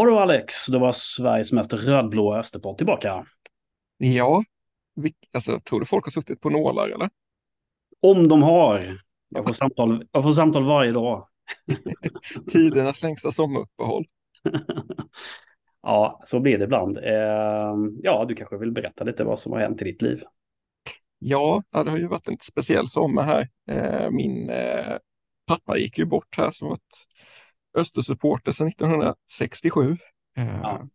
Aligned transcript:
Ja 0.00 0.06
du 0.06 0.18
Alex, 0.18 0.66
då 0.66 0.78
var 0.78 0.92
Sveriges 0.92 1.52
mest 1.52 1.72
rödblåa 1.72 2.38
Österpodd 2.38 2.76
tillbaka. 2.76 3.26
Ja, 3.98 4.44
alltså, 5.34 5.60
tror 5.60 5.80
du 5.80 5.86
folk 5.86 6.04
har 6.04 6.10
suttit 6.10 6.40
på 6.40 6.50
nålar 6.50 6.88
eller? 6.88 7.10
Om 8.02 8.28
de 8.28 8.42
har. 8.42 8.98
Jag 9.28 9.44
får 9.44 9.52
samtal, 9.52 10.04
jag 10.12 10.22
får 10.22 10.32
samtal 10.32 10.64
varje 10.64 10.92
dag. 10.92 11.28
Tidernas 12.50 13.02
längsta 13.02 13.30
sommaruppehåll. 13.30 14.06
ja, 15.82 16.20
så 16.24 16.40
blir 16.40 16.58
det 16.58 16.64
ibland. 16.64 16.98
Eh, 16.98 17.74
ja, 18.02 18.24
du 18.28 18.34
kanske 18.34 18.58
vill 18.58 18.72
berätta 18.72 19.04
lite 19.04 19.24
vad 19.24 19.38
som 19.38 19.52
har 19.52 19.60
hänt 19.60 19.82
i 19.82 19.84
ditt 19.84 20.02
liv. 20.02 20.22
Ja, 21.18 21.62
det 21.70 21.90
har 21.90 21.98
ju 21.98 22.06
varit 22.06 22.28
en 22.28 22.38
speciell 22.42 22.88
sommar 22.88 23.22
här. 23.22 23.48
Eh, 23.70 24.10
min 24.10 24.50
eh, 24.50 24.96
pappa 25.46 25.78
gick 25.78 25.98
ju 25.98 26.04
bort 26.04 26.38
här 26.38 26.50
som 26.50 26.68
varit 26.68 27.06
Östersupporter 27.74 28.52
sedan 28.52 28.68
1967. 28.68 29.96
Ja. 30.34 30.88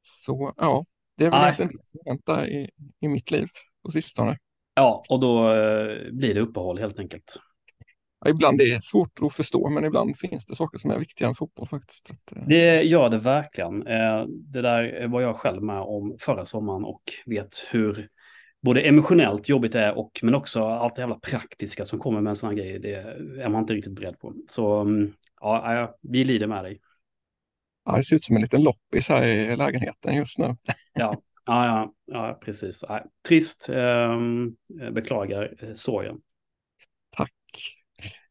Så 0.00 0.54
ja, 0.56 0.84
det 1.16 1.24
är 1.24 1.30
väl 1.30 1.42
egentligen 1.42 1.72
det 1.72 1.84
som 1.84 2.34
där 2.34 2.48
i, 2.48 2.70
i 3.00 3.08
mitt 3.08 3.30
liv 3.30 3.46
på 3.84 3.90
sistone. 3.90 4.38
Ja, 4.74 5.04
och 5.08 5.20
då 5.20 5.52
eh, 5.52 6.12
blir 6.12 6.34
det 6.34 6.40
uppehåll 6.40 6.78
helt 6.78 6.98
enkelt. 6.98 7.36
Ja, 8.24 8.30
ibland 8.30 8.60
är 8.60 8.74
det 8.74 8.84
svårt 8.84 9.18
att 9.22 9.34
förstå, 9.34 9.70
men 9.70 9.84
ibland 9.84 10.16
finns 10.16 10.46
det 10.46 10.56
saker 10.56 10.78
som 10.78 10.90
är 10.90 10.98
viktigare 10.98 11.28
än 11.28 11.34
fotboll 11.34 11.68
faktiskt. 11.68 12.10
Eh... 12.10 12.42
Det 12.46 12.82
gör 12.82 13.10
det 13.10 13.18
verkligen. 13.18 13.86
Eh, 13.86 14.24
det 14.28 14.62
där 14.62 15.08
var 15.08 15.20
jag 15.20 15.36
själv 15.36 15.62
med 15.62 15.80
om 15.80 16.16
förra 16.20 16.44
sommaren 16.44 16.84
och 16.84 17.02
vet 17.26 17.66
hur 17.70 18.08
både 18.62 18.80
emotionellt 18.80 19.48
jobbigt 19.48 19.72
det 19.72 19.80
är 19.80 19.98
och 19.98 20.20
men 20.22 20.34
också 20.34 20.64
allt 20.64 20.94
det 20.96 21.02
jävla 21.02 21.18
praktiska 21.18 21.84
som 21.84 21.98
kommer 21.98 22.20
med 22.20 22.30
en 22.30 22.36
sån 22.36 22.48
här 22.48 22.56
grej. 22.56 22.78
Det 22.78 22.94
är 23.42 23.48
man 23.48 23.60
inte 23.60 23.74
riktigt 23.74 23.94
beredd 23.94 24.18
på. 24.18 24.34
Så 24.48 24.80
mm, 24.80 25.12
ja, 25.46 25.96
vi 26.02 26.24
lider 26.24 26.46
med 26.46 26.64
dig. 26.64 26.80
Ja, 27.84 27.96
det 27.96 28.04
ser 28.04 28.16
ut 28.16 28.24
som 28.24 28.36
en 28.36 28.42
liten 28.42 28.62
loppis 28.62 29.08
här 29.08 29.26
i 29.26 29.56
lägenheten 29.56 30.16
just 30.16 30.38
nu. 30.38 30.56
ja, 30.94 31.22
ja, 31.44 31.94
ja, 32.04 32.38
precis. 32.44 32.84
Ja, 32.88 33.04
trist, 33.28 33.68
eh, 33.68 34.18
beklagar 34.92 35.74
sorgen. 35.74 36.16
Tack. 37.16 37.32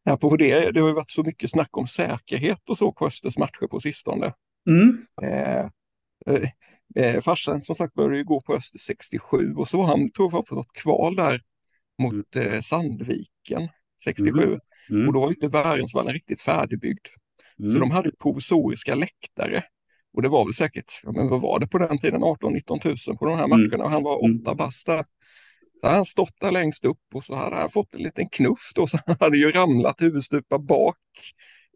Ja, 0.04 0.18
på 0.18 0.38
det, 0.38 0.72
det 0.72 0.80
har 0.80 0.88
ju 0.88 0.94
varit 0.94 1.12
så 1.12 1.24
mycket 1.24 1.50
snack 1.50 1.78
om 1.78 1.88
säkerhet 1.88 2.70
och 2.70 2.78
så 2.78 2.92
på 2.92 3.06
Östers 3.06 3.38
matcher 3.38 3.68
på 3.68 3.80
sistone. 3.80 4.34
Mm. 4.68 5.06
Eh, 5.22 5.70
eh, 6.26 6.50
eh, 6.96 7.22
farsan 7.22 7.62
som 7.62 7.76
sagt 7.76 7.94
började 7.94 8.18
ju 8.18 8.24
gå 8.24 8.42
på 8.42 8.56
Öster 8.56 8.80
67 8.80 9.54
och 9.56 9.68
så 9.68 9.78
var 9.78 9.86
han, 9.86 10.12
tror 10.12 10.34
jag, 10.34 10.46
på 10.46 10.56
något 10.56 10.74
kval 10.74 11.16
där 11.16 11.42
mot 12.02 12.36
mm. 12.36 12.54
eh, 12.54 12.62
Sandviken 12.62 13.68
67. 14.04 14.44
Mm. 14.44 14.60
Mm. 14.90 15.08
Och 15.08 15.14
då 15.14 15.20
var 15.20 15.30
inte 15.30 15.48
Värensvallen 15.48 16.14
riktigt 16.14 16.42
färdigbyggd. 16.42 17.08
Mm. 17.60 17.72
Så 17.72 17.80
de 17.80 17.92
hade 17.92 18.12
provisoriska 18.12 18.96
läktare. 18.96 19.64
Och 20.14 20.22
det 20.22 20.30
var 20.30 20.46
väl 20.46 20.54
säkert, 20.54 20.92
men 21.04 21.30
vad 21.30 21.42
var 21.42 21.60
det 21.60 21.68
på 21.68 21.78
den 21.78 21.98
tiden, 21.98 22.24
18-19 22.24 23.08
000 23.10 23.18
på 23.18 23.26
de 23.26 23.38
här 23.38 23.46
mm. 23.46 23.50
matcherna 23.50 23.84
och 23.84 23.90
han 23.90 24.04
var 24.04 24.26
mm. 24.26 24.42
åtta 24.42 24.56
bast 24.56 24.86
där. 24.86 25.06
Så 25.82 25.88
han 25.88 26.06
stått 26.06 26.40
där 26.40 26.52
längst 26.52 26.86
upp 26.86 27.02
och 27.14 27.24
så 27.24 27.36
hade 27.36 27.56
han 27.56 27.70
fått 27.70 27.96
en 27.96 28.04
liten 28.04 28.30
knuff 28.30 28.72
då, 28.76 28.88
så 28.88 28.98
han 29.06 29.16
hade 29.20 29.38
ju 29.38 29.52
ramlat 29.52 30.02
huvudstupa 30.02 30.60
bak 30.60 30.98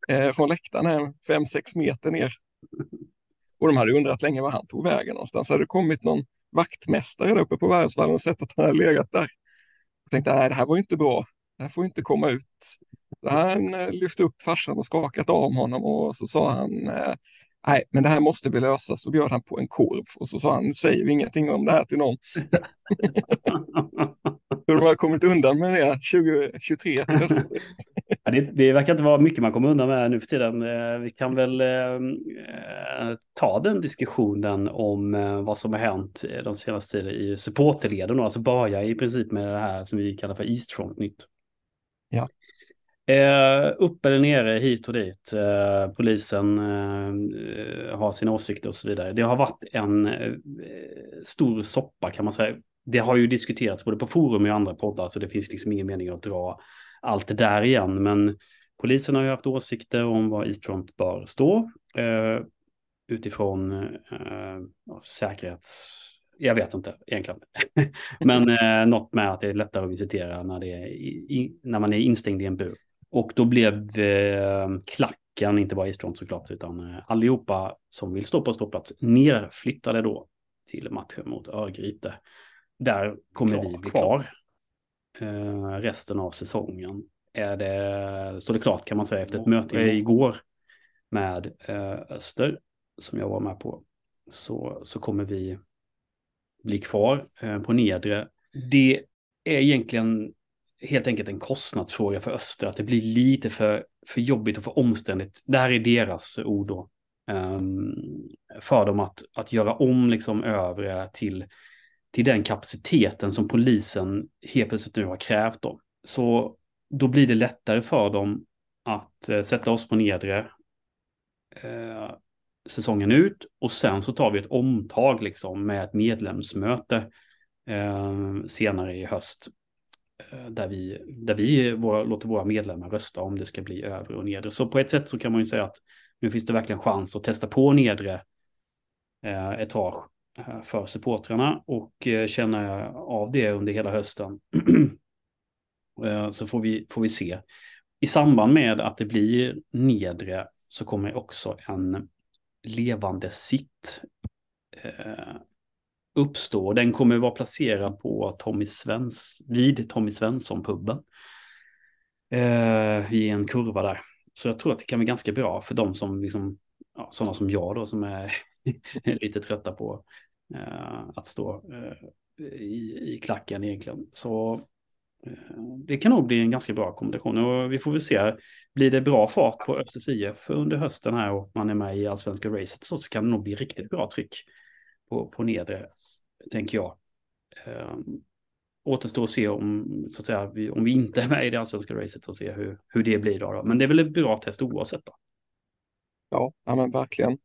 eh, 0.08 0.32
från 0.32 0.50
läktaren 0.50 1.14
5-6 1.28 1.62
meter 1.76 2.12
ner. 2.12 2.34
Och 3.60 3.67
de 3.67 3.78
hade 3.78 3.94
undrat 3.94 4.22
länge 4.22 4.42
var 4.42 4.52
han 4.52 4.67
tog 4.67 4.84
vägen 4.84 5.14
någonstans. 5.14 5.48
Så 5.48 5.54
hade 5.54 5.64
det 5.64 5.67
kommit 5.67 6.04
någon 6.04 6.23
vaktmästare 6.52 7.34
där 7.34 7.42
uppe 7.42 7.58
på 7.58 7.67
Värnsvallen 7.67 8.16
och 8.16 8.22
sett 8.22 8.42
att 8.42 8.54
han 8.56 8.66
hade 8.66 8.78
legat 8.78 9.12
där. 9.12 9.30
Jag 10.04 10.12
tänkte, 10.12 10.36
nej 10.36 10.50
det 10.50 10.56
här 10.56 10.66
var 10.66 10.78
inte 10.78 10.98
bra. 10.98 11.26
Det 11.58 11.64
här 11.64 11.70
får 11.70 11.86
inte 11.86 12.02
komma 12.02 12.30
ut. 12.30 12.78
Han 13.26 13.73
eh, 13.73 13.92
lyfte 13.92 14.23
upp 14.23 14.42
farsan 14.42 14.78
och 14.78 14.86
skakat 14.86 15.30
av 15.30 15.54
honom 15.54 15.86
och 15.86 16.16
så 16.16 16.28
sa 16.28 16.52
han, 16.52 16.88
eh, 16.88 17.14
nej 17.67 17.83
men 17.92 18.04
det 18.04 18.10
här 18.10 18.20
måste 18.20 18.50
vi 18.50 18.60
lösa. 18.60 18.95
Så 18.95 19.11
bjöd 19.11 19.32
han 19.32 19.42
på 19.42 19.60
en 19.60 19.67
korv 19.67 20.04
och 20.20 20.30
så 20.30 20.39
sa 20.39 20.54
han, 20.54 20.64
nu 20.64 20.73
säger 20.73 21.05
vi 21.05 21.11
ingenting 21.11 21.52
om 21.52 21.66
det 21.66 21.72
här 21.72 21.86
till 21.86 21.98
någon. 21.98 22.16
Så 24.70 24.73
de 24.73 24.82
har 24.82 24.95
kommit 24.95 25.23
undan 25.23 25.60
med 25.60 25.73
det 25.73 25.94
2023. 25.94 26.92
ja, 28.23 28.32
det, 28.32 28.42
det 28.42 28.73
verkar 28.73 28.94
inte 28.94 29.04
vara 29.04 29.22
mycket 29.22 29.39
man 29.39 29.52
kommer 29.52 29.70
undan 29.70 29.88
med 29.88 30.11
nu 30.11 30.20
för 30.20 30.28
tiden. 30.28 30.61
Eh, 30.61 30.99
vi 30.99 31.10
kan 31.10 31.36
väl 31.36 31.61
eh, 31.61 31.99
ta 33.34 33.60
den 33.60 33.82
diskussionen 33.82 34.67
om 34.67 35.16
eh, 35.16 35.42
vad 35.42 35.58
som 35.58 35.73
har 35.73 35.80
hänt 35.80 36.23
de 36.44 36.55
senaste 36.55 37.02
tiden 37.02 37.14
i 37.14 37.38
supporterleden. 37.38 38.20
Alltså 38.20 38.39
börja 38.39 38.84
i 38.84 38.95
princip 38.95 39.32
med 39.32 39.48
det 39.48 39.58
här 39.58 39.86
som 39.86 39.99
vi 39.99 40.17
kallar 40.17 40.36
för 40.36 40.52
East 40.52 40.72
Front-nytt. 40.72 41.26
Ja. 42.10 42.28
Eh, 43.10 43.73
upp 43.78 44.06
eller 44.06 44.20
nere, 44.20 44.60
hit 44.60 44.88
och 44.88 44.94
dit. 44.94 45.34
Eh, 45.34 45.92
polisen 45.92 46.60
eh, 46.60 47.98
har 47.98 48.12
sina 48.12 48.32
åsikter 48.32 48.70
och 48.70 48.76
så 48.76 48.90
vidare. 48.90 49.14
Det 49.14 49.22
har 49.22 49.36
varit 49.36 49.64
en 49.72 50.08
eh, 50.08 50.34
stor 51.23 51.64
soppa 51.64 52.12
kan 52.12 52.26
man 52.26 52.34
säga. 52.34 52.56
Det 52.86 53.00
har 53.00 53.16
ju 53.16 53.28
diskuterats 53.28 53.86
både 53.86 53.98
på 53.98 54.08
forum 54.08 54.42
och 54.42 54.48
i 54.48 54.52
andra 54.52 54.73
poddar, 54.73 55.10
så 55.10 55.20
det 55.20 55.30
finns 55.30 55.52
liksom 55.52 55.72
ingen 55.72 55.88
mening 55.88 56.10
att 56.10 56.23
dra 56.23 56.60
allt 57.02 57.28
det 57.28 57.34
där 57.34 57.64
igen. 57.64 58.04
Men 58.04 58.38
polisen 58.82 59.16
har 59.16 59.23
ju 59.23 59.30
haft 59.30 59.48
åsikter 59.48 60.04
om 60.04 60.30
var 60.30 60.46
East 60.46 60.66
Front 60.66 60.96
bör 60.98 61.26
stå 61.26 61.72
eh, 61.98 62.46
utifrån 63.08 63.72
eh, 63.72 64.60
säkerhets 65.04 66.04
jag 66.40 66.56
vet 66.56 66.73
inte 66.73 66.96
egentligen. 67.08 67.40
Men 68.20 68.50
eh, 68.50 68.88
något 68.88 69.14
med 69.14 69.32
att 69.32 69.42
det 69.42 69.50
är 69.50 69.54
lättare 69.54 69.86
att 69.86 69.92
visitera 69.92 70.44
när, 70.44 70.60
det 70.60 70.73
är 70.73 70.88
i, 70.88 71.60
när 71.64 71.80
man 71.80 71.94
är 71.94 71.98
instängd 71.98 72.42
i 72.42 72.46
en 72.46 72.58
bur. 72.58 72.78
Och 73.10 73.32
då 73.36 73.45
blev 73.45 74.00
eh, 74.00 74.70
klacken, 74.86 75.60
inte 75.60 75.76
bara 75.76 75.88
Eastron 75.88 76.16
såklart, 76.16 76.52
utan 76.52 76.80
eh, 76.80 77.00
allihopa 77.08 77.76
som 77.90 78.14
vill 78.14 78.26
stå 78.26 78.42
på 78.42 78.54
ståplats 78.54 78.94
nerflyttade 79.00 80.02
då 80.02 80.28
till 80.70 80.92
matchen 80.92 81.30
mot 81.30 81.48
Örgryte. 81.48 82.14
Där 82.80 83.16
kommer 83.34 83.52
klar, 83.52 83.72
vi 83.72 83.78
bli 83.78 83.90
kvar 83.90 84.30
eh, 85.20 85.70
resten 85.70 86.20
av 86.20 86.32
säsongen. 86.32 87.04
Är 87.34 87.58
det, 87.58 88.42
står 88.42 88.54
det 88.54 88.60
klart 88.60 88.86
kan 88.86 88.98
man 88.98 89.06
säga 89.06 89.22
efter 89.22 89.40
ett 89.40 89.46
möte 89.46 89.78
igår 89.78 90.36
med 91.10 91.54
eh, 91.60 92.00
Öster 92.10 92.60
som 92.98 93.20
jag 93.20 93.30
var 93.30 93.40
med 93.40 93.60
på 93.60 93.84
så, 94.30 94.82
så 94.84 95.00
kommer 95.00 95.23
vi 95.23 95.60
bli 96.64 96.80
kvar 96.80 97.28
eh, 97.42 97.60
på 97.60 97.73
nedre. 97.73 98.28
Det 98.72 99.04
är 99.44 99.60
egentligen 99.60 100.34
helt 100.82 101.08
enkelt 101.08 101.30
en 101.30 101.39
kostnadsfråga 101.39 102.21
för 102.21 102.32
Öster, 102.32 102.67
att 102.67 102.77
det 102.77 102.83
blir 102.83 103.02
lite 103.02 103.49
för, 103.49 103.86
för 104.08 104.21
jobbigt 104.21 104.58
och 104.58 104.64
för 104.64 104.80
omständigt. 104.80 105.43
Det 105.45 105.58
här 105.58 105.71
är 105.71 105.80
deras 105.80 106.38
ord 106.38 106.67
då. 106.67 106.89
Um, 107.32 107.95
för 108.61 108.86
dem 108.86 108.99
att, 108.99 109.21
att 109.36 109.54
göra 109.54 109.73
om 109.73 110.10
liksom 110.10 110.43
övre 110.43 111.10
till, 111.14 111.45
till 112.11 112.26
den 112.26 112.43
kapaciteten 112.43 113.32
som 113.32 113.48
polisen 113.48 114.27
helt 114.54 114.70
plötsligt 114.70 114.95
nu 114.95 115.05
har 115.05 115.16
krävt 115.16 115.61
dem. 115.61 115.80
Så 116.04 116.55
då 116.89 117.08
blir 117.08 117.27
det 117.27 117.36
lättare 117.36 117.82
för 117.82 118.10
dem 118.10 118.45
att 118.83 119.30
uh, 119.30 119.42
sätta 119.42 119.71
oss 119.71 119.89
på 119.89 119.95
nedre 119.95 120.39
uh, 121.64 122.11
säsongen 122.70 123.11
ut 123.11 123.45
och 123.60 123.71
sen 123.71 124.02
så 124.02 124.14
tar 124.14 124.32
vi 124.32 124.39
ett 124.39 124.52
omtag 124.52 125.23
liksom 125.23 125.66
med 125.66 125.83
ett 125.83 125.93
medlemsmöte 125.93 127.10
uh, 127.70 128.44
senare 128.48 128.95
i 128.95 129.06
höst 129.06 129.48
Eh, 130.18 130.46
där 130.50 130.68
vi, 130.68 131.02
där 131.08 131.36
vi 131.36 131.72
våra, 131.72 132.04
låter 132.04 132.28
våra 132.28 132.46
medlemmar 132.46 132.90
rösta 132.90 133.22
om 133.22 133.38
det 133.38 133.46
ska 133.46 133.62
bli 133.62 133.84
övre 133.84 134.16
och 134.16 134.25
nedre. 134.25 134.52
Så 134.52 134.68
på 134.68 134.80
ett 134.80 134.90
sätt 134.90 135.10
så 135.10 135.19
kan 135.19 135.31
man 135.31 135.42
ju 135.42 135.46
säga 135.46 135.64
att 135.64 135.78
nu 136.19 136.31
finns 136.31 136.46
det 136.46 136.54
verkligen 136.54 136.81
chans 136.81 137.16
att 137.16 137.24
testa 137.24 137.48
på 137.48 137.74
nedre 137.74 138.22
eh, 139.24 139.50
etage 139.50 140.10
eh, 140.38 140.62
för 140.62 140.86
supportrarna 140.86 141.64
och 141.66 142.08
eh, 142.08 142.28
känna 142.28 142.90
av 142.90 143.31
det 143.31 143.52
under 143.52 143.74
hela 143.74 143.92
hösten. 143.92 144.40
så 146.31 146.48
får 146.48 146.62
vi, 146.62 146.88
får 146.90 147.02
vi 147.02 147.10
se. 147.10 147.40
I 148.00 148.06
samband 148.06 148.54
med 148.54 148.81
att 148.81 148.98
det 148.98 149.06
blir 149.06 149.56
nedre 149.72 150.48
så 150.68 150.86
kommer 150.86 151.16
också 151.16 151.58
en 151.68 152.10
levande 152.64 153.31
sitt 153.31 154.02
uppstå. 156.18 156.74
Den 156.74 156.92
kommer 156.92 157.18
vara 157.18 157.31
placerad 157.31 158.00
på 158.00 158.36
Tommy 158.40 158.66
Svens, 158.66 159.46
vid 159.50 159.90
Tommy 159.90 160.12
Svensson-puben. 160.12 161.04
Eh, 162.31 163.14
I 163.14 163.30
en 163.30 163.48
kurva 163.48 163.81
där. 163.81 164.02
Så 164.34 164.48
jag 164.48 164.60
tror 164.60 164.74
att 164.74 164.80
det 164.80 164.86
kan 164.86 165.00
bli 165.00 165.06
ganska 165.06 165.31
bra 165.31 165.62
för 165.62 165.75
de 165.75 165.94
som, 165.94 166.22
liksom, 166.24 166.58
ja, 166.96 167.10
sådana 167.12 167.34
som 167.34 167.50
jag 167.50 167.75
då, 167.75 167.86
som 167.86 168.04
är 168.04 168.31
lite 169.22 169.42
trötta 169.42 169.72
på 169.72 170.04
eh, 170.56 171.10
att 171.16 171.28
stå 171.28 171.64
eh, 171.74 172.46
i, 172.46 173.14
i 173.14 173.19
klacken 173.24 173.64
egentligen. 173.64 174.06
Så 174.12 174.62
eh, 175.25 175.62
det 175.78 175.98
kan 175.98 176.12
nog 176.12 176.28
bli 176.28 176.40
en 176.40 176.52
ganska 176.52 176.74
bra 176.74 176.94
kombination 176.94 177.38
och 177.38 177.74
vi 177.74 177.80
får 177.80 177.92
väl 177.92 178.02
se. 178.02 178.34
Blir 178.75 178.92
det 178.92 179.02
bra 179.02 179.28
fart 179.28 179.66
på 179.66 179.78
Östers 179.78 180.10
IF 180.10 180.50
under 180.50 180.78
hösten 180.78 181.14
här 181.14 181.31
och 181.31 181.52
man 181.56 181.69
är 181.69 181.75
med 181.75 181.98
i 181.98 182.08
allsvenska 182.08 182.50
racet 182.50 182.84
så 182.84 182.98
kan 182.98 183.24
det 183.24 183.30
nog 183.30 183.44
bli 183.44 183.56
riktigt 183.56 183.90
bra 183.90 184.10
tryck 184.14 184.36
på, 185.10 185.28
på 185.28 185.44
nedre, 185.44 185.86
tänker 186.52 186.78
jag. 186.78 186.98
Um, 187.66 188.24
återstår 188.84 189.24
att 189.24 189.30
se 189.30 189.48
om, 189.48 189.86
så 190.12 190.22
att 190.22 190.26
säga, 190.26 190.46
vi, 190.46 190.70
om 190.70 190.84
vi 190.84 190.92
inte 190.92 191.22
är 191.22 191.28
med 191.28 191.48
i 191.48 191.50
det 191.50 191.60
allsvenska 191.60 191.96
racet 191.96 192.28
och 192.28 192.38
se 192.38 192.52
hur, 192.52 192.80
hur 192.88 193.04
det 193.04 193.18
blir 193.18 193.40
då, 193.40 193.52
då. 193.52 193.64
Men 193.64 193.78
det 193.78 193.86
är 193.86 193.88
väl 193.88 194.00
ett 194.00 194.14
bra 194.14 194.38
test 194.38 194.62
oavsett. 194.62 195.06
Då. 195.06 195.16
Ja, 196.30 196.54
ja 196.66 196.76
men 196.76 196.92
verkligen. 196.92 197.38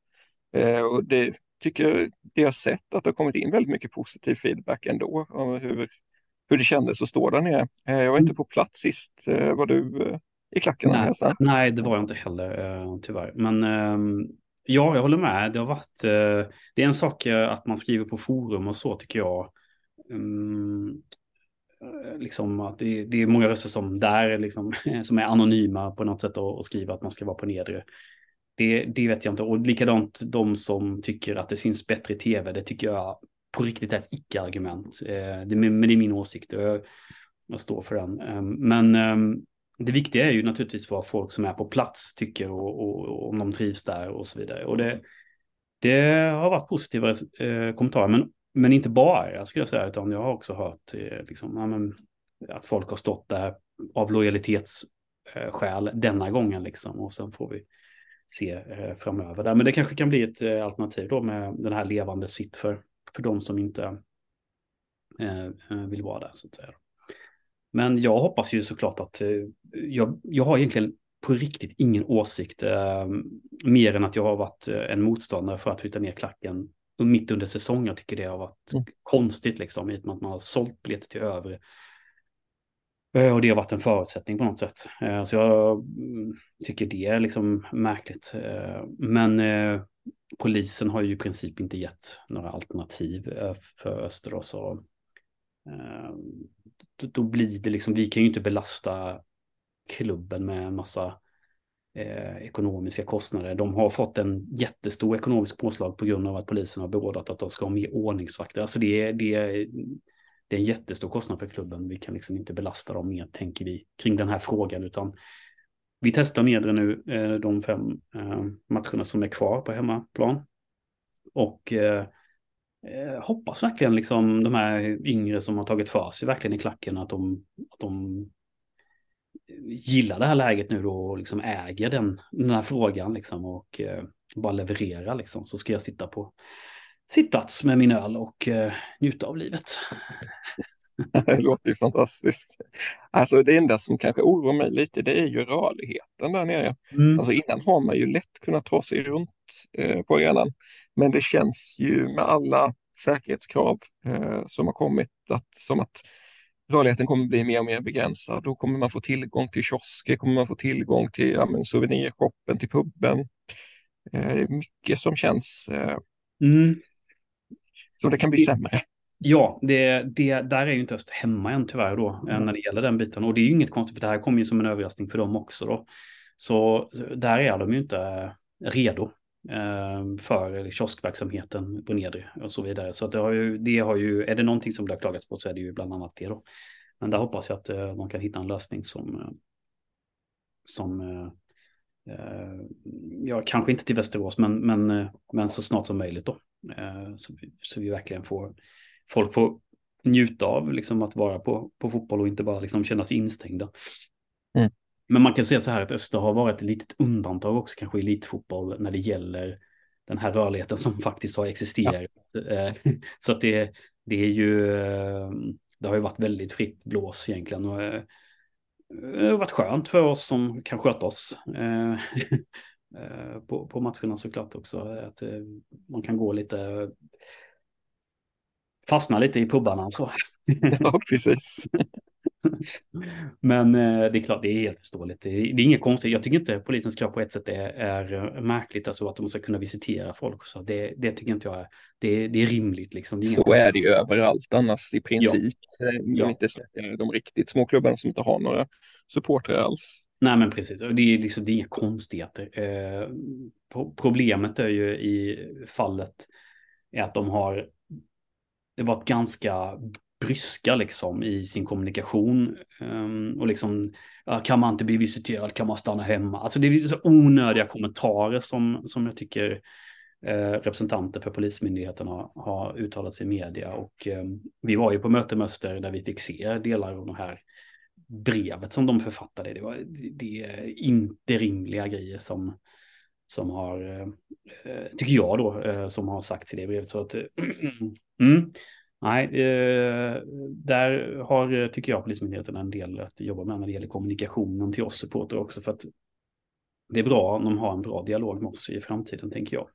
Eh, 0.52 0.82
och 0.82 1.04
det 1.04 1.36
tycker 1.62 2.10
det 2.22 2.42
jag 2.42 2.54
sett 2.54 2.94
att 2.94 3.04
det 3.04 3.08
har 3.08 3.14
kommit 3.14 3.36
in 3.36 3.50
väldigt 3.50 3.70
mycket 3.70 3.90
positiv 3.90 4.34
feedback 4.34 4.86
ändå 4.86 5.26
om 5.28 5.60
hur, 5.60 5.88
hur 6.48 6.58
det 6.58 6.64
kändes 6.64 7.02
att 7.02 7.08
stå 7.08 7.30
där 7.30 7.40
nere. 7.40 7.68
Eh, 7.88 8.02
jag 8.02 8.12
var 8.12 8.18
inte 8.18 8.34
på 8.34 8.44
plats 8.44 8.80
sist. 8.80 9.12
Eh, 9.26 9.54
var 9.54 9.66
du 9.66 10.02
eh, 10.02 10.18
i 10.56 10.60
klacken? 10.60 10.90
Nej, 10.90 11.12
nej, 11.38 11.70
det 11.70 11.82
var 11.82 11.94
jag 11.96 12.02
inte 12.02 12.14
heller 12.14 12.80
eh, 12.82 12.96
tyvärr. 13.02 13.32
Men 13.34 13.64
ehm, 13.64 14.28
ja, 14.64 14.94
jag 14.94 15.02
håller 15.02 15.16
med. 15.16 15.52
Det 15.52 15.58
har 15.58 15.66
varit. 15.66 16.04
Eh, 16.04 16.52
det 16.74 16.82
är 16.82 16.86
en 16.86 16.94
sak 16.94 17.26
eh, 17.26 17.50
att 17.50 17.66
man 17.66 17.78
skriver 17.78 18.04
på 18.04 18.18
forum 18.18 18.68
och 18.68 18.76
så 18.76 18.96
tycker 18.96 19.18
jag. 19.18 19.52
Mm, 20.10 21.02
eh, 21.80 22.18
liksom 22.18 22.60
att 22.60 22.78
det, 22.78 23.04
det, 23.04 23.22
är 23.22 23.26
många 23.26 23.48
röster 23.48 23.68
som 23.68 24.00
där 24.00 24.38
liksom, 24.38 24.72
som 25.04 25.18
är 25.18 25.22
anonyma 25.22 25.90
på 25.90 26.04
något 26.04 26.20
sätt 26.20 26.36
och, 26.36 26.58
och 26.58 26.66
skriver 26.66 26.94
att 26.94 27.02
man 27.02 27.10
ska 27.10 27.24
vara 27.24 27.36
på 27.36 27.46
nedre. 27.46 27.84
Det, 28.54 28.84
det 28.84 29.08
vet 29.08 29.24
jag 29.24 29.32
inte. 29.32 29.42
Och 29.42 29.60
likadant 29.60 30.20
de 30.24 30.56
som 30.56 31.02
tycker 31.02 31.36
att 31.36 31.48
det 31.48 31.56
syns 31.56 31.86
bättre 31.86 32.14
i 32.14 32.18
tv, 32.18 32.52
det 32.52 32.62
tycker 32.62 32.86
jag 32.86 33.18
på 33.52 33.62
riktigt 33.62 33.92
är 33.92 33.98
ett 33.98 34.08
icke-argument. 34.10 35.00
Eh, 35.06 35.46
det, 35.46 35.56
men 35.56 35.80
det 35.80 35.94
är 35.94 35.96
min 35.96 36.12
åsikt 36.12 36.52
och 36.52 36.62
jag, 36.62 36.80
jag 37.46 37.60
står 37.60 37.82
för 37.82 37.94
den. 37.94 38.20
Eh, 38.20 38.42
men 38.42 38.94
ehm, 38.94 39.42
det 39.78 39.92
viktiga 39.92 40.26
är 40.26 40.30
ju 40.30 40.42
naturligtvis 40.42 40.90
vad 40.90 41.06
folk 41.06 41.32
som 41.32 41.44
är 41.44 41.52
på 41.52 41.64
plats 41.64 42.14
tycker 42.14 42.50
och, 42.50 42.80
och, 42.80 43.04
och 43.04 43.28
om 43.28 43.38
de 43.38 43.52
trivs 43.52 43.84
där 43.84 44.10
och 44.10 44.26
så 44.26 44.38
vidare. 44.38 44.64
Och 44.64 44.76
det, 44.76 45.00
det 45.78 46.00
har 46.30 46.50
varit 46.50 46.68
positiva 46.68 47.10
eh, 47.38 47.74
kommentarer, 47.74 48.08
men, 48.08 48.32
men 48.54 48.72
inte 48.72 48.88
bara 48.88 49.46
skulle 49.46 49.60
jag 49.60 49.68
säga, 49.68 49.86
utan 49.86 50.10
jag 50.10 50.22
har 50.22 50.32
också 50.32 50.54
hört 50.54 50.94
eh, 50.94 51.24
liksom, 51.28 51.56
ja, 51.56 51.66
men, 51.66 51.94
att 52.48 52.66
folk 52.66 52.90
har 52.90 52.96
stått 52.96 53.28
där 53.28 53.54
av 53.94 54.12
lojalitetsskäl 54.12 55.90
denna 55.94 56.30
gången 56.30 56.62
liksom 56.62 57.00
och 57.00 57.12
sen 57.12 57.32
får 57.32 57.50
vi 57.50 57.64
se 58.26 58.50
eh, 58.50 58.96
framöver 58.96 59.44
där. 59.44 59.54
Men 59.54 59.66
det 59.66 59.72
kanske 59.72 59.94
kan 59.94 60.08
bli 60.08 60.22
ett 60.22 60.42
eh, 60.42 60.64
alternativ 60.64 61.08
då 61.08 61.22
med 61.22 61.54
den 61.58 61.72
här 61.72 61.84
levande 61.84 62.28
sitt 62.28 62.56
för, 62.56 62.82
för 63.14 63.22
de 63.22 63.40
som 63.40 63.58
inte 63.58 64.02
eh, 65.20 65.76
vill 65.88 66.02
vara 66.02 66.20
där 66.20 66.30
så 66.32 66.48
att 66.48 66.54
säga. 66.54 66.72
Men 67.72 68.02
jag 68.02 68.20
hoppas 68.20 68.52
ju 68.52 68.62
såklart 68.62 69.00
att 69.00 69.22
jag, 69.72 70.20
jag 70.22 70.44
har 70.44 70.58
egentligen 70.58 70.92
på 71.26 71.32
riktigt 71.32 71.74
ingen 71.78 72.04
åsikt 72.04 72.62
eh, 72.62 73.06
mer 73.64 73.96
än 73.96 74.04
att 74.04 74.16
jag 74.16 74.22
har 74.22 74.36
varit 74.36 74.68
en 74.68 75.02
motståndare 75.02 75.58
för 75.58 75.70
att 75.70 75.80
flytta 75.80 75.98
ner 75.98 76.12
klacken 76.12 76.68
mitt 76.98 77.30
under 77.30 77.46
säsong. 77.46 77.86
Jag 77.86 77.96
tycker 77.96 78.16
det 78.16 78.24
har 78.24 78.38
varit 78.38 78.72
mm. 78.72 78.84
konstigt 79.02 79.58
liksom 79.58 79.90
i 79.90 79.98
och 79.98 80.04
med 80.04 80.14
att 80.14 80.20
man 80.22 80.32
har 80.32 80.38
sålt 80.38 80.82
biljetter 80.82 81.08
till 81.08 81.20
övre 81.20 81.58
Eh, 83.14 83.34
och 83.34 83.40
det 83.40 83.48
har 83.48 83.56
varit 83.56 83.72
en 83.72 83.80
förutsättning 83.80 84.38
på 84.38 84.44
något 84.44 84.58
sätt. 84.58 84.86
Eh, 85.00 85.24
så 85.24 85.36
jag 85.36 85.78
mm, 85.78 86.34
tycker 86.64 86.86
det 86.86 87.06
är 87.06 87.20
liksom 87.20 87.66
märkligt. 87.72 88.32
Eh, 88.34 88.84
men 88.98 89.40
polisen 90.38 90.90
har 90.90 91.02
ju 91.02 91.12
i 91.12 91.16
princip 91.16 91.60
inte 91.60 91.78
gett 91.78 92.18
några 92.28 92.50
alternativ 92.50 93.34
för 93.76 94.00
Österås. 94.00 94.48
Så 94.48 94.82
då 96.96 97.22
blir 97.22 97.58
det 97.58 97.70
liksom, 97.70 97.94
vi 97.94 98.06
kan 98.06 98.22
ju 98.22 98.28
inte 98.28 98.40
belasta 98.40 99.20
klubben 99.88 100.46
med 100.46 100.66
en 100.66 100.74
massa 100.74 101.20
eh, 101.94 102.36
ekonomiska 102.36 103.04
kostnader. 103.04 103.54
De 103.54 103.74
har 103.74 103.90
fått 103.90 104.18
en 104.18 104.46
jättestor 104.56 105.16
ekonomisk 105.16 105.58
påslag 105.58 105.98
på 105.98 106.04
grund 106.04 106.28
av 106.28 106.36
att 106.36 106.46
polisen 106.46 106.80
har 106.80 106.88
beordrat 106.88 107.30
att 107.30 107.38
de 107.38 107.50
ska 107.50 107.64
ha 107.64 107.70
mer 107.70 107.94
ordningsvakter. 107.94 108.60
Alltså 108.60 108.78
det, 108.78 109.12
det, 109.12 109.36
det 110.48 110.56
är 110.56 110.60
en 110.60 110.64
jättestor 110.64 111.08
kostnad 111.08 111.38
för 111.38 111.46
klubben. 111.46 111.88
Vi 111.88 111.98
kan 111.98 112.14
liksom 112.14 112.36
inte 112.36 112.54
belasta 112.54 112.92
dem 112.92 113.08
mer, 113.08 113.26
tänker 113.32 113.64
vi, 113.64 113.86
kring 114.02 114.16
den 114.16 114.28
här 114.28 114.38
frågan, 114.38 114.84
utan 114.84 115.14
vi 116.00 116.12
testar 116.12 116.42
nedre 116.42 116.72
nu 116.72 117.02
eh, 117.08 117.34
de 117.34 117.62
fem 117.62 118.00
eh, 118.14 118.44
matcherna 118.68 119.04
som 119.04 119.22
är 119.22 119.28
kvar 119.28 119.60
på 119.60 119.72
hemmaplan. 119.72 120.46
Och 121.34 121.72
eh, 121.72 122.06
eh, 122.86 123.12
eh, 123.12 123.22
hoppas 123.22 123.62
verkligen 123.62 123.94
liksom 123.94 124.44
de 124.44 124.54
här 124.54 125.06
yngre 125.06 125.40
som 125.40 125.56
har 125.56 125.64
tagit 125.64 125.88
för 125.88 126.10
sig 126.10 126.26
verkligen 126.26 126.56
i 126.56 126.58
klacken 126.58 126.98
att 126.98 127.08
de, 127.08 127.44
att 127.70 127.80
de 127.80 128.26
gillar 129.66 130.18
det 130.18 130.26
här 130.26 130.34
läget 130.34 130.70
nu 130.70 130.82
då 130.82 131.06
och 131.10 131.18
liksom 131.18 131.40
äger 131.40 131.90
den, 131.90 132.20
den 132.32 132.50
här 132.50 132.62
frågan 132.62 133.14
liksom 133.14 133.44
och 133.44 133.80
eh, 133.80 134.04
bara 134.36 134.52
leverera 134.52 135.14
liksom 135.14 135.44
så 135.44 135.58
ska 135.58 135.72
jag 135.72 135.82
sitta 135.82 136.06
på 136.06 136.32
sittplats 137.12 137.64
med 137.64 137.78
min 137.78 137.92
öl 137.92 138.16
och 138.16 138.48
eh, 138.48 138.72
njuta 139.00 139.26
av 139.26 139.36
livet. 139.36 139.64
det 141.26 141.40
låter 141.40 141.68
ju 141.68 141.74
fantastiskt. 141.74 142.56
Alltså 143.10 143.42
det 143.42 143.56
enda 143.56 143.78
som 143.78 143.98
kanske 143.98 144.22
oroar 144.22 144.52
mig 144.52 144.70
lite 144.70 145.02
det 145.02 145.20
är 145.20 145.26
ju 145.26 145.44
rörligheten 145.44 146.32
där 146.32 146.44
nere. 146.44 146.76
Mm. 146.92 147.18
Alltså 147.18 147.32
innan 147.32 147.60
har 147.60 147.80
man 147.80 147.96
ju 147.96 148.06
lätt 148.06 148.40
kunnat 148.40 148.64
ta 148.64 148.82
sig 148.82 149.02
runt 149.02 149.30
eh, 149.78 150.02
på 150.02 150.14
arenan. 150.16 150.52
Men 150.96 151.10
det 151.10 151.22
känns 151.22 151.76
ju 151.78 152.08
med 152.08 152.24
alla 152.24 152.74
säkerhetskrav 153.04 153.78
eh, 154.06 154.42
som 154.46 154.66
har 154.66 154.72
kommit 154.72 155.10
att, 155.30 155.46
som 155.56 155.80
att 155.80 156.00
rörligheten 156.72 157.06
kommer 157.06 157.26
bli 157.26 157.44
mer 157.44 157.58
och 157.58 157.64
mer 157.64 157.80
begränsad. 157.80 158.42
Då 158.42 158.54
kommer 158.54 158.78
man 158.78 158.90
få 158.90 159.00
tillgång 159.00 159.48
till 159.48 159.62
kiosker, 159.62 160.16
kommer 160.16 160.34
man 160.34 160.46
få 160.46 160.56
tillgång 160.56 161.08
till 161.12 161.30
ja, 161.30 161.48
souvenirshoppen, 161.64 162.58
till 162.58 162.68
puben. 162.68 163.28
Eh, 164.12 164.48
mycket 164.48 164.98
som 164.98 165.16
känns 165.16 165.68
eh, 165.72 165.96
mm. 166.44 166.74
Så 168.02 168.08
det 168.08 168.18
kan 168.18 168.30
bli 168.30 168.44
sämre. 168.44 168.82
Ja, 169.18 169.58
det, 169.62 170.02
det, 170.16 170.40
där 170.40 170.66
är 170.66 170.72
ju 170.72 170.80
inte 170.80 170.94
Öst 170.94 171.10
hemma 171.10 171.52
än 171.52 171.66
tyvärr 171.66 171.96
då, 171.96 172.20
mm. 172.28 172.44
när 172.44 172.52
det 172.52 172.60
gäller 172.60 172.82
den 172.82 172.98
biten. 172.98 173.24
Och 173.24 173.34
det 173.34 173.40
är 173.40 173.42
ju 173.42 173.50
inget 173.50 173.70
konstigt, 173.70 173.98
för 173.98 174.06
det 174.06 174.12
här 174.12 174.18
kommer 174.18 174.38
ju 174.38 174.44
som 174.44 174.60
en 174.60 174.66
överraskning 174.66 175.08
för 175.08 175.18
dem 175.18 175.36
också 175.36 175.66
då. 175.66 175.86
Så 176.36 176.90
där 177.16 177.38
är 177.38 177.58
de 177.58 177.72
ju 177.72 177.78
inte 177.78 178.32
redo 178.64 179.10
Ehm, 179.48 180.18
för 180.18 180.70
kioskverksamheten 180.70 181.84
på 181.84 181.94
nedre 181.94 182.30
och 182.40 182.50
så 182.50 182.62
vidare. 182.62 182.92
Så 182.92 183.04
att 183.04 183.12
det 183.12 183.18
har 183.18 183.32
ju, 183.32 183.58
det 183.58 183.78
har 183.78 183.96
ju, 183.96 184.24
är 184.24 184.34
det 184.34 184.42
någonting 184.42 184.72
som 184.72 184.86
det 184.86 184.94
har 184.94 184.98
klagats 184.98 185.28
på 185.28 185.36
så 185.36 185.48
är 185.48 185.54
det 185.54 185.60
ju 185.60 185.72
bland 185.72 185.92
annat 185.92 186.12
det 186.16 186.26
då. 186.26 186.42
Men 186.98 187.10
där 187.10 187.18
hoppas 187.18 187.48
jag 187.48 187.58
att 187.58 187.68
eh, 187.68 187.94
man 187.94 188.08
kan 188.08 188.20
hitta 188.20 188.40
en 188.40 188.46
lösning 188.46 188.84
som, 188.84 189.20
eh, 189.20 189.28
som 190.64 191.00
eh, 191.00 192.60
ja, 193.24 193.42
kanske 193.46 193.72
inte 193.72 193.84
till 193.84 193.96
Västerås, 193.96 194.38
men, 194.38 194.66
men, 194.66 195.08
men 195.32 195.48
så 195.48 195.62
snart 195.62 195.86
som 195.86 195.98
möjligt 195.98 196.26
då. 196.26 196.38
Så, 197.16 197.34
vi, 197.40 197.52
så 197.60 197.80
vi 197.80 197.90
verkligen 197.90 198.24
får, 198.24 198.54
folk 199.10 199.34
får 199.34 199.60
njuta 200.04 200.46
av 200.46 200.72
liksom 200.72 201.02
att 201.02 201.16
vara 201.16 201.38
på, 201.38 201.70
på 201.78 201.90
fotboll 201.90 202.20
och 202.20 202.28
inte 202.28 202.42
bara 202.42 202.60
liksom 202.60 202.84
känna 202.84 203.04
sig 203.04 203.16
instängda. 203.16 203.68
Men 205.12 205.22
man 205.22 205.34
kan 205.34 205.44
säga 205.44 205.60
så 205.60 205.70
här 205.70 205.82
att 205.82 205.90
Öster 205.90 206.18
har 206.18 206.32
varit 206.32 206.56
ett 206.56 206.62
litet 206.62 206.94
undantag 206.98 207.56
också 207.56 207.74
kanske 207.78 207.98
i 207.98 208.00
elitfotboll 208.00 208.76
när 208.80 208.90
det 208.90 208.98
gäller 208.98 209.58
den 210.04 210.18
här 210.18 210.32
rörligheten 210.32 210.78
som 210.78 210.98
faktiskt 210.98 211.36
har 211.36 211.46
existerat. 211.46 212.02
Ja. 212.32 212.72
Så 213.18 213.32
att 213.32 213.40
det, 213.40 213.72
det 214.04 214.14
är 214.14 214.28
ju, 214.28 214.66
det 215.78 215.88
har 215.88 215.94
ju 215.94 216.00
varit 216.00 216.20
väldigt 216.20 216.52
fritt 216.52 216.84
blås 216.84 217.28
egentligen. 217.28 217.64
Och 217.64 217.78
det 218.88 219.26
har 219.26 219.38
varit 219.38 219.50
skönt 219.50 219.88
för 219.88 220.02
oss 220.02 220.26
som 220.26 220.62
kan 220.62 220.78
sköta 220.78 221.06
oss 221.06 221.36
eh, 221.56 221.92
eh, 223.02 223.40
på, 223.48 223.66
på 223.66 223.80
matcherna 223.80 224.16
såklart 224.16 224.54
också. 224.54 224.78
Att 224.78 225.22
eh, 225.22 225.40
man 225.88 226.02
kan 226.02 226.16
gå 226.16 226.32
lite, 226.32 226.90
fastna 228.88 229.18
lite 229.18 229.40
i 229.40 229.48
pubbarna 229.48 229.86
och 229.86 229.94
så. 229.94 230.10
Ja, 230.80 231.00
precis. 231.10 231.66
Men 233.40 233.72
det 233.72 234.18
är 234.18 234.22
klart, 234.22 234.42
det 234.42 234.48
är 234.48 234.60
helt 234.60 234.78
förståeligt. 234.78 235.20
Det 235.20 235.28
är, 235.28 235.54
det 235.54 235.62
är 235.62 235.64
inget 235.64 235.80
konstigt. 235.80 236.12
Jag 236.12 236.22
tycker 236.22 236.38
inte 236.38 236.58
polisens 236.58 236.94
krav 236.94 237.08
på 237.08 237.20
ett 237.20 237.32
sätt 237.32 237.48
är, 237.48 237.68
är 237.68 238.40
märkligt, 238.40 238.88
alltså 238.88 239.08
att 239.08 239.16
de 239.16 239.28
ska 239.28 239.38
kunna 239.38 239.58
visitera 239.58 240.14
folk. 240.14 240.44
Så 240.44 240.62
det, 240.62 240.94
det 240.96 241.12
tycker 241.12 241.32
inte 241.32 241.48
jag 241.48 241.60
är, 241.60 241.66
det, 241.98 242.28
det 242.28 242.42
är 242.42 242.46
rimligt. 242.46 242.94
Liksom. 242.94 243.18
Är 243.18 243.22
så 243.22 243.54
är 243.54 243.72
det 243.72 243.78
ju 243.78 243.88
överallt 243.88 244.54
annars 244.54 244.94
i 244.94 245.00
princip. 245.00 245.54
Ja. 245.78 245.92
Ja. 246.04 246.28
Inte 246.28 246.46
de 246.98 247.12
riktigt 247.12 247.50
små 247.50 247.66
klubbarna 247.66 247.96
som 247.96 248.08
inte 248.08 248.20
har 248.20 248.38
några 248.38 248.66
supportrar 249.12 249.56
alls. 249.56 250.06
Nej, 250.20 250.36
men 250.36 250.50
precis. 250.50 250.78
Det 250.78 250.86
är, 250.86 251.18
liksom, 251.18 251.44
det 251.44 251.52
är 251.52 251.54
inga 251.54 251.68
konstigheter. 251.68 252.48
Eh, 252.52 253.08
problemet 253.96 254.58
är 254.58 254.68
ju 254.68 254.90
i 254.90 255.38
fallet 255.68 256.14
är 256.92 257.02
att 257.02 257.14
de 257.14 257.28
har 257.28 257.66
det 258.76 258.82
varit 258.82 259.08
ganska 259.08 259.78
bryska 260.26 260.74
liksom 260.74 261.22
i 261.22 261.46
sin 261.46 261.64
kommunikation. 261.64 262.56
Um, 262.80 263.40
och 263.40 263.46
liksom, 263.46 263.92
kan 264.44 264.60
man 264.60 264.74
inte 264.74 264.84
bli 264.84 264.96
visiterad, 264.96 265.54
kan 265.54 265.66
man 265.66 265.76
stanna 265.76 266.02
hemma? 266.02 266.40
Alltså 266.40 266.58
det 266.58 266.68
är 266.68 266.88
så 266.88 266.96
onödiga 267.02 267.66
kommentarer 267.66 268.40
som, 268.40 268.82
som 268.86 269.06
jag 269.06 269.16
tycker 269.16 269.60
eh, 270.26 270.50
representanter 270.50 271.20
för 271.20 271.30
Polismyndigheten 271.30 272.08
har, 272.08 272.32
har 272.34 272.78
uttalat 272.78 273.14
sig 273.14 273.26
i 273.26 273.30
media. 273.30 273.72
Och 273.72 274.08
eh, 274.08 274.24
vi 274.62 274.76
var 274.76 274.92
ju 274.92 274.98
på 274.98 275.08
möte 275.08 275.36
med 275.36 275.44
Öster 275.44 275.80
där 275.80 275.90
vi 275.90 276.02
fick 276.02 276.20
se 276.20 276.58
delar 276.58 276.92
av 276.92 277.06
de 277.06 277.16
här 277.16 277.40
brevet 278.12 278.72
som 278.72 278.86
de 278.86 279.00
författade. 279.00 279.52
Det, 279.52 279.60
var, 279.60 279.78
det 280.12 280.42
är 280.42 280.78
inte 280.78 281.38
rimliga 281.38 281.88
grejer 281.88 282.18
som, 282.18 282.58
som 283.26 283.50
har, 283.50 283.82
eh, 283.82 284.08
eh, 284.64 284.86
tycker 284.98 285.12
jag 285.14 285.38
då, 285.38 285.60
eh, 285.60 285.88
som 285.88 286.08
har 286.08 286.20
sagts 286.20 286.54
i 286.54 286.56
det 286.56 286.66
brevet. 286.66 286.90
Så 286.90 287.00
att, 287.00 287.14
mm, 288.20 288.52
nej, 289.02 289.24
eh, 289.24 290.22
där 290.48 291.18
har, 291.18 291.68
tycker 291.68 291.92
jag, 291.92 292.02
Polismyndigheten 292.02 292.56
en 292.56 292.70
del 292.70 293.00
att 293.00 293.20
jobba 293.20 293.44
med 293.44 293.60
när 293.60 293.66
det 293.66 293.72
gäller 293.72 293.86
kommunikationen 293.86 294.72
till 294.72 294.84
oss 294.84 294.94
supporter 294.94 295.38
också. 295.38 295.60
För 295.60 295.72
att 295.72 295.84
det 296.92 297.00
är 297.00 297.04
bra 297.04 297.36
om 297.36 297.44
de 297.44 297.58
har 297.58 297.72
en 297.72 297.82
bra 297.82 298.02
dialog 298.02 298.42
med 298.42 298.50
oss 298.50 298.70
i 298.70 298.80
framtiden, 298.80 299.30
tänker 299.30 299.56
jag. 299.56 299.68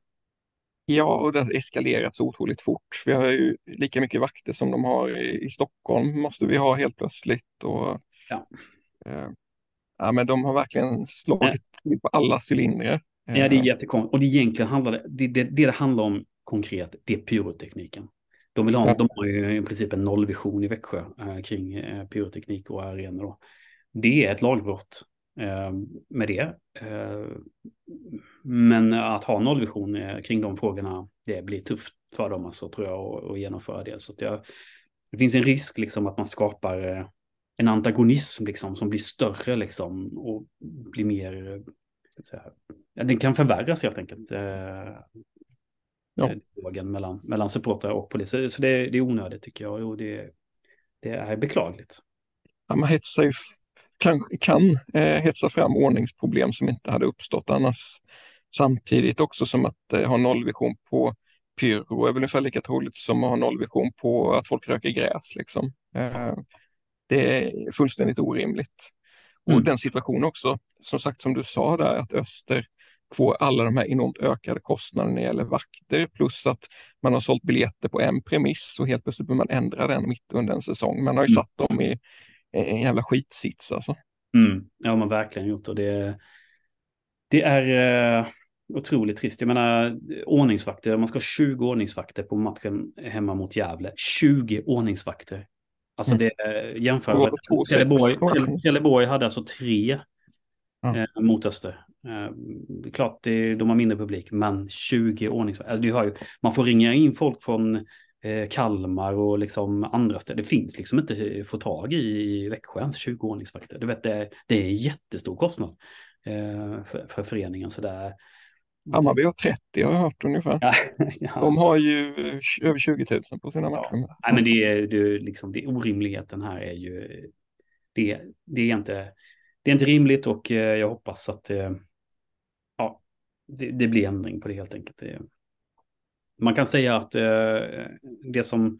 Ja, 0.86 1.16
och 1.16 1.34
det 1.34 1.40
har 1.40 1.52
eskalerat 1.52 2.16
så 2.16 2.28
otroligt 2.28 2.62
fort. 2.62 3.04
Vi 3.06 3.14
har 3.14 3.28
ju 3.28 3.58
lika 3.66 4.02
mycket 4.02 4.22
vakter 4.22 4.54
som 4.54 4.72
de 4.72 4.84
har 4.84 5.18
i, 5.18 5.46
i 5.46 5.50
Stockholm, 5.50 6.22
måste 6.22 6.46
vi 6.46 6.58
ha 6.58 6.76
helt 6.76 6.96
plötsligt. 6.96 7.64
Och, 7.64 8.02
ja. 8.30 8.48
Eh, 9.06 9.30
ja, 9.98 10.12
men 10.12 10.28
de 10.28 10.46
har 10.46 10.54
verkligen 10.54 11.08
slagit 11.08 11.62
till 11.84 12.00
på 12.00 12.08
alla 12.08 12.40
cylindrar. 12.52 13.02
Ja, 13.26 13.34
det 13.34 13.40
är 13.40 13.54
eh. 13.54 13.66
jättekonstigt. 13.66 14.14
Och 14.14 14.20
det 14.20 14.26
egentligen 14.26 14.72
handlar 14.72 14.92
det, 14.92 15.04
det, 15.08 15.28
det, 15.28 15.44
det 15.44 15.76
handlar 15.76 16.04
om 16.04 16.26
konkret, 16.44 16.96
det 17.04 17.14
är 17.14 17.18
pyrotekniken. 17.18 18.08
De, 18.58 18.66
vill 18.66 18.76
ha, 18.76 18.94
de 18.94 19.08
har 19.16 19.26
ju 19.26 19.58
i 19.58 19.62
princip 19.62 19.94
en 19.94 20.04
nollvision 20.04 20.64
i 20.64 20.68
Växjö 20.68 20.98
eh, 21.20 21.42
kring 21.44 21.74
eh, 21.74 22.08
pyroteknik 22.08 22.70
och 22.70 22.84
arenor. 22.84 23.36
Det 23.94 24.26
är 24.26 24.32
ett 24.32 24.42
lagbrott 24.42 25.04
eh, 25.40 25.72
med 26.10 26.28
det. 26.28 26.56
Eh, 26.80 27.26
men 28.44 28.94
att 28.94 29.24
ha 29.24 29.40
nollvision 29.40 29.96
eh, 29.96 30.20
kring 30.22 30.42
de 30.42 30.58
frågorna, 30.58 31.08
det 31.26 31.46
blir 31.46 31.62
tufft 31.62 31.94
för 32.16 32.30
dem 32.30 32.46
alltså, 32.46 32.70
tror 32.70 32.88
jag, 32.88 33.32
att, 33.32 33.40
genomföra 33.40 33.84
det. 33.84 34.02
Så 34.02 34.14
det, 34.14 34.42
det 35.12 35.18
finns 35.18 35.36
en 35.36 35.44
risk 35.44 35.78
liksom 35.78 36.08
att 36.08 36.18
man 36.18 36.28
skapar 36.28 36.88
eh, 36.88 37.08
en 37.58 37.68
antagonism 37.68 38.46
liksom, 38.46 38.76
som 38.76 38.90
blir 38.90 39.00
större 39.00 39.56
liksom, 39.56 40.18
och 40.18 40.46
blir 40.92 41.06
mer... 41.06 41.64
Säga, 42.30 42.44
den 42.96 43.18
kan 43.18 43.36
förvärras 43.36 43.84
helt 43.84 43.98
enkelt. 43.98 44.32
Ja. 46.18 46.32
Dialogen 46.56 46.92
mellan, 46.92 47.20
mellan 47.24 47.50
supportrar 47.50 47.92
och 47.92 48.10
poliser. 48.10 48.50
Så 48.50 48.62
det, 48.62 48.90
det 48.90 48.98
är 48.98 49.02
onödigt 49.02 49.42
tycker 49.42 49.64
jag 49.66 49.90
och 49.90 49.98
det, 49.98 50.30
det 51.00 51.10
är 51.10 51.38
beklagligt. 51.38 52.00
Ja, 52.68 52.76
man 52.76 52.90
hetsar 52.90 53.24
ju 53.24 53.32
kan, 53.98 54.24
kan 54.40 54.80
eh, 54.94 55.22
hetsa 55.22 55.50
fram 55.50 55.78
ordningsproblem 55.78 56.54
som 56.54 56.70
inte 56.70 56.92
hade 56.92 57.06
uppstått 57.06 57.50
annars. 57.50 57.78
Samtidigt 58.56 59.20
också 59.20 59.46
som 59.46 59.66
att 59.66 59.94
eh, 59.94 60.10
ha 60.10 60.18
nollvision 60.18 60.76
på 60.90 61.16
pyro 61.60 62.06
är 62.06 62.08
väl 62.08 62.18
ungefär 62.18 62.42
lika 62.42 62.62
troligt 62.62 62.98
som 62.98 63.24
att 63.24 63.30
ha 63.30 63.36
nollvision 63.36 63.92
på 64.02 64.34
att 64.34 64.48
folk 64.48 64.68
röker 64.68 64.90
gräs. 64.90 65.36
Liksom. 65.36 65.74
Eh, 65.96 66.34
det 67.08 67.44
är 67.44 67.72
fullständigt 67.72 68.20
orimligt. 68.20 68.92
Mm. 69.48 69.58
Och 69.58 69.64
den 69.64 69.78
situationen 69.78 70.24
också, 70.24 70.60
som 70.82 71.00
sagt 71.00 71.22
som 71.22 71.34
du 71.34 71.44
sa 71.44 71.78
där, 71.78 71.96
att 71.96 72.14
Öster 72.14 72.66
får 73.16 73.36
alla 73.40 73.64
de 73.64 73.78
här 73.78 73.86
enormt 73.86 74.18
ökade 74.18 74.60
kostnaderna 74.60 75.14
när 75.14 75.22
det 75.22 75.28
gäller 75.28 75.44
vakter 75.44 76.08
plus 76.08 76.48
att 76.48 76.68
man 77.04 77.14
har 77.14 77.20
sålt 77.20 77.44
biljetter 77.44 77.90
på 77.90 78.02
en 78.02 78.22
premiss 78.22 78.78
och 78.80 78.88
helt 78.88 79.04
plötsligt 79.04 79.28
behöver 79.28 79.46
man 79.46 79.58
ändra 79.64 79.88
den 79.88 80.10
mitt 80.10 80.34
under 80.34 80.54
en 80.54 80.62
säsong. 80.62 81.04
Man 81.04 81.18
har 81.18 81.24
ju 81.24 81.34
mm. 81.34 81.36
satt 81.36 81.70
dem 81.70 81.82
i 81.82 82.00
en 82.52 82.82
jävla 82.82 83.04
skitsits 83.04 83.72
alltså. 83.72 83.96
Mm. 84.36 84.66
Ja, 84.78 84.96
man 84.96 85.10
verkligen 85.10 85.48
gjort 85.48 85.68
och 85.68 85.76
det. 85.76 86.18
Det 87.30 87.42
är 87.42 88.20
uh, 88.20 88.28
otroligt 88.74 89.18
trist. 89.18 89.42
Jag 89.42 89.48
menar 89.48 90.00
ordningsvakter, 90.26 90.98
man 90.98 91.08
ska 91.08 91.16
ha 91.16 91.22
20 91.22 91.68
ordningsvakter 91.68 92.24
på 92.24 92.36
matchen 92.36 92.94
hemma 93.04 93.36
mot 93.36 93.56
Gävle. 93.56 93.92
20 93.96 94.64
ordningsvakter. 94.66 95.48
Alltså 95.98 96.16
mm. 96.16 96.20
det 96.20 96.44
är 96.44 96.76
jämförbart. 96.76 97.32
Trelleborg, 97.70 98.14
Trelleborg 98.62 99.06
hade 99.06 99.26
alltså 99.26 99.44
tre 99.44 99.92
eh, 100.84 101.22
mot 101.22 101.46
Öster. 101.46 101.86
Eh, 102.08 102.92
klart 102.94 103.20
det, 103.24 103.56
de 103.56 103.70
har 103.70 103.76
mindre 103.76 103.98
publik, 103.98 104.32
men 104.32 104.70
20 104.70 105.30
ordningsvakter. 105.30 105.94
Alltså, 105.94 106.26
man 106.42 106.54
får 106.54 106.64
ringa 106.64 106.94
in 106.94 107.16
folk 107.16 107.44
från 107.44 107.86
Eh, 108.24 108.50
Kalmar 108.50 109.14
och 109.14 109.40
liksom 109.40 109.84
andra 109.84 110.20
ställen. 110.20 110.44
Det 110.44 110.50
finns 110.50 110.78
liksom 110.78 111.00
inte 111.00 111.38
att 111.42 111.48
få 111.48 111.58
tag 111.58 111.94
i 111.94 111.98
i 111.98 112.50
Växjö 112.50 112.92
20 112.92 113.28
ordningsvakter. 113.28 113.80
Du 113.80 113.88
vet, 113.88 114.04
det, 114.04 114.30
det 114.48 114.56
är 114.56 114.70
jättestor 114.70 115.36
kostnad 115.36 115.70
eh, 116.26 116.84
för, 116.84 117.08
för 117.10 117.24
föreningen. 117.24 117.72
Så 117.72 117.82
där, 117.82 118.14
Hammarby 118.94 119.24
har 119.24 119.32
30 119.32 119.84
har 119.84 119.94
jag 119.94 120.00
hört 120.00 120.26
ungefär. 120.26 120.58
Ja, 120.62 120.74
ja. 121.20 121.40
De 121.42 121.58
har 121.58 121.78
ju 121.78 122.02
över 122.62 122.80
20 122.80 123.06
000 123.32 123.40
på 123.42 123.52
sina 123.52 123.70
matcher. 123.70 123.90
Ja. 123.92 124.18
Nej, 124.24 124.34
men 124.34 124.44
det 124.44 124.64
är, 124.64 124.88
det, 124.88 125.20
liksom, 125.20 125.52
det 125.52 125.68
orimligheten 125.68 126.42
här 126.42 126.60
är 126.60 126.74
ju, 126.74 127.08
det, 127.94 128.22
det, 128.46 128.72
är 128.72 128.76
inte, 128.76 129.12
det 129.64 129.72
är 129.72 129.74
inte 129.74 129.86
rimligt 129.86 130.28
och 130.28 130.52
eh, 130.52 130.76
jag 130.76 130.90
hoppas 130.90 131.30
att 131.30 131.52
det, 133.48 133.72
det 133.72 133.88
blir 133.88 134.08
ändring 134.08 134.42
på 134.42 134.48
det 134.48 134.54
helt 134.54 134.74
enkelt. 134.74 134.98
Det, 134.98 135.20
man 136.42 136.56
kan 136.56 136.66
säga 136.66 136.96
att 136.96 137.16
eh, 137.16 137.86
det 138.34 138.44
som 138.44 138.80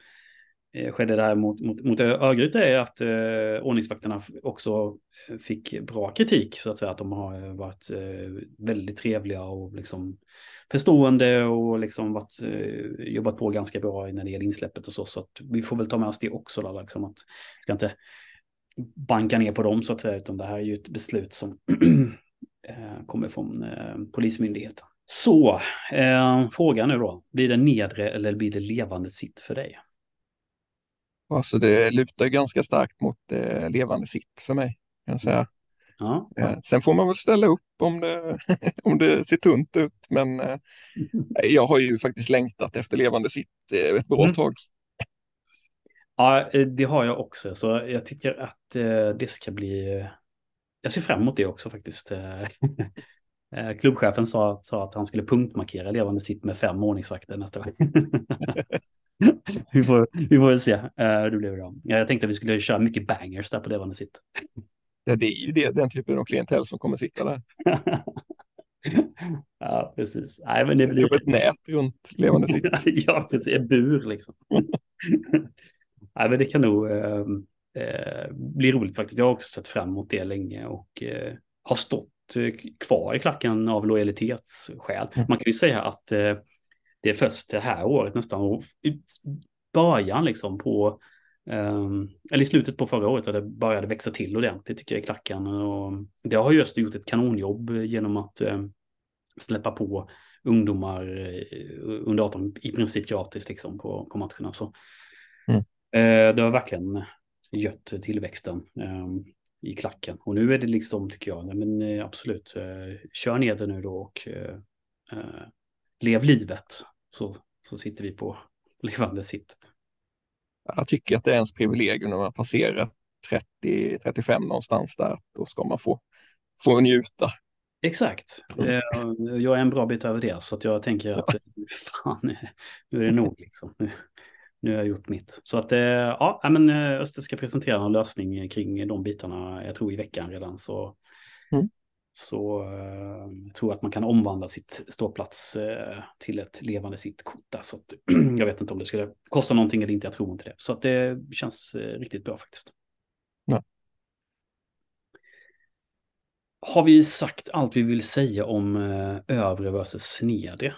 eh, 0.74 0.92
skedde 0.92 1.16
där 1.16 1.36
mot, 1.36 1.60
mot, 1.60 1.84
mot 1.84 2.00
Örgryte 2.00 2.60
är 2.60 2.78
att 2.78 3.02
eh, 3.02 3.66
ordningsvakterna 3.66 4.22
också 4.44 4.98
eh, 5.30 5.38
fick 5.38 5.82
bra 5.82 6.12
kritik 6.12 6.60
så 6.60 6.72
att 6.72 6.78
säga 6.78 6.92
att 6.92 6.98
de 6.98 7.12
har 7.12 7.44
eh, 7.44 7.54
varit 7.54 7.90
eh, 7.90 8.46
väldigt 8.58 8.98
trevliga 8.98 9.44
och 9.44 9.74
liksom 9.74 10.18
förstående 10.72 11.44
och 11.44 11.80
liksom 11.80 12.14
varit, 12.14 12.42
eh, 12.44 13.08
jobbat 13.08 13.38
på 13.38 13.50
ganska 13.50 13.80
bra 13.80 14.08
när 14.08 14.24
det 14.24 14.32
gäller 14.32 14.46
insläppet 14.46 14.88
och 14.88 14.94
så 14.94 15.06
så 15.06 15.20
att 15.20 15.42
vi 15.44 15.62
får 15.62 15.76
väl 15.76 15.90
ta 15.90 15.98
med 15.98 16.10
oss 16.10 16.20
det 16.20 16.30
också 16.30 16.62
då, 16.62 16.82
liksom 16.82 17.04
att 17.04 17.18
ska 17.62 17.74
inte 17.74 17.94
banka 18.96 19.38
ner 19.38 19.52
på 19.52 19.64
dem 19.64 19.84
så 19.84 19.94
att 19.94 20.02
säga 20.02 20.18
utan 20.18 20.38
det 20.38 20.46
här 20.46 20.58
är 20.58 20.64
ju 20.64 20.74
ett 20.74 20.90
beslut 20.90 21.34
som 21.34 21.58
kommer 23.06 23.30
från 23.30 23.64
eh, 23.64 23.96
polismyndigheten. 24.14 24.86
Så, 25.06 25.60
eh, 25.92 26.50
frågan 26.52 26.90
nu 26.90 26.98
då. 26.98 27.24
Blir 27.32 27.50
det 27.50 27.58
nedre 27.58 28.10
eller 28.10 28.36
blir 28.36 28.52
det 28.52 28.60
levande 28.60 29.12
sitt 29.12 29.40
för 29.40 29.56
dig? 29.56 29.80
Alltså 31.30 31.58
det 31.58 31.92
lutar 31.92 32.26
ganska 32.26 32.64
starkt 32.64 33.02
mot 33.02 33.32
eh, 33.32 33.70
levande 33.70 34.08
sitt 34.08 34.42
för 34.42 34.54
mig. 34.54 34.78
Kan 35.06 35.14
jag 35.14 35.22
säga. 35.22 35.48
Ja. 36.00 36.30
Eh, 36.38 36.60
sen 36.64 36.82
får 36.82 36.94
man 36.94 37.08
väl 37.08 37.16
ställa 37.16 37.48
upp 37.48 37.62
om 37.80 38.00
det, 38.00 38.38
om 38.84 38.98
det 38.98 39.28
ser 39.28 39.38
tunt 39.38 39.78
ut. 39.78 40.06
Men 40.10 40.40
eh, 40.40 40.58
jag 41.44 41.68
har 41.68 41.80
ju 41.80 41.98
faktiskt 41.98 42.30
längtat 42.30 42.76
efter 42.76 42.98
levande 42.98 43.30
sitt 43.30 43.48
eh, 43.74 43.96
ett 43.96 44.08
bra 44.08 44.24
mm. 44.24 44.34
tag. 44.34 44.54
Ja, 46.18 46.50
eh, 46.50 46.68
det 46.68 46.84
har 46.84 47.06
jag 47.06 47.20
också. 47.20 47.56
Så 47.56 47.68
jag 47.88 48.06
tycker 48.06 48.42
att 48.42 48.76
eh, 48.76 49.10
det 49.10 49.30
ska 49.30 49.52
bli... 49.52 50.06
Jag 50.82 50.92
ser 50.92 51.02
fram 51.02 51.22
emot 51.22 51.38
det 51.38 51.46
också 51.46 51.70
faktiskt. 51.70 52.12
Eh, 53.56 53.78
klubbchefen 53.78 54.26
sa, 54.26 54.60
sa 54.64 54.84
att 54.84 54.96
han 54.96 55.06
skulle 55.06 55.24
punktmarkera 55.24 55.92
levande 55.92 56.22
sitt 56.22 56.44
med 56.44 56.58
fem 56.58 56.84
ordningsvakter 56.84 57.38
nästa 57.38 57.60
gång. 57.60 57.74
vi, 59.74 59.84
får, 59.84 60.08
vi 60.30 60.38
får 60.38 60.50
väl 60.50 60.60
se 60.60 60.74
uh, 60.74 60.80
hur 60.98 61.32
det 61.32 61.38
blir. 61.38 61.74
Jag 61.84 62.08
tänkte 62.08 62.28
att 62.28 62.32
vi 62.32 62.36
skulle 62.36 62.60
köra 62.60 62.80
mycket 62.80 63.08
bangers 63.08 63.50
där 63.50 63.60
på 63.60 63.70
levande 63.70 63.96
sitt. 63.96 64.22
Ja, 65.04 65.16
det 65.16 65.26
är 65.26 65.46
ju 65.46 65.52
det, 65.52 65.76
den 65.76 65.90
typen 65.90 66.18
av 66.18 66.26
klientell 66.26 66.66
som 66.66 66.80
kommer 66.80 66.98
sitta 66.98 67.24
där. 67.24 67.42
ja, 69.60 69.94
precis. 69.96 70.42
Nej, 70.46 70.66
men 70.66 70.78
det 70.78 70.88
blir... 70.88 71.16
ett 71.16 71.28
nät 71.28 71.70
runt 71.70 72.10
levande 72.18 72.48
sitt. 72.48 72.66
ja, 72.86 73.28
precis. 73.32 73.54
En 73.54 73.68
bur 73.68 74.04
liksom. 74.04 74.36
Nej, 76.16 76.30
men 76.30 76.40
det 76.40 76.46
kan 76.46 76.62
nog 76.62 76.92
eh, 76.92 77.26
eh, 77.78 78.32
bli 78.32 78.72
roligt 78.72 78.96
faktiskt. 78.96 79.20
Jag 79.20 79.26
har 79.26 79.34
också 79.34 79.48
sett 79.48 79.68
fram 79.68 79.90
emot 79.90 80.10
det 80.10 80.24
länge 80.24 80.66
och 80.66 81.04
eh, 81.04 81.34
har 81.64 81.76
stått 81.76 82.10
Eh, 82.36 82.54
kvar 82.78 83.16
i 83.16 83.20
klacken 83.20 83.68
av 83.68 83.88
lojalitetsskäl. 83.88 85.08
Mm. 85.14 85.26
Man 85.30 85.38
kan 85.38 85.46
ju 85.46 85.54
säga 85.54 85.82
att 85.82 86.12
eh, 86.12 86.38
det 87.02 87.10
är 87.10 87.14
först 87.14 87.52
det 87.52 87.60
här 87.60 87.86
året 87.86 88.16
nästan, 88.16 88.42
och 88.42 88.64
början 89.74 90.26
liksom 90.26 90.58
på, 90.58 91.00
um, 91.52 92.10
eller 92.32 92.42
i 92.42 92.46
slutet 92.46 92.78
på 92.78 92.88
förra 92.88 93.08
året, 93.08 93.26
så 93.26 93.32
det 93.32 93.42
började 93.42 93.88
växa 93.88 94.12
till 94.12 94.38
ordentligt 94.38 94.78
tycker 94.78 94.96
jag 94.96 95.04
i 95.04 95.06
klacken. 95.06 95.48
Och 95.48 95.94
det 96.24 96.36
har 96.36 96.52
just 96.52 96.78
gjort 96.78 96.96
ett 96.96 97.06
kanonjobb 97.06 97.72
genom 97.72 98.18
att 98.18 98.42
um, 98.42 98.74
släppa 99.38 99.72
på 99.72 100.10
ungdomar 100.44 101.02
under 101.84 102.24
18 102.24 102.54
i 102.62 102.72
princip 102.72 103.08
gratis 103.08 103.50
liksom 103.50 103.78
på, 103.78 104.06
på 104.06 104.18
matcherna. 104.18 104.54
Så, 104.54 104.74
mm. 105.48 105.60
uh, 105.60 106.36
det 106.36 106.42
har 106.42 106.52
verkligen 106.52 107.04
gött 107.52 107.94
tillväxten. 108.02 108.66
Um, 108.74 109.26
i 109.62 109.74
klacken. 109.74 110.18
Och 110.20 110.36
nu 110.36 110.54
är 110.54 110.58
det 110.58 110.68
liksom, 110.68 111.10
tycker 111.10 111.32
jag, 111.32 111.46
nej, 111.46 111.56
men 111.56 111.82
eh, 111.82 112.06
absolut, 112.06 112.54
eh, 112.56 113.10
kör 113.14 113.38
ner 113.38 113.56
det 113.56 113.68
nu 113.68 113.82
då 113.82 113.98
och 113.98 114.28
eh, 114.28 114.58
lev 116.00 116.24
livet. 116.24 116.84
Så, 117.10 117.36
så 117.70 117.78
sitter 117.78 118.04
vi 118.04 118.12
på 118.12 118.38
levande 118.84 119.24
sitt. 119.24 119.58
Jag 120.76 120.88
tycker 120.88 121.16
att 121.16 121.24
det 121.24 121.32
är 121.32 121.36
ens 121.36 121.54
privilegium 121.54 122.10
när 122.10 122.18
man 122.18 122.34
passerar 122.34 122.90
30-35 123.64 124.40
någonstans 124.40 124.96
där. 124.96 125.20
Då 125.36 125.46
ska 125.46 125.64
man 125.64 125.80
få, 125.80 126.00
få 126.64 126.80
njuta. 126.80 127.32
Exakt. 127.82 128.40
Jag 129.40 129.58
är 129.58 129.62
en 129.62 129.70
bra 129.70 129.86
bit 129.86 130.06
över 130.06 130.22
det, 130.22 130.44
så 130.44 130.56
att 130.56 130.64
jag 130.64 130.84
tänker 130.84 131.14
att 131.14 131.36
fan, 132.04 132.36
nu 132.90 133.02
är 133.02 133.06
det 133.06 133.12
nog. 133.12 133.36
Liksom 133.40 133.74
nu 134.68 134.74
har 134.74 134.78
jag 134.78 134.88
gjort 134.88 135.10
mitt. 135.10 135.40
Så 135.44 135.58
att 135.58 135.72
eh, 135.72 135.80
ja, 135.80 136.40
men 136.44 136.70
eh, 136.70 137.02
Öster 137.02 137.22
ska 137.22 137.38
presentera 137.38 137.86
en 137.86 137.92
lösning 137.92 138.50
kring 138.50 138.88
de 138.88 139.04
bitarna, 139.04 139.66
jag 139.66 139.76
tror 139.76 139.94
i 139.94 139.96
veckan 139.96 140.30
redan. 140.30 140.60
Så, 140.60 140.96
mm. 141.52 141.70
så 142.14 142.64
jag 142.64 143.48
eh, 143.48 143.52
tror 143.54 143.74
att 143.74 143.82
man 143.82 143.92
kan 143.92 144.04
omvandla 144.04 144.48
sitt 144.48 144.82
ståplats 144.88 145.58
till 146.18 146.40
ett 146.40 146.62
levande 146.62 146.98
sittkort. 146.98 147.56
Så 147.62 147.76
att, 147.76 147.94
jag 148.38 148.46
vet 148.46 148.62
inte 148.62 148.74
om 148.74 148.80
det 148.80 148.86
skulle 148.86 149.10
kosta 149.30 149.54
någonting 149.54 149.84
eller 149.84 149.94
inte, 149.94 150.08
jag 150.08 150.14
tror 150.14 150.32
inte 150.32 150.46
det. 150.46 150.56
Så 150.58 150.74
att 150.74 150.82
det 150.82 151.20
känns 151.32 151.76
riktigt 151.76 152.24
bra 152.24 152.38
faktiskt. 152.38 152.72
Ja. 153.46 153.64
Har 156.60 156.84
vi 156.84 157.04
sagt 157.04 157.50
allt 157.54 157.76
vi 157.76 157.82
vill 157.82 158.04
säga 158.04 158.46
om 158.46 158.76
övre 159.28 159.72
versus 159.72 160.20
nedre? 160.22 160.76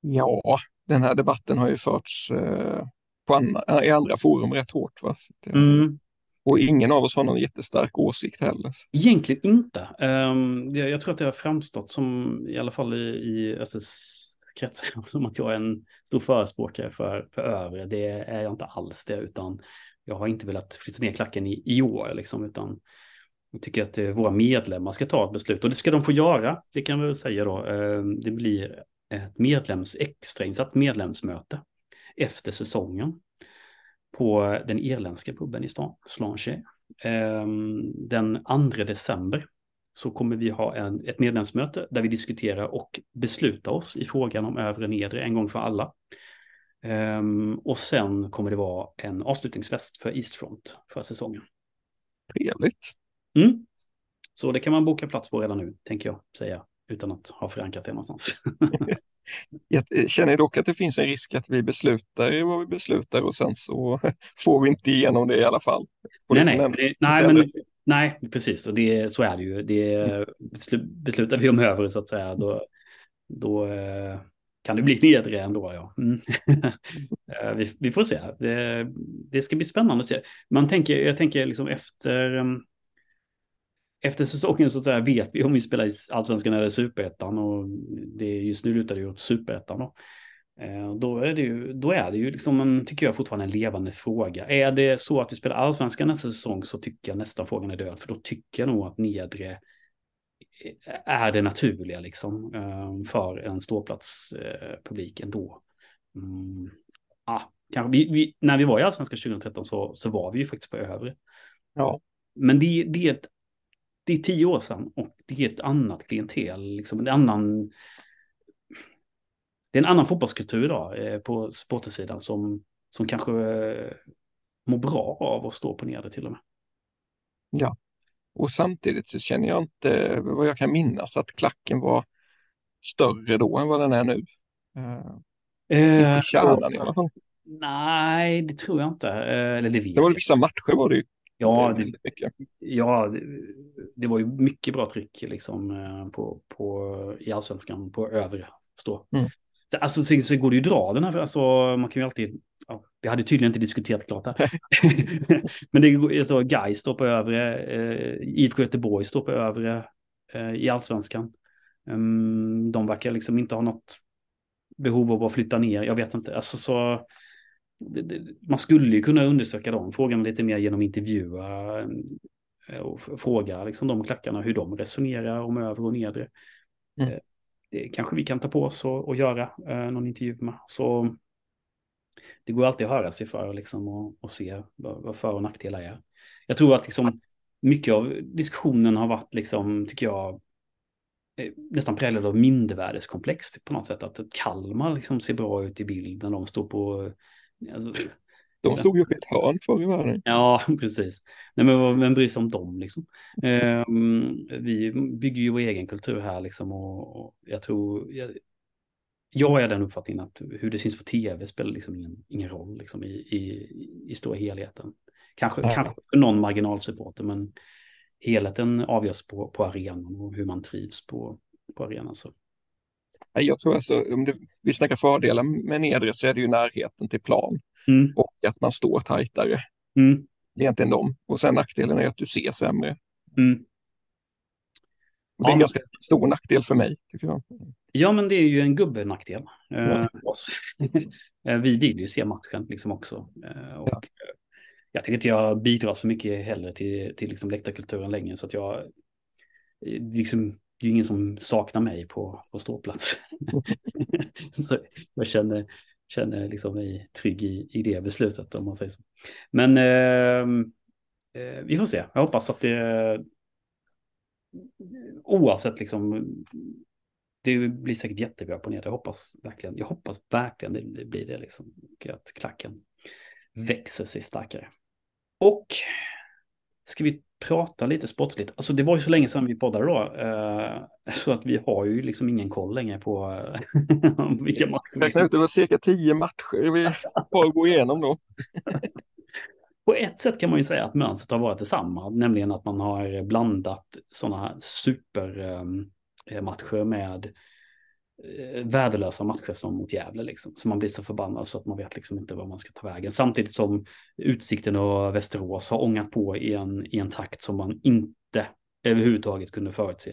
Ja, 0.00 0.58
den 0.86 1.02
här 1.02 1.14
debatten 1.14 1.58
har 1.58 1.68
ju 1.68 1.76
förts 1.76 2.30
eh, 2.30 2.86
på 3.26 3.34
andra, 3.34 3.84
i 3.84 3.90
andra 3.90 4.16
forum 4.16 4.52
rätt 4.52 4.70
hårt. 4.70 5.02
Va? 5.02 5.14
Det, 5.44 5.50
mm. 5.50 5.98
Och 6.44 6.58
ingen 6.58 6.92
av 6.92 7.04
oss 7.04 7.16
har 7.16 7.24
någon 7.24 7.38
jättestark 7.38 7.98
åsikt 7.98 8.40
heller. 8.40 8.72
Egentligen 8.92 9.46
inte. 9.46 9.88
Um, 10.00 10.74
jag, 10.74 11.00
tror 11.00 11.12
att 11.12 11.18
det 11.18 11.24
har 11.24 11.32
framstått 11.32 11.90
som, 11.90 12.38
i 12.48 12.58
alla 12.58 12.70
fall 12.70 12.94
i, 12.94 12.96
i 12.96 13.58
kretsar, 14.60 14.88
som 15.10 15.26
att 15.26 15.38
jag 15.38 15.52
är 15.52 15.56
en 15.56 15.84
stor 16.04 16.20
förespråkare 16.20 16.90
för, 16.90 17.28
för 17.32 17.42
övre. 17.42 17.86
Det 17.86 18.06
är 18.08 18.42
jag 18.42 18.52
inte 18.52 18.64
alls 18.64 19.04
det, 19.04 19.16
utan 19.16 19.60
jag 20.04 20.16
har 20.16 20.26
inte 20.26 20.46
velat 20.46 20.74
flytta 20.74 21.02
ner 21.02 21.12
klacken 21.12 21.46
i, 21.46 21.62
i 21.64 21.82
år, 21.82 22.12
liksom, 22.14 22.44
utan 22.44 22.80
jag 23.50 23.62
tycker 23.62 23.82
att 23.82 23.98
eh, 23.98 24.10
våra 24.10 24.30
medlemmar 24.30 24.92
ska 24.92 25.06
ta 25.06 25.24
ett 25.24 25.32
beslut 25.32 25.64
och 25.64 25.70
det 25.70 25.76
ska 25.76 25.90
de 25.90 26.04
få 26.04 26.12
göra. 26.12 26.62
Det 26.72 26.82
kan 26.82 27.00
vi 27.00 27.06
väl 27.06 27.16
säga 27.16 27.44
då. 27.44 27.64
Ehm, 27.64 28.20
det 28.20 28.30
blir 28.30 28.82
ett 29.10 29.38
medlems, 29.38 29.96
extrainsatt 30.00 30.74
medlemsmöte 30.74 31.60
efter 32.16 32.52
säsongen 32.52 33.20
på 34.18 34.58
den 34.66 34.78
irländska 34.78 35.32
puben 35.32 35.64
i 35.64 35.68
stan, 35.68 35.94
Slanche. 36.06 36.62
Ehm, 37.02 38.08
den 38.08 38.44
2 38.44 38.84
december 38.84 39.46
så 39.92 40.10
kommer 40.10 40.36
vi 40.36 40.50
ha 40.50 40.76
en, 40.76 41.08
ett 41.08 41.18
medlemsmöte 41.18 41.88
där 41.90 42.02
vi 42.02 42.08
diskuterar 42.08 42.66
och 42.66 43.00
beslutar 43.12 43.72
oss 43.72 43.96
i 43.96 44.04
frågan 44.04 44.44
om 44.44 44.58
övre 44.58 44.84
och 44.84 44.90
nedre 44.90 45.22
en 45.22 45.34
gång 45.34 45.48
för 45.48 45.58
alla. 45.58 45.92
Um, 46.84 47.58
och 47.58 47.78
sen 47.78 48.30
kommer 48.30 48.50
det 48.50 48.56
vara 48.56 48.88
en 48.96 49.22
avslutningsfest 49.22 50.02
för 50.02 50.16
Eastfront 50.16 50.78
för 50.92 51.02
säsongen. 51.02 51.42
Trevligt. 52.34 52.92
Mm. 53.34 53.66
Så 54.32 54.52
det 54.52 54.60
kan 54.60 54.72
man 54.72 54.84
boka 54.84 55.06
plats 55.06 55.30
på 55.30 55.40
redan 55.40 55.58
nu, 55.58 55.74
tänker 55.82 56.08
jag 56.08 56.20
säga, 56.38 56.64
utan 56.88 57.12
att 57.12 57.28
ha 57.28 57.48
förankrat 57.48 57.84
det 57.84 57.92
någonstans. 57.92 58.42
Jag 59.68 60.10
känner 60.10 60.36
dock 60.36 60.56
att 60.56 60.66
det 60.66 60.74
finns 60.74 60.98
en 60.98 61.06
risk 61.06 61.34
att 61.34 61.50
vi 61.50 61.62
beslutar 61.62 62.44
vad 62.44 62.60
vi 62.60 62.66
beslutar 62.66 63.22
och 63.22 63.34
sen 63.34 63.56
så 63.56 64.00
får 64.38 64.60
vi 64.62 64.68
inte 64.68 64.90
igenom 64.90 65.28
det 65.28 65.36
i 65.36 65.44
alla 65.44 65.60
fall. 65.60 65.86
Nej, 66.28 66.44
nej, 66.44 66.70
det, 66.76 66.94
nej, 67.00 67.34
men, 67.34 67.50
nej, 67.84 68.20
precis. 68.32 68.66
Och 68.66 68.74
det, 68.74 69.12
så 69.12 69.22
är 69.22 69.36
det 69.36 69.42
ju. 69.42 69.62
Det, 69.62 69.94
mm. 69.94 70.24
beslutar 71.02 71.36
vi 71.36 71.48
om 71.48 71.58
över 71.58 71.88
så 71.88 71.98
att 71.98 72.08
säga, 72.08 72.34
då, 72.34 72.66
då 73.28 73.66
eh, 73.66 74.20
kan 74.66 74.76
det 74.76 74.82
bli 74.82 74.98
nedre 75.02 75.40
ändå. 75.40 75.72
Ja. 75.74 75.94
Mm. 75.98 76.20
Eh, 77.42 77.54
vi, 77.54 77.76
vi, 77.80 77.92
får 77.92 78.04
se. 78.04 78.18
Det, 78.38 78.86
det, 79.30 79.42
ska 79.42 79.56
bli 79.56 79.64
spännande 79.64 80.00
att 80.00 80.06
se. 80.06 80.20
Man 80.50 80.68
tänker, 80.68 81.06
jag 81.06 81.16
tänker 81.16 81.46
liksom 81.46 81.68
efter 81.68 82.36
um, 82.36 82.62
efter 84.06 84.24
säsongen 84.24 84.70
så 84.70 84.78
att 84.78 84.84
säga 84.84 85.00
vet 85.00 85.30
vi 85.32 85.44
om 85.44 85.52
vi 85.52 85.60
spelar 85.60 85.86
i 85.86 85.90
allsvenskan 86.12 86.52
eller 86.52 86.68
superettan 86.68 87.38
och 87.38 87.68
det 88.18 88.26
just 88.26 88.64
nu 88.64 88.74
lutar 88.74 88.94
det 88.94 89.00
ju 89.00 89.10
åt 89.10 89.20
superettan. 89.20 89.78
Då. 89.78 89.94
Eh, 90.60 90.94
då 90.94 91.18
är 91.18 91.34
det 91.34 91.42
ju, 91.42 91.72
då 91.72 91.92
är 91.92 92.10
det 92.10 92.18
ju 92.18 92.30
liksom 92.30 92.60
en, 92.60 92.86
tycker 92.86 93.06
jag 93.06 93.16
fortfarande 93.16 93.44
en 93.44 93.50
levande 93.50 93.92
fråga. 93.92 94.46
Är 94.46 94.72
det 94.72 95.00
så 95.00 95.20
att 95.20 95.32
vi 95.32 95.36
spelar 95.36 95.56
allsvenskan 95.56 96.08
nästa 96.08 96.30
säsong 96.30 96.62
så 96.62 96.78
tycker 96.78 97.10
jag 97.12 97.18
nästan 97.18 97.46
frågan 97.46 97.70
är 97.70 97.76
död, 97.76 97.98
för 97.98 98.08
då 98.08 98.20
tycker 98.22 98.62
jag 98.62 98.68
nog 98.68 98.86
att 98.86 98.98
nedre 98.98 99.58
är 101.06 101.32
det 101.32 101.42
naturliga 101.42 102.00
liksom 102.00 102.54
eh, 102.54 103.10
för 103.10 103.38
en 103.38 103.60
ståplatspublik 103.60 105.20
ändå. 105.20 105.62
Mm. 106.16 106.70
Ah, 107.24 107.42
kanske 107.72 107.90
vi, 107.90 108.12
vi, 108.12 108.34
när 108.40 108.58
vi 108.58 108.64
var 108.64 108.80
i 108.80 108.82
allsvenskan 108.82 109.16
2013 109.16 109.64
så, 109.64 109.94
så 109.94 110.10
var 110.10 110.32
vi 110.32 110.38
ju 110.38 110.46
faktiskt 110.46 110.70
på 110.70 110.76
övre. 110.76 111.14
Ja. 111.74 112.00
Men 112.34 112.58
det, 112.58 112.84
det 112.88 113.08
är 113.08 113.14
ett 113.14 113.26
det 114.06 114.12
är 114.12 114.18
tio 114.18 114.46
år 114.46 114.60
sedan 114.60 114.92
och 114.96 115.16
det 115.26 115.44
är 115.44 115.48
ett 115.48 115.60
annat 115.60 116.06
klientel, 116.06 116.76
liksom 116.76 117.00
en 117.00 117.08
annan... 117.08 117.70
Det 119.70 119.78
är 119.78 119.82
en 119.82 119.88
annan 119.88 120.06
fotbollskultur 120.06 120.64
idag 120.64 121.06
eh, 121.06 121.18
på 121.18 121.52
supportersidan 121.52 122.20
som, 122.20 122.64
som 122.90 123.06
kanske 123.06 123.32
eh, 123.32 123.92
mår 124.66 124.78
bra 124.78 125.16
av 125.20 125.46
att 125.46 125.54
stå 125.54 125.74
på 125.74 125.84
nedre 125.84 126.10
till 126.10 126.26
och 126.26 126.32
med. 126.32 126.40
Ja, 127.50 127.76
och 128.34 128.50
samtidigt 128.50 129.08
så 129.08 129.18
känner 129.18 129.48
jag 129.48 129.62
inte, 129.62 130.20
vad 130.20 130.46
jag 130.46 130.56
kan 130.56 130.72
minnas, 130.72 131.16
att 131.16 131.32
klacken 131.32 131.80
var 131.80 132.04
större 132.84 133.36
då 133.38 133.58
än 133.58 133.68
vad 133.68 133.80
den 133.80 133.92
är 133.92 134.04
nu. 134.04 134.14
Uh, 134.78 135.18
eh, 135.68 136.16
inte 136.16 136.22
kärnan 136.24 136.74
i 136.74 136.78
alla 136.78 136.94
fall. 136.94 137.10
Nej, 137.44 138.42
det 138.42 138.58
tror 138.58 138.80
jag 138.80 138.88
inte. 138.88 139.08
Eller 139.08 139.70
det 139.70 139.80
det 139.80 140.00
var 140.00 140.14
vissa 140.14 140.36
matcher 140.36 140.76
var 140.76 140.88
det 140.88 140.96
ju 140.96 141.04
Ja, 141.38 141.74
det, 141.78 141.92
ja 142.58 143.08
det, 143.08 143.20
det, 143.94 144.06
var 144.06 144.18
ju 144.18 144.26
mycket 144.26 144.74
bra 144.74 144.90
tryck 144.92 145.22
liksom 145.22 145.70
eh, 145.70 146.08
på, 146.08 146.40
på, 146.48 147.16
i 147.20 147.32
allsvenskan 147.32 147.92
på 147.92 148.08
övre 148.08 148.46
stå. 148.80 149.06
Mm. 149.12 149.28
Så, 149.70 149.76
alltså 149.76 150.04
så, 150.04 150.20
så 150.20 150.36
går 150.36 150.50
det 150.50 150.56
ju 150.56 150.60
att 150.60 150.68
dra 150.68 150.92
den 150.92 151.04
här, 151.04 151.16
alltså 151.16 151.40
man 151.76 151.90
kan 151.90 152.00
ju 152.00 152.04
alltid, 152.04 152.40
ja, 152.68 152.84
vi 153.00 153.08
hade 153.08 153.22
tydligen 153.22 153.50
inte 153.50 153.60
diskuterat 153.60 154.06
klart 154.06 154.26
här. 154.26 154.36
Men 155.70 155.82
det 155.82 155.88
är 155.88 156.24
så, 156.24 156.42
Gais 156.42 156.78
står 156.78 156.94
på 156.94 157.06
övre, 157.06 157.58
eh, 157.58 158.16
IFK 158.22 158.62
Göteborg 158.62 159.04
står 159.04 159.20
på 159.20 159.30
övre 159.30 159.84
eh, 160.32 160.54
i 160.54 160.68
allsvenskan. 160.68 161.32
Um, 161.90 162.72
de 162.72 162.86
verkar 162.86 163.10
liksom 163.10 163.38
inte 163.38 163.54
ha 163.54 163.62
något 163.62 163.98
behov 164.76 165.12
av 165.12 165.24
att 165.24 165.32
flytta 165.32 165.58
ner, 165.58 165.82
jag 165.82 165.94
vet 165.94 166.14
inte. 166.14 166.36
Alltså 166.36 166.56
så, 166.56 167.06
man 168.40 168.58
skulle 168.58 168.96
ju 168.96 169.02
kunna 169.02 169.24
undersöka 169.24 169.70
de 169.70 169.92
frågorna 169.92 170.22
lite 170.22 170.42
mer 170.42 170.58
genom 170.58 170.82
intervjua 170.82 171.80
eh, 172.68 172.78
och 172.78 173.00
fråga 173.00 173.64
liksom 173.64 173.88
de 173.88 174.04
klackarna 174.04 174.42
hur 174.42 174.54
de 174.54 174.78
resonerar 174.78 175.40
om 175.40 175.56
över 175.56 175.84
och 175.84 175.92
nedre. 175.92 176.28
Mm. 177.00 177.12
Eh, 177.12 177.18
det 177.70 177.88
kanske 177.88 178.16
vi 178.16 178.24
kan 178.24 178.40
ta 178.40 178.48
på 178.48 178.62
oss 178.62 178.84
och, 178.84 179.08
och 179.08 179.16
göra 179.16 179.50
eh, 179.68 179.90
någon 179.90 180.06
intervju 180.06 180.34
med. 180.40 180.58
Så 180.66 181.16
det 182.44 182.52
går 182.52 182.66
alltid 182.66 182.86
att 182.86 182.92
höra 182.92 183.12
sig 183.12 183.26
för 183.26 183.54
liksom, 183.54 183.88
och, 183.88 184.14
och 184.20 184.32
se 184.32 184.62
vad, 184.76 185.02
vad 185.02 185.16
för 185.16 185.32
och 185.32 185.42
nackdelar 185.42 185.80
är. 185.80 186.00
Jag 186.46 186.56
tror 186.56 186.74
att 186.74 186.86
liksom, 186.86 187.20
mycket 187.60 187.94
av 187.94 188.12
diskussionen 188.22 188.96
har 188.96 189.06
varit, 189.06 189.34
liksom, 189.34 189.86
tycker 189.86 190.06
jag, 190.06 190.40
nästan 191.70 191.96
präglad 191.96 192.26
av 192.26 192.36
mindervärdeskomplex 192.36 193.46
på 193.64 193.72
något 193.72 193.86
sätt. 193.86 194.02
Att 194.02 194.20
Kalmar 194.44 194.94
liksom 194.94 195.20
ser 195.20 195.34
bra 195.34 195.64
ut 195.64 195.80
i 195.80 195.84
bild 195.84 196.22
när 196.22 196.30
de 196.30 196.46
står 196.46 196.68
på 196.68 197.12
Alltså, 197.74 198.02
de 198.60 198.76
stod 198.76 198.96
ju 198.96 199.02
upp 199.02 199.12
i 199.12 199.14
ett 199.14 199.24
hörn 199.24 199.58
förr 199.62 199.82
i 199.82 199.86
världen. 199.86 200.22
Ja, 200.24 200.62
precis. 200.80 201.24
Nej, 201.54 201.66
men 201.66 202.00
vem 202.00 202.14
bryr 202.14 202.28
sig 202.28 202.40
om 202.40 202.48
dem 202.48 202.78
liksom? 202.78 203.06
Eh, 203.42 203.84
vi 204.60 204.92
bygger 204.92 205.42
ju 205.42 205.50
vår 205.50 205.60
egen 205.60 205.86
kultur 205.86 206.20
här 206.20 206.40
liksom 206.40 206.72
och, 206.72 207.16
och 207.16 207.34
jag 207.46 207.62
tror, 207.62 208.14
jag, 208.14 208.30
jag 209.30 209.62
är 209.62 209.68
den 209.68 209.82
uppfattningen 209.82 210.24
att 210.24 210.42
hur 210.50 210.70
det 210.70 210.78
syns 210.78 210.98
på 210.98 211.04
tv 211.04 211.46
spelar 211.46 211.70
liksom 211.70 211.96
ingen, 211.96 212.24
ingen 212.28 212.48
roll 212.48 212.78
liksom 212.78 213.04
i, 213.04 213.08
i, 213.08 213.70
i 214.08 214.14
stora 214.14 214.36
helheten. 214.36 214.92
Kanske, 215.34 215.60
ja. 215.62 215.70
kanske 215.70 215.94
för 216.10 216.16
någon 216.16 216.40
marginalsupporter, 216.40 217.24
men 217.24 217.52
helheten 218.20 218.80
avgörs 218.80 219.26
på, 219.26 219.48
på 219.48 219.64
arenan 219.64 220.16
och 220.16 220.34
hur 220.34 220.44
man 220.44 220.62
trivs 220.62 221.06
på, 221.06 221.38
på 221.74 221.84
arenan. 221.84 222.14
Så. 222.14 222.32
Jag 223.32 223.60
tror 223.60 223.74
alltså, 223.74 224.14
om 224.14 224.24
det, 224.24 224.34
vi 224.62 224.72
snackar 224.72 224.96
fördelar 224.96 225.42
med 225.42 225.80
nedre 225.80 226.14
så 226.14 226.26
är 226.26 226.34
det 226.34 226.40
ju 226.40 226.48
närheten 226.48 227.08
till 227.08 227.20
plan 227.20 227.60
mm. 227.88 228.12
och 228.16 228.32
att 228.46 228.60
man 228.60 228.72
står 228.72 229.00
tajtare. 229.00 229.60
Mm. 229.96 230.26
Det 230.54 230.60
är 230.60 230.64
egentligen 230.64 230.90
dem. 230.90 231.16
Och 231.26 231.40
sen 231.40 231.54
nackdelen 231.54 231.98
är 231.98 232.06
att 232.06 232.16
du 232.16 232.26
ser 232.26 232.50
sämre. 232.50 232.96
Mm. 233.36 233.64
Det 235.38 235.44
är 235.44 235.48
ja, 235.48 235.52
en 235.52 235.58
ganska 235.58 235.80
stor 236.00 236.26
nackdel 236.26 236.62
för 236.62 236.74
mig. 236.74 236.96
Tycker 237.12 237.26
jag. 237.26 237.42
Ja, 237.92 238.12
men 238.12 238.28
det 238.28 238.34
är 238.34 238.48
ju 238.48 238.60
en 238.60 238.76
gubbenackdel. 238.76 239.42
Ja. 239.68 240.08
Eh, 241.48 241.58
vi 241.62 241.78
vill 241.78 242.00
ju 242.00 242.08
se 242.08 242.24
matchen 242.24 242.66
liksom 242.68 242.92
också. 242.92 243.28
Eh, 243.44 243.76
och 243.76 243.88
ja. 243.92 244.00
Jag 244.92 245.04
tycker 245.04 245.14
inte 245.14 245.28
jag 245.28 245.62
bidrar 245.62 245.94
så 245.94 246.06
mycket 246.06 246.44
heller 246.44 246.72
till, 246.72 247.16
till 247.16 247.28
liksom 247.28 247.50
läktarkulturen 247.50 248.10
längre. 248.10 248.36
Så 248.36 248.46
att 248.46 248.54
jag, 248.54 248.78
eh, 249.86 250.02
liksom, 250.12 250.58
det 250.80 250.86
är 250.86 250.90
ingen 250.90 251.04
som 251.04 251.38
saknar 251.38 251.80
mig 251.80 252.08
på, 252.08 252.42
på 252.52 252.58
ståplats. 252.58 253.16
så 254.52 254.78
jag 255.14 255.26
känner, 255.26 255.66
känner 256.08 256.48
liksom 256.48 256.74
mig 256.74 257.08
trygg 257.12 257.42
i, 257.42 257.68
i 257.70 257.82
det 257.82 258.02
beslutet 258.02 258.54
om 258.54 258.64
man 258.64 258.76
säger 258.76 258.90
så. 258.90 259.02
Men 259.50 259.76
eh, 259.76 260.62
eh, 261.42 261.64
vi 261.64 261.78
får 261.78 261.86
se. 261.86 262.04
Jag 262.14 262.22
hoppas 262.22 262.50
att 262.50 262.60
det 262.60 263.24
oavsett 265.24 265.80
liksom 265.80 266.26
det 267.42 267.68
blir 267.68 267.94
säkert 267.94 268.20
jättebra 268.20 268.58
på 268.58 268.70
ner. 268.70 268.80
Jag 268.84 268.90
hoppas 268.90 269.32
verkligen. 269.42 269.76
Jag 269.76 269.86
hoppas 269.86 270.20
verkligen 270.30 270.92
det 270.92 271.04
blir 271.04 271.26
det 271.26 271.38
liksom. 271.38 271.74
Och 271.90 272.06
att 272.06 272.32
klacken 272.34 272.82
växer 273.52 274.04
sig 274.04 274.22
starkare. 274.22 274.68
Och 275.38 275.66
ska 276.84 277.04
vi 277.04 277.22
prata 277.44 277.86
lite 277.86 278.06
sportsligt. 278.06 278.52
Alltså 278.56 278.72
det 278.72 278.82
var 278.82 278.96
ju 278.96 279.02
så 279.02 279.10
länge 279.10 279.28
sedan 279.28 279.46
vi 279.46 279.54
poddade 279.54 279.86
då. 279.86 280.14
Eh, 280.18 280.82
så 281.12 281.32
att 281.32 281.46
vi 281.46 281.60
har 281.66 281.84
ju 281.84 282.02
liksom 282.02 282.28
ingen 282.28 282.50
koll 282.50 282.74
längre 282.74 282.98
på 282.98 283.32
eh, 283.32 283.60
vilka 284.44 284.66
matcher. 284.66 285.00
Räkna 285.00 285.22
ut, 285.22 285.30
det 285.30 285.38
var 285.38 285.46
cirka 285.46 285.78
tio 285.78 286.14
matcher 286.14 286.70
vi 286.70 286.84
har 286.84 286.96
att 287.14 287.54
gå 287.54 287.66
igenom 287.66 288.00
då. 288.00 288.16
på 289.86 289.94
ett 289.94 290.20
sätt 290.20 290.40
kan 290.40 290.50
man 290.50 290.58
ju 290.58 290.64
säga 290.64 290.84
att 290.84 290.94
mönstret 290.94 291.30
har 291.30 291.38
varit 291.38 291.58
detsamma, 291.58 292.10
nämligen 292.10 292.52
att 292.52 292.64
man 292.64 292.80
har 292.80 293.22
blandat 293.22 293.86
sådana 294.10 294.36
här 294.36 294.56
supermatcher 294.60 296.76
ehm, 296.76 296.88
med 296.88 297.32
Eh, 298.24 298.64
värdelösa 298.64 299.24
matcher 299.24 299.52
som 299.52 299.74
mot 299.74 299.92
Gävle. 299.92 300.22
Liksom. 300.22 300.52
Så 300.56 300.68
man 300.68 300.78
blir 300.78 300.88
så 300.88 301.02
förbannad 301.02 301.46
så 301.46 301.58
att 301.58 301.66
man 301.66 301.76
vet 301.76 301.96
liksom 301.96 302.18
inte 302.18 302.34
vad 302.34 302.48
man 302.48 302.58
ska 302.58 302.72
ta 302.74 302.88
vägen. 302.88 303.12
Samtidigt 303.12 303.52
som 303.52 303.84
Utsikten 304.16 304.76
och 304.76 305.14
Västerås 305.14 305.70
har 305.70 305.82
ångat 305.82 306.10
på 306.10 306.36
i 306.36 306.54
en, 306.54 306.86
i 306.86 306.98
en 306.98 307.10
takt 307.10 307.42
som 307.42 307.56
man 307.56 307.80
inte 307.82 308.46
överhuvudtaget 308.84 309.50
kunde 309.50 309.72
förutse. 309.72 310.12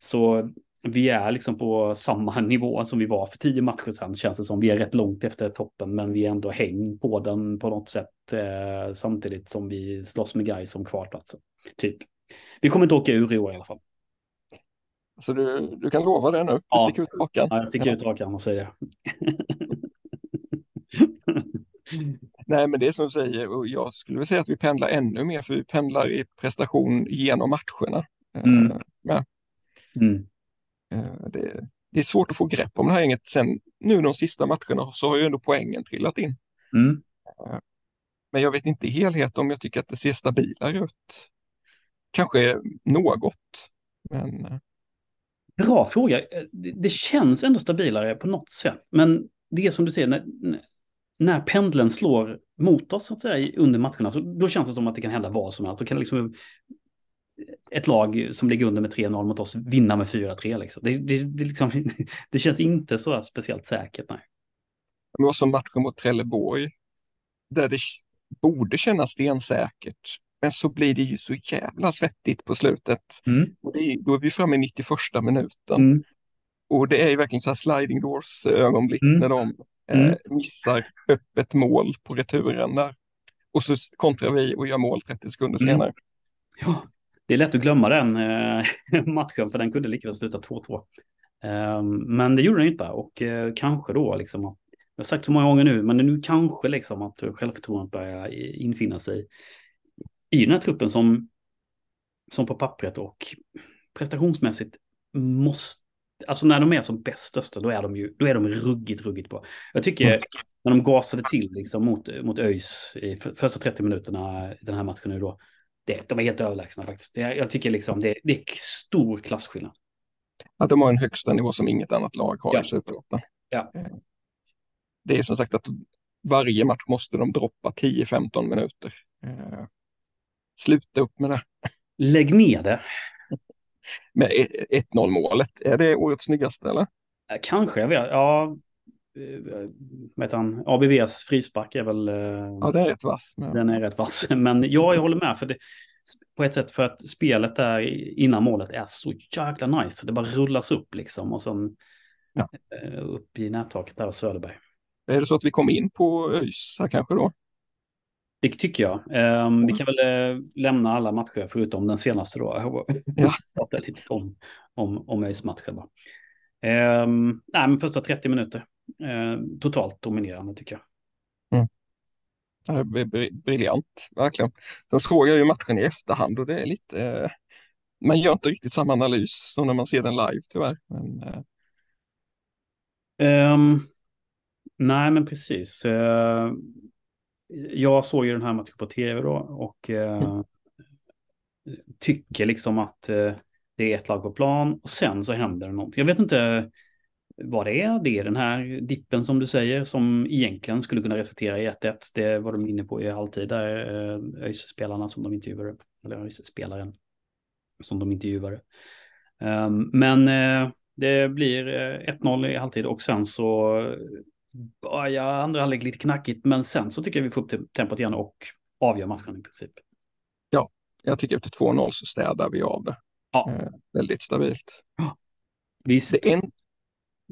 Så 0.00 0.50
vi 0.82 1.08
är 1.08 1.32
liksom 1.32 1.58
på 1.58 1.94
samma 1.94 2.40
nivå 2.40 2.84
som 2.84 2.98
vi 2.98 3.06
var 3.06 3.26
för 3.26 3.38
tio 3.38 3.62
matcher 3.62 3.90
sedan 3.90 4.14
känns 4.14 4.36
det 4.36 4.44
som. 4.44 4.60
Vi 4.60 4.70
är 4.70 4.78
rätt 4.78 4.94
långt 4.94 5.24
efter 5.24 5.50
toppen 5.50 5.94
men 5.94 6.12
vi 6.12 6.26
är 6.26 6.30
ändå 6.30 6.50
häng 6.50 6.98
på 6.98 7.20
den 7.20 7.58
på 7.58 7.70
något 7.70 7.88
sätt 7.88 8.32
eh, 8.32 8.94
samtidigt 8.94 9.48
som 9.48 9.68
vi 9.68 10.04
slåss 10.04 10.34
med 10.34 10.46
guys 10.46 10.74
om 10.74 10.84
kvalplatsen. 10.84 11.40
Typ. 11.76 11.96
Vi 12.60 12.68
kommer 12.68 12.84
inte 12.84 12.94
åka 12.94 13.12
ur 13.12 13.32
i 13.32 13.38
år 13.38 13.52
i 13.52 13.54
alla 13.54 13.64
fall. 13.64 13.78
Så 15.18 15.32
du, 15.32 15.76
du 15.76 15.90
kan 15.90 16.02
lova 16.02 16.30
det 16.30 16.44
nu? 16.44 16.52
Du 16.52 16.60
ja. 16.68 16.88
sticker 16.88 17.02
ut 17.02 17.18
hakan? 17.18 17.46
Ja, 17.50 17.56
jag 17.56 17.68
sticker 17.68 17.92
ut 17.92 18.04
hakan 18.04 18.34
och 18.34 18.42
säger 18.42 18.64
det. 18.64 18.72
Nej, 22.46 22.66
men 22.68 22.80
det 22.80 22.86
är 22.86 22.92
som 22.92 23.04
du 23.04 23.10
säger, 23.10 23.48
och 23.48 23.66
jag 23.66 23.94
skulle 23.94 24.18
vilja 24.18 24.26
säga 24.26 24.40
att 24.40 24.48
vi 24.48 24.56
pendlar 24.56 24.88
ännu 24.88 25.24
mer, 25.24 25.42
för 25.42 25.54
vi 25.54 25.64
pendlar 25.64 26.10
i 26.10 26.24
prestation 26.40 27.06
genom 27.10 27.50
matcherna. 27.50 28.06
Eh, 28.34 28.42
mm. 28.44 28.80
Ja. 29.02 29.24
Mm. 29.94 30.26
Eh, 30.90 31.28
det, 31.28 31.68
det, 31.90 32.00
är 32.00 32.04
svårt 32.04 32.30
att 32.30 32.36
få 32.36 32.46
grepp 32.46 32.78
om 32.78 32.86
det 32.86 32.92
här 32.92 33.00
gänget. 33.00 33.26
Sen 33.26 33.60
nu 33.80 34.02
de 34.02 34.14
sista 34.14 34.46
matcherna 34.46 34.92
så 34.92 35.08
har 35.08 35.16
ju 35.16 35.24
ändå 35.24 35.38
poängen 35.38 35.84
trillat 35.84 36.18
in. 36.18 36.36
Mm. 36.72 37.02
Eh, 37.40 37.58
men 38.32 38.42
jag 38.42 38.50
vet 38.50 38.66
inte 38.66 38.86
i 38.86 38.90
helhet 38.90 39.38
om 39.38 39.50
jag 39.50 39.60
tycker 39.60 39.80
att 39.80 39.88
det 39.88 39.96
ser 39.96 40.12
stabilare 40.12 40.78
ut. 40.78 41.30
Kanske 42.10 42.60
något, 42.84 43.70
men 44.10 44.60
Bra 45.56 45.88
fråga. 45.88 46.18
Eh, 46.18 46.42
det 46.52 46.88
känns 46.88 47.44
ändå 47.44 47.58
stabilare 47.58 48.14
på 48.14 48.26
något 48.26 48.48
sätt. 48.48 48.86
Men 48.90 49.28
det 49.50 49.66
är 49.66 49.70
som 49.70 49.84
du 49.84 49.90
säger, 49.90 50.08
när, 50.08 50.24
när 51.18 51.40
pendeln 51.40 51.90
slår 51.90 52.38
mot 52.58 52.92
oss 52.92 53.06
så 53.06 53.14
att 53.14 53.20
säga, 53.20 53.52
under 53.56 53.78
matcherna, 53.78 54.10
så 54.10 54.20
då 54.20 54.48
känns 54.48 54.68
det 54.68 54.74
som 54.74 54.86
att 54.86 54.94
det 54.94 55.00
kan 55.00 55.10
hända 55.10 55.30
vad 55.30 55.54
som 55.54 55.66
helst. 55.66 55.78
Då 55.78 55.84
kan 55.84 55.98
liksom 55.98 56.18
eh, 56.18 57.78
ett 57.78 57.86
lag 57.86 58.28
som 58.32 58.50
ligger 58.50 58.66
under 58.66 58.82
med 58.82 58.94
3-0 58.94 59.24
mot 59.24 59.38
oss 59.38 59.54
vinna 59.54 59.96
med 59.96 60.06
4-3. 60.06 60.58
Liksom. 60.58 60.82
Det, 60.84 60.98
det, 60.98 61.24
det, 61.24 61.44
liksom, 61.44 61.70
det, 62.30 62.38
känns 62.38 62.60
inte 62.60 62.98
så 62.98 63.22
speciellt 63.22 63.66
säkert. 63.66 64.06
Nej. 64.08 64.20
Men 65.18 65.28
också 65.28 65.38
som 65.38 65.50
matchen 65.50 65.82
mot 65.82 65.96
Trelleborg, 65.96 66.70
där 67.50 67.68
det 67.68 67.78
borde 68.42 68.78
kännas 68.78 69.10
stensäkert. 69.10 70.20
Men 70.46 70.52
så 70.52 70.68
blir 70.68 70.94
det 70.94 71.02
ju 71.02 71.16
så 71.18 71.34
jävla 71.34 71.92
svettigt 71.92 72.44
på 72.44 72.54
slutet. 72.54 73.02
Mm. 73.26 73.48
Och 73.62 73.72
det, 73.72 73.96
då 74.00 74.14
är 74.14 74.18
vi 74.18 74.30
framme 74.30 74.56
i 74.56 74.58
91 74.58 74.88
minuten. 75.22 75.76
Mm. 75.76 76.02
Och 76.68 76.88
det 76.88 77.02
är 77.02 77.10
ju 77.10 77.16
verkligen 77.16 77.40
så 77.40 77.50
här 77.50 77.54
sliding 77.54 78.00
doors 78.00 78.46
ögonblick 78.46 79.02
mm. 79.02 79.18
när 79.18 79.28
de 79.28 79.54
eh, 79.92 80.00
mm. 80.00 80.16
missar 80.30 80.86
öppet 81.08 81.54
mål 81.54 81.94
på 82.02 82.14
returen 82.14 82.74
där. 82.74 82.94
Och 83.52 83.62
så 83.62 83.76
kontrar 83.96 84.32
vi 84.32 84.54
och 84.54 84.66
gör 84.66 84.78
mål 84.78 85.00
30 85.00 85.30
sekunder 85.30 85.62
mm. 85.62 85.68
senare. 85.68 85.92
Ja, 86.60 86.82
det 87.26 87.34
är 87.34 87.38
lätt 87.38 87.54
att 87.54 87.62
glömma 87.62 87.88
den 87.88 88.16
eh, 88.16 88.64
matchen 89.06 89.50
för 89.50 89.58
den 89.58 89.72
kunde 89.72 89.88
lika 89.88 90.08
väl 90.08 90.14
sluta 90.14 90.38
2-2. 90.38 90.82
Eh, 91.44 91.82
men 92.06 92.36
det 92.36 92.42
gjorde 92.42 92.58
den 92.58 92.72
inte 92.72 92.88
och 92.88 93.22
eh, 93.22 93.52
kanske 93.56 93.92
då 93.92 94.16
liksom 94.16 94.44
att 94.44 94.58
jag 94.96 95.04
har 95.04 95.06
sagt 95.06 95.24
så 95.24 95.32
många 95.32 95.46
gånger 95.46 95.64
nu, 95.64 95.82
men 95.82 95.96
nu 95.96 96.20
kanske 96.22 96.68
liksom 96.68 97.02
att 97.02 97.22
självförtroendet 97.34 97.90
börjar 97.90 98.28
infinna 98.62 98.98
sig 98.98 99.26
i 100.30 100.44
den 100.44 100.54
här 100.54 100.60
truppen 100.60 100.90
som, 100.90 101.28
som 102.32 102.46
på 102.46 102.54
pappret 102.54 102.98
och 102.98 103.16
prestationsmässigt 103.94 104.76
måste, 105.16 105.82
alltså 106.26 106.46
när 106.46 106.60
de 106.60 106.72
är 106.72 106.82
som 106.82 107.02
bäst 107.02 107.22
största, 107.22 107.60
då 107.60 107.70
är 107.70 107.82
de 107.82 107.96
ju, 107.96 108.14
då 108.18 108.26
är 108.26 108.34
de 108.34 108.48
ruggigt, 108.48 109.02
ruggigt 109.02 109.28
bra. 109.28 109.44
Jag 109.72 109.82
tycker 109.82 110.06
mm. 110.06 110.20
när 110.64 110.72
de 110.72 110.82
gasade 110.82 111.22
till 111.30 111.52
liksom 111.52 111.84
mot, 111.84 112.08
mot 112.22 112.38
ÖIS 112.38 112.96
i 112.96 113.16
första 113.16 113.58
30 113.58 113.82
minuterna 113.82 114.52
i 114.52 114.58
den 114.62 114.74
här 114.74 114.84
matchen 114.84 115.10
nu 115.10 115.18
då, 115.18 115.38
det, 115.84 116.08
de 116.08 116.18
är 116.18 116.22
helt 116.22 116.40
överlägsna 116.40 116.84
faktiskt. 116.84 117.14
Det, 117.14 117.20
jag 117.20 117.50
tycker 117.50 117.70
liksom 117.70 118.00
det, 118.00 118.14
det 118.24 118.32
är 118.32 118.44
stor 118.56 119.18
klasskillnad. 119.18 119.72
Att 120.56 120.70
de 120.70 120.80
har 120.80 120.90
en 120.90 120.98
högsta 120.98 121.32
nivå 121.32 121.52
som 121.52 121.68
inget 121.68 121.92
annat 121.92 122.16
lag 122.16 122.36
har 122.40 122.54
ja. 122.54 122.60
i 122.60 122.64
Superettan. 122.64 123.20
Ja. 123.48 123.72
Eh, 123.74 123.86
det 125.04 125.18
är 125.18 125.22
som 125.22 125.36
sagt 125.36 125.54
att 125.54 125.66
varje 126.30 126.64
match 126.64 126.84
måste 126.88 127.16
de 127.16 127.32
droppa 127.32 127.70
10-15 127.70 128.48
minuter. 128.48 128.94
Sluta 130.56 131.00
upp 131.00 131.18
med 131.18 131.30
det. 131.30 131.42
Lägg 131.98 132.34
ner 132.34 132.62
det. 132.62 132.80
Med 134.14 134.30
1-0 134.70 135.10
målet, 135.10 135.60
är 135.60 135.78
det 135.78 135.96
årets 135.96 136.24
snyggaste 136.24 136.70
eller? 136.70 136.86
Eh, 137.32 137.38
kanske, 137.42 137.80
jag 137.80 137.88
vet. 137.88 138.08
Ja, 138.10 138.56
eh, 139.16 139.68
vet 140.16 140.32
han, 140.32 140.62
ABVs 140.66 141.24
frispark 141.24 141.74
är 141.74 141.82
väl... 141.82 142.08
Eh, 142.08 142.14
ja, 142.60 142.70
det 142.72 142.80
är 142.80 142.86
rätt 142.86 143.04
vass. 143.04 143.34
Men... 143.36 143.54
Den 143.54 143.68
är 143.68 143.80
rätt 143.80 143.98
vass. 143.98 144.26
Men 144.30 144.62
ja, 144.62 144.94
jag 144.94 145.00
håller 145.00 145.16
med. 145.16 145.38
För 145.38 145.46
det, 145.46 145.56
på 146.36 146.44
ett 146.44 146.54
sätt 146.54 146.70
för 146.70 146.82
att 146.82 147.08
spelet 147.08 147.56
där 147.56 147.80
innan 148.18 148.42
målet 148.42 148.70
är 148.70 148.84
så 148.86 149.12
jäkla 149.36 149.66
nice. 149.66 150.06
Det 150.06 150.12
bara 150.12 150.26
rullas 150.26 150.70
upp 150.70 150.94
liksom 150.94 151.32
och 151.32 151.42
sen 151.42 151.76
ja. 152.32 152.48
upp 153.00 153.38
i 153.38 153.50
nättaket 153.50 153.96
där 153.96 154.04
av 154.04 154.12
Söderberg. 154.12 154.56
Är 155.06 155.20
det 155.20 155.26
så 155.26 155.34
att 155.34 155.44
vi 155.44 155.50
kom 155.50 155.70
in 155.70 155.90
på 155.90 156.30
ÖIS 156.34 156.76
här 156.78 156.88
kanske 156.88 157.14
då? 157.14 157.32
Det 158.46 158.58
tycker 158.58 158.82
jag. 158.82 159.00
Um, 159.46 159.66
vi 159.66 159.72
kan 159.72 159.86
väl 159.86 159.98
uh, 159.98 160.42
lämna 160.54 160.92
alla 160.92 161.12
matcher 161.12 161.48
förutom 161.50 161.86
den 161.86 161.98
senaste 161.98 162.38
då. 162.38 162.84
Ja. 163.16 163.32
Prata 163.54 163.78
lite 163.78 164.02
om, 164.08 164.36
om, 164.74 165.08
om 165.08 165.24
ÖIS-matchen. 165.24 165.78
Um, 166.98 167.42
nej, 167.52 167.68
men 167.68 167.78
första 167.78 168.00
30 168.00 168.28
minuter. 168.28 168.64
Uh, 169.02 169.58
totalt 169.60 170.02
dominerande 170.02 170.54
tycker 170.54 170.76
jag. 170.76 170.82
Mm. 171.58 171.68
Ja, 172.66 172.84
briljant, 173.44 174.08
verkligen. 174.16 174.50
Sen 174.90 175.00
såg 175.00 175.28
jag 175.28 175.36
ju 175.36 175.44
matchen 175.44 175.78
i 175.78 175.82
efterhand 175.82 176.38
och 176.38 176.46
det 176.46 176.60
är 176.60 176.66
lite... 176.66 177.22
Uh, 177.22 177.28
man 178.06 178.20
gör 178.20 178.32
inte 178.32 178.48
riktigt 178.48 178.72
samma 178.72 178.92
analys 178.92 179.52
som 179.54 179.66
när 179.66 179.74
man 179.74 179.86
ser 179.86 180.02
den 180.02 180.16
live 180.16 180.40
tyvärr. 180.50 180.78
Men, 180.86 181.22
um, 183.52 183.86
nej, 184.78 185.10
men 185.10 185.26
precis. 185.26 185.84
Jag 187.70 188.04
såg 188.04 188.26
ju 188.26 188.32
den 188.32 188.42
här 188.42 188.52
matchen 188.52 188.74
på 188.78 188.86
tv 188.86 189.20
då 189.20 189.34
och 189.36 189.90
eh, 189.90 190.42
tycker 191.98 192.46
liksom 192.46 192.78
att 192.78 193.08
eh, 193.08 193.32
det 193.76 193.92
är 193.92 193.98
ett 193.98 194.08
lag 194.08 194.22
på 194.22 194.32
plan 194.32 194.80
och 194.82 194.88
sen 194.88 195.24
så 195.24 195.32
händer 195.32 195.66
det 195.66 195.72
någonting. 195.72 196.00
Jag 196.00 196.06
vet 196.06 196.18
inte 196.18 196.70
vad 197.36 197.66
det 197.66 197.82
är. 197.82 198.00
Det 198.04 198.18
är 198.18 198.24
den 198.24 198.36
här 198.36 198.80
dippen 198.80 199.24
som 199.24 199.38
du 199.38 199.46
säger 199.46 199.84
som 199.84 200.26
egentligen 200.30 200.82
skulle 200.82 201.02
kunna 201.02 201.16
resultera 201.16 201.58
i 201.58 201.68
1-1. 201.68 201.96
Det 202.14 202.38
var 202.38 202.52
de 202.52 202.66
inne 202.66 202.84
på 202.84 203.02
i 203.02 203.10
halvtid 203.10 203.48
där 203.48 203.76
eh, 203.76 204.44
ÖIS-spelarna 204.44 205.08
som 205.08 205.22
de 205.22 205.34
intervjuade, 205.34 205.76
eller 206.04 206.16
ÖIS-spelaren 206.16 206.92
som 207.80 207.98
de 207.98 208.12
intervjuade. 208.12 208.60
Um, 209.40 209.90
men 209.92 210.28
eh, 210.28 210.70
det 210.94 211.28
blir 211.28 211.68
eh, 211.68 212.14
1-0 212.14 212.46
i 212.46 212.56
halvtid 212.56 212.86
och 212.86 213.02
sen 213.02 213.26
så 213.26 213.80
börjar 214.82 215.24
andra 215.24 215.60
halvlek 215.60 215.82
lite 215.82 215.98
knackigt, 215.98 216.44
men 216.44 216.64
sen 216.64 216.90
så 216.90 217.02
tycker 217.02 217.20
jag 217.20 217.24
vi 217.24 217.30
får 217.30 217.54
upp 217.54 217.72
tempot 217.72 217.98
igen 217.98 218.14
och 218.14 218.36
avgör 218.80 219.06
matchen 219.06 219.36
i 219.36 219.42
princip. 219.42 219.72
Ja, 220.50 220.68
jag 221.02 221.18
tycker 221.18 221.36
efter 221.36 221.50
2-0 221.50 221.88
så 221.92 222.06
städar 222.06 222.50
vi 222.50 222.62
av 222.62 222.84
det. 222.84 222.96
Ja. 223.32 223.50
Eh, 223.50 223.68
väldigt 223.92 224.22
stabilt. 224.22 224.82
Ja. 224.96 225.16
Visst. 225.84 226.12
Det 226.12 226.32
är 226.32 226.36
en, 226.36 226.50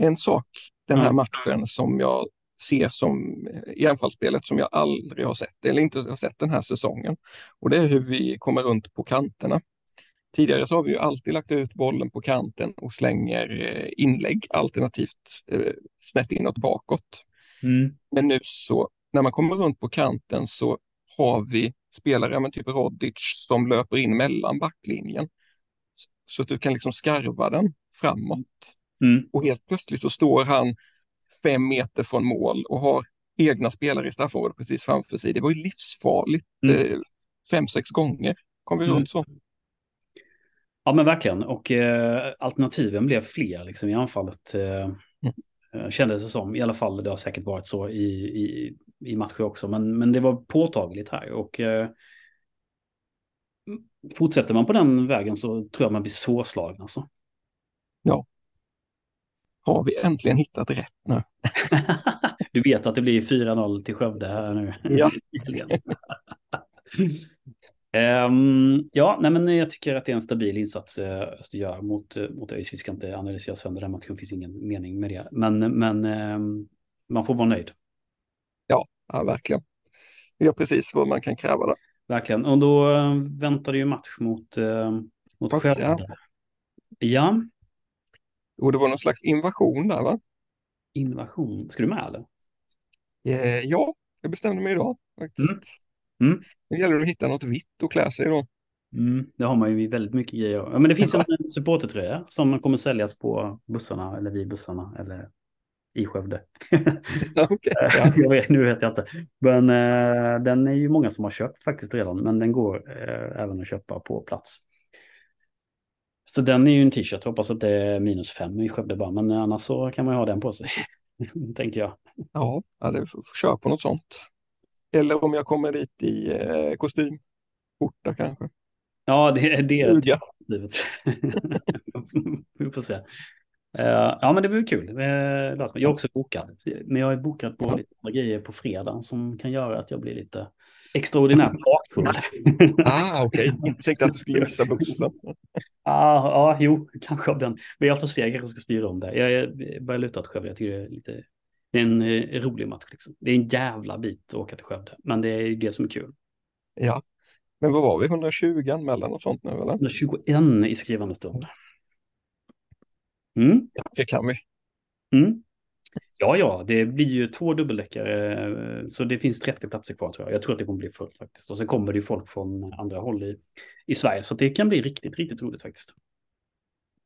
en 0.00 0.16
sak 0.16 0.46
den 0.88 0.98
här 0.98 1.04
ja. 1.04 1.12
matchen 1.12 1.66
som 1.66 2.00
jag 2.00 2.26
ser 2.62 2.88
som 2.88 3.46
eh, 3.46 3.72
i 3.72 3.86
anfallsspelet 3.86 4.46
som 4.46 4.58
jag 4.58 4.68
aldrig 4.72 5.26
har 5.26 5.34
sett, 5.34 5.64
eller 5.64 5.82
inte 5.82 5.98
har 5.98 6.16
sett 6.16 6.38
den 6.38 6.50
här 6.50 6.62
säsongen. 6.62 7.16
Och 7.60 7.70
det 7.70 7.76
är 7.76 7.86
hur 7.86 8.00
vi 8.00 8.36
kommer 8.38 8.62
runt 8.62 8.94
på 8.94 9.02
kanterna. 9.02 9.60
Tidigare 10.34 10.66
så 10.66 10.74
har 10.74 10.82
vi 10.82 10.90
ju 10.90 10.98
alltid 10.98 11.34
lagt 11.34 11.52
ut 11.52 11.74
bollen 11.74 12.10
på 12.10 12.20
kanten 12.20 12.72
och 12.76 12.92
slänger 12.92 13.60
eh, 13.62 13.88
inlägg 13.96 14.46
alternativt 14.50 15.42
eh, 15.46 15.72
snett 16.00 16.32
inåt 16.32 16.58
bakåt. 16.58 17.24
Mm. 17.62 17.96
Men 18.10 18.28
nu 18.28 18.38
så 18.42 18.88
när 19.12 19.22
man 19.22 19.32
kommer 19.32 19.56
runt 19.56 19.80
på 19.80 19.88
kanten 19.88 20.46
så 20.46 20.78
har 21.16 21.50
vi 21.50 21.72
spelare 21.96 22.40
med 22.40 22.52
typ 22.52 22.68
Rodic 22.68 23.14
som 23.48 23.66
löper 23.66 23.96
in 23.96 24.16
mellan 24.16 24.58
backlinjen. 24.58 25.28
Så 26.26 26.42
att 26.42 26.48
du 26.48 26.58
kan 26.58 26.72
liksom 26.72 26.92
skarva 26.92 27.50
den 27.50 27.74
framåt. 28.00 28.76
Mm. 29.00 29.28
Och 29.32 29.44
helt 29.44 29.66
plötsligt 29.66 30.00
så 30.00 30.10
står 30.10 30.44
han 30.44 30.76
fem 31.42 31.68
meter 31.68 32.02
från 32.02 32.24
mål 32.24 32.64
och 32.68 32.80
har 32.80 33.04
egna 33.38 33.70
spelare 33.70 34.08
i 34.08 34.12
straffområdet 34.12 34.56
precis 34.56 34.84
framför 34.84 35.16
sig. 35.16 35.32
Det 35.32 35.40
var 35.40 35.50
ju 35.50 35.62
livsfarligt. 35.62 36.46
Mm. 36.66 36.76
Eh, 36.76 36.98
fem, 37.50 37.68
sex 37.68 37.90
gånger 37.90 38.34
kom 38.64 38.78
vi 38.78 38.84
mm. 38.84 38.96
runt 38.96 39.10
så. 39.10 39.24
Ja 40.84 40.92
men 40.92 41.04
verkligen 41.04 41.42
och 41.42 41.70
eh, 41.70 42.34
alternativen 42.38 43.06
blev 43.06 43.20
fler 43.20 43.64
liksom, 43.64 43.88
i 43.88 43.94
anfallet. 43.94 44.54
Eh, 44.54 44.84
mm. 44.84 45.34
Eh, 45.74 45.88
kändes 45.90 46.22
det 46.22 46.28
som, 46.28 46.56
i 46.56 46.60
alla 46.60 46.74
fall 46.74 47.04
det 47.04 47.10
har 47.10 47.16
säkert 47.16 47.44
varit 47.44 47.66
så 47.66 47.88
i, 47.88 48.04
i, 48.04 48.76
i 49.04 49.16
matcher 49.16 49.42
också, 49.42 49.68
men, 49.68 49.98
men 49.98 50.12
det 50.12 50.20
var 50.20 50.36
påtagligt 50.36 51.08
här 51.08 51.30
och 51.30 51.60
eh, 51.60 51.88
fortsätter 54.16 54.54
man 54.54 54.66
på 54.66 54.72
den 54.72 55.06
vägen 55.06 55.36
så 55.36 55.48
tror 55.48 55.84
jag 55.84 55.92
man 55.92 56.02
blir 56.02 56.12
svårslagen 56.12 56.82
alltså. 56.82 57.08
Ja. 58.02 58.26
har 59.60 59.84
vi 59.84 59.96
äntligen 59.96 60.36
hittat 60.36 60.70
rätt 60.70 60.92
nu. 61.08 61.22
du 62.52 62.62
vet 62.62 62.86
att 62.86 62.94
det 62.94 63.02
blir 63.02 63.22
4-0 63.22 63.84
till 63.84 63.94
Skövde 63.94 64.26
här 64.26 64.54
nu. 64.54 64.74
Ja. 64.82 65.10
um, 67.94 68.88
ja, 68.92 69.18
nej, 69.20 69.30
men 69.30 69.56
jag 69.56 69.70
tycker 69.70 69.94
att 69.94 70.04
det 70.04 70.12
är 70.12 70.14
en 70.14 70.22
stabil 70.22 70.56
insats 70.56 70.98
uh, 70.98 71.20
Öster 71.20 71.58
gör 71.58 71.82
mot, 71.82 72.16
uh, 72.16 72.30
mot 72.30 72.52
ÖIS. 72.52 72.72
Vi 72.72 72.76
ska 72.76 72.92
inte 72.92 73.18
analysera 73.18 73.56
sönder 73.56 73.80
den 73.80 73.90
matchen, 73.90 74.14
det 74.14 74.16
finns 74.16 74.32
ingen 74.32 74.68
mening 74.68 75.00
med 75.00 75.10
det. 75.10 75.28
Men, 75.32 75.78
men 75.78 76.04
um, 76.04 76.68
man 77.08 77.24
får 77.24 77.34
vara 77.34 77.48
nöjd. 77.48 77.70
Ja, 78.66 78.84
ja 79.12 79.24
verkligen. 79.24 79.62
Det 80.38 80.46
är 80.46 80.52
precis 80.52 80.94
vad 80.94 81.08
man 81.08 81.20
kan 81.20 81.36
kräva 81.36 81.66
där. 81.66 81.76
Verkligen, 82.06 82.44
och 82.44 82.58
då 82.58 82.88
uh, 82.88 83.22
väntar 83.40 83.72
det 83.72 83.78
ju 83.78 83.84
match 83.84 84.16
mot, 84.20 84.58
uh, 84.58 85.00
mot 85.40 85.52
Skövde. 85.52 85.82
Ja. 85.82 85.98
ja. 86.98 87.42
Och 88.62 88.72
det 88.72 88.78
var 88.78 88.88
någon 88.88 88.98
slags 88.98 89.24
invasion 89.24 89.88
där 89.88 90.02
va? 90.02 90.18
Invasion, 90.92 91.70
ska 91.70 91.82
du 91.82 91.88
med 91.88 92.06
eller? 92.08 92.24
Eh, 93.28 93.60
ja, 93.60 93.94
jag 94.20 94.30
bestämde 94.30 94.62
mig 94.62 94.72
idag 94.72 94.96
faktiskt. 95.20 95.50
Mm. 95.50 95.60
Mm. 96.20 96.42
Det 96.70 96.76
gäller 96.76 97.00
att 97.00 97.08
hitta 97.08 97.28
något 97.28 97.44
vitt 97.44 97.82
att 97.82 97.90
klä 97.90 98.10
sig 98.10 98.26
då. 98.26 98.46
Mm, 98.96 99.26
det 99.36 99.44
har 99.44 99.56
man 99.56 99.78
ju 99.78 99.88
väldigt 99.88 100.14
mycket 100.14 100.40
grejer. 100.40 100.56
Ja, 100.56 100.78
men 100.78 100.88
det 100.88 100.94
finns 100.94 101.14
en 101.14 101.24
supportertröja 101.54 102.24
som 102.28 102.58
kommer 102.58 102.76
säljas 102.76 103.18
på 103.18 103.60
bussarna 103.66 104.18
eller 104.18 104.30
vid 104.30 104.48
bussarna 104.48 104.96
eller 104.98 105.28
i 105.94 106.06
Skövde. 106.06 106.40
okay, 107.50 107.72
ja. 107.74 108.12
jag 108.16 108.30
vet, 108.30 108.48
nu 108.48 108.64
vet 108.64 108.82
jag 108.82 108.90
inte. 108.90 109.06
Men 109.38 109.70
eh, 109.70 110.42
den 110.42 110.66
är 110.66 110.72
ju 110.72 110.88
många 110.88 111.10
som 111.10 111.24
har 111.24 111.30
köpt 111.30 111.62
faktiskt 111.62 111.94
redan, 111.94 112.16
men 112.16 112.38
den 112.38 112.52
går 112.52 112.90
eh, 112.90 113.42
även 113.42 113.60
att 113.60 113.68
köpa 113.68 114.00
på 114.00 114.20
plats. 114.20 114.58
Så 116.24 116.40
den 116.40 116.66
är 116.66 116.70
ju 116.70 116.82
en 116.82 116.90
t-shirt, 116.90 117.24
hoppas 117.24 117.50
att 117.50 117.60
det 117.60 117.70
är 117.70 118.00
minus 118.00 118.30
fem 118.30 118.60
i 118.60 118.68
Skövde 118.68 118.96
bara, 118.96 119.10
men 119.10 119.30
annars 119.30 119.62
så 119.62 119.90
kan 119.90 120.04
man 120.04 120.14
ju 120.14 120.18
ha 120.18 120.26
den 120.26 120.40
på 120.40 120.52
sig, 120.52 120.68
tänker 121.56 121.80
jag. 121.80 121.96
Ja, 122.32 122.62
eller 122.84 123.06
kör 123.40 123.56
på 123.56 123.68
något 123.68 123.80
sånt. 123.80 124.26
Eller 124.94 125.24
om 125.24 125.34
jag 125.34 125.46
kommer 125.46 125.72
dit 125.72 126.02
i 126.02 126.32
eh, 126.32 126.76
kostym, 126.78 127.18
skjorta 127.80 128.14
kanske. 128.14 128.48
Ja, 129.04 129.30
det 129.30 129.52
är 129.52 129.62
det. 129.62 130.20
Vi 132.58 132.70
får 132.70 132.82
se. 132.82 132.94
Uh, 133.78 134.18
ja, 134.20 134.32
men 134.34 134.42
det 134.42 134.48
blir 134.48 134.66
kul. 134.66 134.98
Uh, 134.98 135.04
jag 135.04 135.82
är 135.82 135.86
också 135.86 136.08
bokad, 136.14 136.58
men 136.84 137.00
jag 137.00 137.12
är 137.12 137.16
bokad 137.16 137.58
på 137.58 137.64
ja. 137.64 137.76
lite 137.76 138.18
grejer 138.18 138.40
på 138.40 138.52
fredag 138.52 139.02
som 139.02 139.38
kan 139.38 139.52
göra 139.52 139.78
att 139.78 139.90
jag 139.90 140.00
blir 140.00 140.14
lite 140.14 140.46
extraordinärt 140.94 141.52
bakfull. 141.64 142.06
ah, 142.84 143.24
okej. 143.24 143.50
Okay. 143.50 143.72
Jag 143.76 143.84
tänkte 143.84 144.04
att 144.04 144.12
du 144.12 144.18
skulle 144.18 144.40
missa 144.40 144.64
bussen. 144.64 145.12
ah, 145.82 146.28
ja, 146.28 146.56
jo, 146.60 146.88
kanske 147.00 147.30
av 147.30 147.38
den. 147.38 147.58
Men 147.78 147.88
jag 147.88 148.00
får 148.00 148.06
se, 148.06 148.20
jag 148.20 148.32
kanske 148.32 148.48
ska 148.48 148.60
styra 148.60 148.88
om 148.88 149.00
det. 149.00 149.14
Jag, 149.14 149.56
börjar 149.84 149.98
luta 149.98 150.20
åt 150.20 150.26
Skövde. 150.26 150.48
Jag 150.48 150.56
tycker 150.56 150.78
det 150.78 150.84
är 150.84 150.88
lite... 150.88 151.24
Det 151.74 151.80
är 151.80 151.82
en 151.82 152.02
eh, 152.02 152.40
rolig 152.40 152.68
match. 152.68 152.84
Liksom. 152.90 153.14
Det 153.20 153.30
är 153.30 153.34
en 153.34 153.48
jävla 153.48 153.98
bit 153.98 154.24
att 154.28 154.34
åka 154.34 154.56
till 154.56 154.64
Skövde, 154.64 154.96
men 155.04 155.20
det 155.20 155.28
är 155.28 155.40
ju 155.40 155.56
det 155.56 155.72
som 155.72 155.84
är 155.84 155.88
kul. 155.88 156.12
Ja, 156.74 157.02
men 157.60 157.72
vad 157.72 157.82
var 157.82 157.98
vi, 157.98 158.06
120 158.06 158.70
anmälan 158.70 159.12
och 159.12 159.20
sånt 159.20 159.44
nu 159.44 159.50
eller? 159.50 159.70
121 159.70 160.66
i 160.66 160.74
skrivande 160.74 161.14
stund. 161.14 161.46
Mm. 163.36 163.68
Det 163.96 164.04
kan 164.04 164.26
vi. 164.26 164.34
Mm. 165.18 165.42
Ja, 166.16 166.36
ja, 166.36 166.64
det 166.66 166.86
blir 166.86 167.06
ju 167.06 167.28
två 167.28 167.54
dubbeldäckare, 167.54 168.90
så 168.90 169.04
det 169.04 169.18
finns 169.18 169.40
30 169.40 169.68
platser 169.68 169.94
kvar 169.94 170.12
tror 170.12 170.28
jag. 170.28 170.34
Jag 170.34 170.42
tror 170.42 170.52
att 170.52 170.58
det 170.58 170.64
kommer 170.64 170.78
bli 170.78 170.90
fullt 170.90 171.16
faktiskt. 171.16 171.50
Och 171.50 171.58
sen 171.58 171.66
kommer 171.66 171.92
det 171.92 171.96
ju 171.96 172.02
folk 172.02 172.28
från 172.28 172.72
andra 172.72 172.98
håll 172.98 173.22
i, 173.22 173.36
i 173.86 173.94
Sverige, 173.94 174.22
så 174.22 174.34
det 174.34 174.50
kan 174.50 174.68
bli 174.68 174.82
riktigt, 174.82 175.18
riktigt 175.18 175.42
roligt 175.42 175.62
faktiskt. 175.62 175.94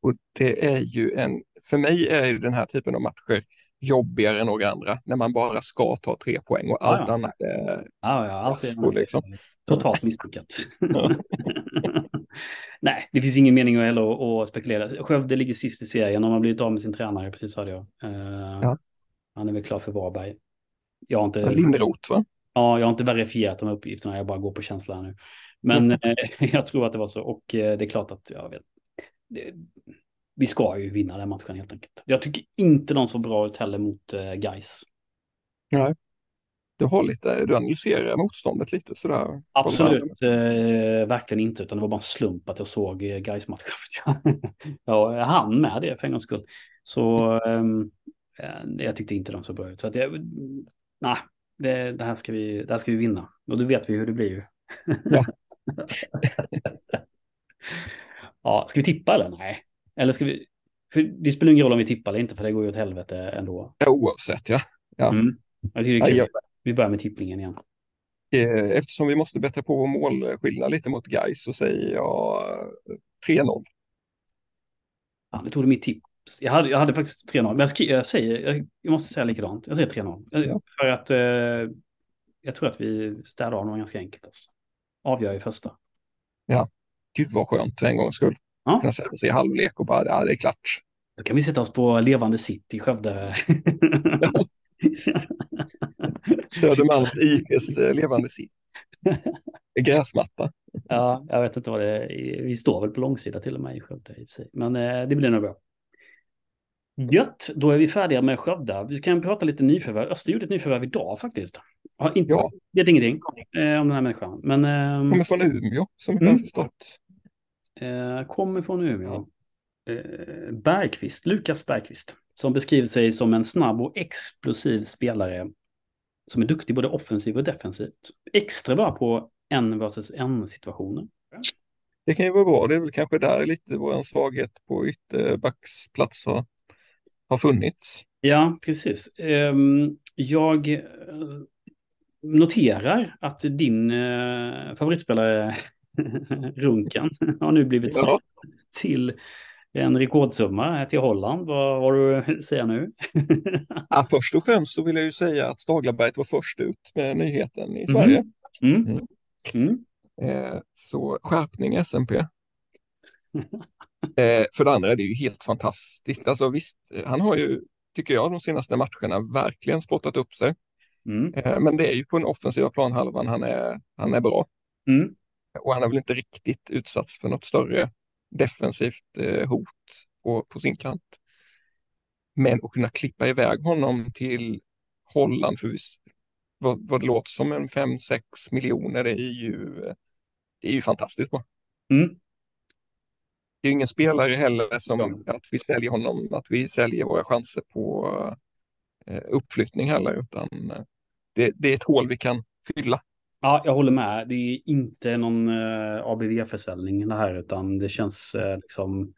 Och 0.00 0.14
det 0.33 0.66
är 0.66 0.78
ju 0.78 1.12
en, 1.12 1.42
för 1.70 1.78
mig 1.78 2.09
är 2.09 2.26
ju 2.26 2.38
den 2.38 2.52
här 2.52 2.66
typen 2.66 2.94
av 2.94 3.00
matcher 3.00 3.44
jobbigare 3.81 4.41
än 4.41 4.47
några 4.47 4.71
andra, 4.71 4.99
när 5.05 5.17
man 5.17 5.33
bara 5.33 5.62
ska 5.62 5.97
ta 5.97 6.17
tre 6.25 6.41
poäng 6.41 6.71
och 6.71 6.85
allt 6.85 7.01
ja, 7.01 7.05
ja. 7.09 7.14
annat 7.14 7.41
är 7.41 7.87
ja, 8.01 8.27
ja, 8.27 8.41
allt 8.41 8.64
är 8.64 8.93
liksom. 8.93 9.23
totalt 9.67 10.03
misslyckat. 10.03 10.47
Nej, 12.81 13.09
det 13.12 13.23
finns 13.23 13.37
ingen 13.37 13.55
mening 13.55 13.77
att 13.77 13.83
heller 13.83 14.43
att 14.43 14.49
spekulera. 14.49 15.05
Skövde 15.05 15.37
ligger 15.37 15.55
sist 15.55 15.83
i 15.83 15.87
serien, 15.87 16.23
de 16.23 16.33
har 16.33 16.41
blivit 16.41 16.61
av 16.61 16.73
med 16.73 16.81
sin 16.81 16.93
tränare, 16.93 17.31
precis 17.31 17.57
hörde 17.57 17.71
jag. 17.71 17.87
Uh, 18.05 18.59
ja. 18.62 18.79
Han 19.35 19.49
är 19.49 19.53
väl 19.53 19.64
klar 19.64 19.79
för 19.79 19.93
Varberg. 19.93 20.37
Jag 21.09 21.19
har 21.19 21.27
inte... 21.27 21.51
Lindroth, 21.51 22.11
va? 22.11 22.25
Ja, 22.53 22.79
jag 22.79 22.87
har 22.87 22.91
inte 22.91 23.05
verifierat 23.05 23.59
de 23.59 23.69
här 23.69 23.75
uppgifterna, 23.77 24.17
jag 24.17 24.27
bara 24.27 24.38
går 24.38 24.53
på 24.53 24.62
känsla 24.62 24.95
här 24.95 25.03
nu. 25.03 25.17
Men 25.61 25.85
mm. 25.93 26.17
jag 26.53 26.67
tror 26.67 26.87
att 26.87 26.93
det 26.93 26.99
var 26.99 27.09
så, 27.09 27.23
och 27.23 27.55
eh, 27.55 27.79
det 27.79 27.85
är 27.85 27.88
klart 27.88 28.11
att 28.11 28.31
jag 28.31 28.51
vet. 28.51 28.62
Det, 29.29 29.53
vi 30.38 30.46
ska 30.46 30.79
ju 30.79 30.90
vinna 30.90 31.18
den 31.18 31.29
matchen 31.29 31.57
helt 31.57 31.72
enkelt. 31.72 32.03
Jag 32.05 32.22
tycker 32.22 32.42
inte 32.57 32.94
de 32.94 33.07
såg 33.07 33.22
bra 33.22 33.46
ut 33.46 33.57
heller 33.57 33.79
mot 33.79 34.14
uh, 34.14 34.35
Guys. 34.35 34.83
Nej. 35.70 35.94
Du 36.79 36.85
har 36.85 37.03
lite, 37.03 37.46
du 37.46 37.57
analyserar 37.57 38.16
motståndet 38.16 38.72
lite 38.72 38.94
sådär? 38.94 39.42
Absolut, 39.53 40.22
eh, 40.22 41.09
verkligen 41.09 41.40
inte, 41.40 41.62
utan 41.62 41.79
det 41.79 41.83
var 41.83 41.88
bara 41.88 41.96
en 41.96 42.03
slump 42.03 42.48
att 42.48 42.59
jag 42.59 42.68
såg 42.68 43.03
eh, 43.03 43.18
Gais 43.18 43.48
match. 43.48 43.62
jag 44.85 45.24
hann 45.24 45.61
med 45.61 45.83
det 45.83 46.01
för 46.01 46.07
en 46.07 46.12
gångs 46.12 46.22
skull. 46.22 46.46
Så 46.83 47.33
ehm, 47.40 47.90
eh, 48.38 48.85
jag 48.85 48.96
tyckte 48.96 49.14
inte 49.14 49.33
de 49.33 49.44
såg 49.44 49.57
bra 49.57 49.70
ut. 49.70 49.81
Så 49.81 49.87
att 49.87 49.94
jag, 49.94 50.18
nej, 51.01 51.16
det, 51.59 51.92
det, 51.92 52.05
här 52.05 52.14
ska 52.14 52.33
vi, 52.33 52.62
det 52.64 52.72
här 52.72 52.79
ska 52.79 52.90
vi 52.90 52.98
vinna. 52.98 53.29
Och 53.46 53.59
då 53.59 53.64
vet 53.64 53.90
vi 53.90 53.94
hur 53.94 54.07
det 54.07 54.12
blir 54.12 54.31
ju. 54.31 54.42
Ja. 55.05 55.24
ja, 58.42 58.64
ska 58.68 58.81
vi 58.81 58.85
tippa 58.85 59.14
eller? 59.14 59.29
Nej. 59.29 59.67
Eller 59.99 60.13
ska 60.13 60.25
vi? 60.25 60.47
För 60.93 61.03
det 61.03 61.33
spelar 61.33 61.53
ingen 61.53 61.63
roll 61.63 61.73
om 61.73 61.79
vi 61.79 61.87
tippar 61.87 62.11
eller 62.11 62.21
inte, 62.21 62.37
för 62.37 62.45
det 62.45 62.53
går 62.53 62.63
ju 62.63 62.71
åt 62.71 62.77
helvete 62.77 63.17
ändå. 63.17 63.75
Ja, 63.79 63.91
oavsett, 63.91 64.49
ja. 64.49 64.61
ja. 64.97 65.11
Mm. 65.11 65.37
Jag 65.75 65.85
tycker 65.85 66.07
det 66.07 66.13
är 66.13 66.25
kul. 66.25 66.29
Vi 66.63 66.75
börjar 66.75 66.91
med 66.91 67.01
tippningen 67.01 67.41
igen. 67.41 67.59
Eh, 68.31 68.71
eftersom 68.71 69.07
vi 69.07 69.17
måste 69.17 69.41
bättra 69.41 69.63
på 69.63 69.77
vår 69.77 69.87
målskillnad 69.87 70.71
lite 70.71 70.91
mot 70.91 71.07
Gais 71.07 71.43
så 71.43 71.53
säger 71.53 71.95
jag 71.95 72.45
3-0. 73.29 73.65
Ja, 75.31 75.43
nu 75.45 75.51
tog 75.51 75.63
du 75.63 75.67
mitt 75.67 75.83
tips. 75.83 76.43
Jag 76.43 76.53
hade, 76.53 76.69
jag 76.69 76.79
hade 76.79 76.95
faktiskt 76.95 77.33
3-0, 77.33 77.43
men 77.43 77.59
jag, 77.59 77.71
jag, 77.89 78.07
säger, 78.07 78.67
jag, 78.83 78.91
måste 78.91 79.15
säga 79.15 79.25
likadant. 79.25 79.67
Jag 79.67 79.77
säger 79.77 79.91
3-0. 79.91 80.29
Ja. 80.31 80.61
För 80.81 80.87
att 80.87 81.11
eh, 81.11 81.77
jag 82.41 82.55
tror 82.55 82.69
att 82.69 82.81
vi 82.81 83.23
städar 83.27 83.53
av 83.53 83.67
dem 83.67 83.79
ganska 83.79 83.99
enkelt. 83.99 84.25
Alltså. 84.25 84.51
Avgör 85.05 85.35
i 85.35 85.41
första. 85.41 85.77
Ja, 86.47 86.71
gud 87.17 87.27
vad 87.35 87.49
skönt 87.49 87.83
en 87.83 87.97
gångs 87.97 88.15
skull. 88.15 88.37
Ja. 88.68 88.81
Kunna 88.81 88.92
sätta 88.92 89.16
sig 89.16 89.28
i 89.28 89.33
halvlek 89.33 89.81
och 89.81 89.87
bara, 89.87 90.04
ja 90.04 90.24
det 90.24 90.33
är 90.33 90.37
klart. 90.37 90.81
Då 91.16 91.22
kan 91.22 91.37
vi 91.37 91.42
sätta 91.42 91.61
oss 91.61 91.72
på 91.72 92.00
levande 92.00 92.38
sitt 92.38 92.74
i 92.74 92.78
Skövde. 92.78 93.35
Ja. 94.20 94.31
Södermalms 96.61 97.18
IFs 97.18 97.78
eh, 97.78 97.94
levande 97.94 98.28
sitt. 98.28 98.52
Gräsmatta. 99.81 100.52
Ja, 100.88 101.26
jag 101.28 101.42
vet 101.42 101.57
inte 101.57 101.70
vad 101.70 101.81
det 101.81 101.88
är. 101.88 102.42
Vi 102.42 102.57
står 102.57 102.81
väl 102.81 102.90
på 102.90 103.00
långsida 103.00 103.40
till 103.40 103.54
och 103.54 103.61
med 103.61 103.76
i 103.76 103.81
Skövde 103.81 104.14
i 104.16 104.24
och 104.24 104.28
för 104.28 104.35
sig. 104.35 104.48
Men 104.52 104.76
eh, 104.76 105.09
det 105.09 105.16
blir 105.16 105.31
nog 105.31 105.42
bra. 105.42 105.57
Gött, 107.11 107.50
då 107.54 107.70
är 107.70 107.78
vi 107.78 107.88
färdiga 107.88 108.22
med 108.22 108.38
Skövde. 108.38 108.87
Vi 108.88 108.98
kan 108.98 109.22
prata 109.22 109.46
lite 109.46 109.64
nyförvärv. 109.64 110.09
Öster 110.09 110.33
gjorde 110.33 110.44
ett 110.44 110.50
nyförvärv 110.50 110.85
idag 110.85 111.20
faktiskt. 111.20 111.61
Har 111.98 112.18
inte, 112.18 112.33
ja. 112.33 112.50
vet 112.72 112.88
ingenting 112.88 113.20
eh, 113.59 113.81
om 113.81 113.88
den 113.88 113.90
här 113.90 114.00
människan. 114.00 114.40
Men, 114.42 114.64
eh, 114.64 115.11
kommer 115.11 115.24
från 115.24 115.42
Umeå, 115.42 115.87
som 115.96 116.18
vi 116.18 116.24
mm. 116.24 116.33
har 116.33 116.38
förstått. 116.38 117.00
Eh, 117.81 118.27
kommer 118.27 118.62
från 118.62 118.83
Umeå. 118.83 119.27
Eh, 119.91 120.53
Bergqvist, 120.53 121.27
Lukas 121.27 121.67
Bergqvist, 121.67 122.17
som 122.35 122.53
beskriver 122.53 122.87
sig 122.87 123.12
som 123.12 123.35
en 123.35 123.45
snabb 123.45 123.81
och 123.81 123.97
explosiv 123.97 124.83
spelare 124.83 125.51
som 126.33 126.43
är 126.43 126.47
duktig 126.47 126.75
både 126.77 126.88
offensivt 126.88 127.37
och 127.37 127.45
defensivt. 127.45 128.11
Extra 128.33 128.77
bra 128.77 128.97
på 128.97 129.31
en 129.49 129.79
versus 129.79 130.11
en 130.11 130.49
situationer. 130.49 131.09
Det 132.07 132.14
kan 132.14 132.27
ju 132.27 132.33
vara 132.33 132.45
bra. 132.45 132.67
Det 132.67 132.75
är 132.75 132.81
väl 132.81 132.91
kanske 132.91 133.19
där 133.19 133.47
lite 133.47 133.77
vår 133.77 134.03
svaghet 134.03 134.51
på 134.69 134.87
ytterbacksplats 134.87 136.27
har, 136.27 136.45
har 137.29 137.37
funnits. 137.37 138.03
Ja, 138.21 138.59
precis. 138.62 139.19
Ehm, 139.19 139.97
jag 140.14 140.69
eh, 140.69 140.83
noterar 142.23 143.17
att 143.21 143.41
din 143.41 143.91
eh, 143.91 144.75
favoritspelare 144.75 145.57
Runken 146.57 147.11
har 147.41 147.53
nu 147.53 147.65
blivit 147.65 147.97
ja. 147.97 148.21
till 148.81 149.13
en 149.73 149.99
rekordsumma 149.99 150.87
till 150.87 150.99
Holland. 150.99 151.47
Vad 151.47 151.83
har 151.83 151.93
du 151.93 152.17
att 152.17 152.45
säga 152.45 152.67
nu? 152.67 152.93
ja, 153.91 154.07
först 154.11 154.35
och 154.35 154.45
främst 154.45 154.75
så 154.75 154.85
vill 154.85 154.97
jag 154.97 155.05
ju 155.05 155.13
säga 155.13 155.47
att 155.47 155.61
Staglaberget 155.61 156.17
var 156.17 156.25
först 156.25 156.61
ut 156.61 156.93
med 156.95 157.17
nyheten 157.17 157.77
i 157.77 157.87
Sverige. 157.87 158.25
Mm. 158.63 158.87
Mm. 158.87 159.07
Mm. 159.55 159.85
Eh, 160.23 160.61
så 160.75 161.19
skärpning 161.23 161.77
SMP. 161.77 162.15
eh, 164.17 164.45
för 164.57 164.65
det 164.65 164.73
andra 164.73 164.93
är 164.93 164.97
det 164.97 165.03
ju 165.03 165.15
helt 165.15 165.45
fantastiskt. 165.45 166.29
Alltså 166.29 166.49
visst, 166.49 166.79
han 167.05 167.21
har 167.21 167.37
ju, 167.37 167.61
tycker 167.97 168.15
jag, 168.15 168.31
de 168.31 168.41
senaste 168.41 168.77
matcherna 168.77 169.21
verkligen 169.35 169.83
spottat 169.83 170.17
upp 170.17 170.35
sig. 170.35 170.55
Mm. 171.09 171.35
Eh, 171.35 171.61
men 171.61 171.77
det 171.77 171.93
är 171.93 171.95
ju 171.95 172.05
på 172.05 172.19
den 172.19 172.27
offensiva 172.27 172.71
planhalvan 172.71 173.27
han 173.27 173.43
är, 173.43 173.81
han 173.97 174.15
är 174.15 174.21
bra. 174.21 174.47
Och 175.59 175.73
han 175.73 175.83
har 175.83 175.88
väl 175.88 175.99
inte 175.99 176.14
riktigt 176.14 176.71
utsatts 176.71 177.21
för 177.21 177.29
något 177.29 177.44
större 177.44 177.90
defensivt 178.31 179.16
eh, 179.18 179.49
hot 179.49 179.68
på, 180.23 180.44
på 180.49 180.61
sin 180.61 180.77
kant. 180.77 181.03
Men 182.35 182.61
att 182.62 182.71
kunna 182.71 182.88
klippa 182.88 183.29
iväg 183.29 183.62
honom 183.62 184.12
till 184.14 184.61
Holland 185.14 185.59
för 185.59 185.77
vad, 186.59 186.88
vad 186.88 187.01
det 187.01 187.07
låter 187.07 187.31
som 187.31 187.53
en 187.53 187.66
5-6 187.66 188.21
miljoner 188.51 189.05
det 189.05 189.11
är 189.11 189.33
ju, 189.33 189.75
det 190.61 190.68
är 190.68 190.73
ju 190.73 190.81
fantastiskt 190.81 191.31
bra. 191.31 191.44
Mm. 191.90 192.18
Det 193.61 193.68
är 193.68 193.73
ingen 193.73 193.88
spelare 193.88 194.35
heller 194.35 194.79
som 194.79 195.25
att 195.27 195.47
vi 195.53 195.59
säljer 195.59 195.90
honom, 195.90 196.29
att 196.31 196.47
vi 196.51 196.68
säljer 196.68 197.05
våra 197.05 197.25
chanser 197.25 197.62
på 197.73 198.09
eh, 199.07 199.23
uppflyttning 199.29 199.90
heller, 199.90 200.21
utan 200.21 200.71
eh, 200.71 200.83
det, 201.33 201.53
det 201.55 201.68
är 201.68 201.75
ett 201.75 201.83
hål 201.83 202.09
vi 202.09 202.16
kan 202.16 202.44
fylla. 202.75 203.03
Ja, 203.40 203.62
jag 203.64 203.74
håller 203.74 203.92
med. 203.92 204.29
Det 204.29 204.35
är 204.35 204.61
inte 204.66 205.16
någon 205.16 205.48
eh, 205.48 206.07
ABV-försäljning 206.07 207.09
det 207.09 207.14
här, 207.14 207.35
utan 207.35 207.79
det 207.79 207.88
känns 207.88 208.35
eh, 208.35 208.57
liksom 208.57 209.14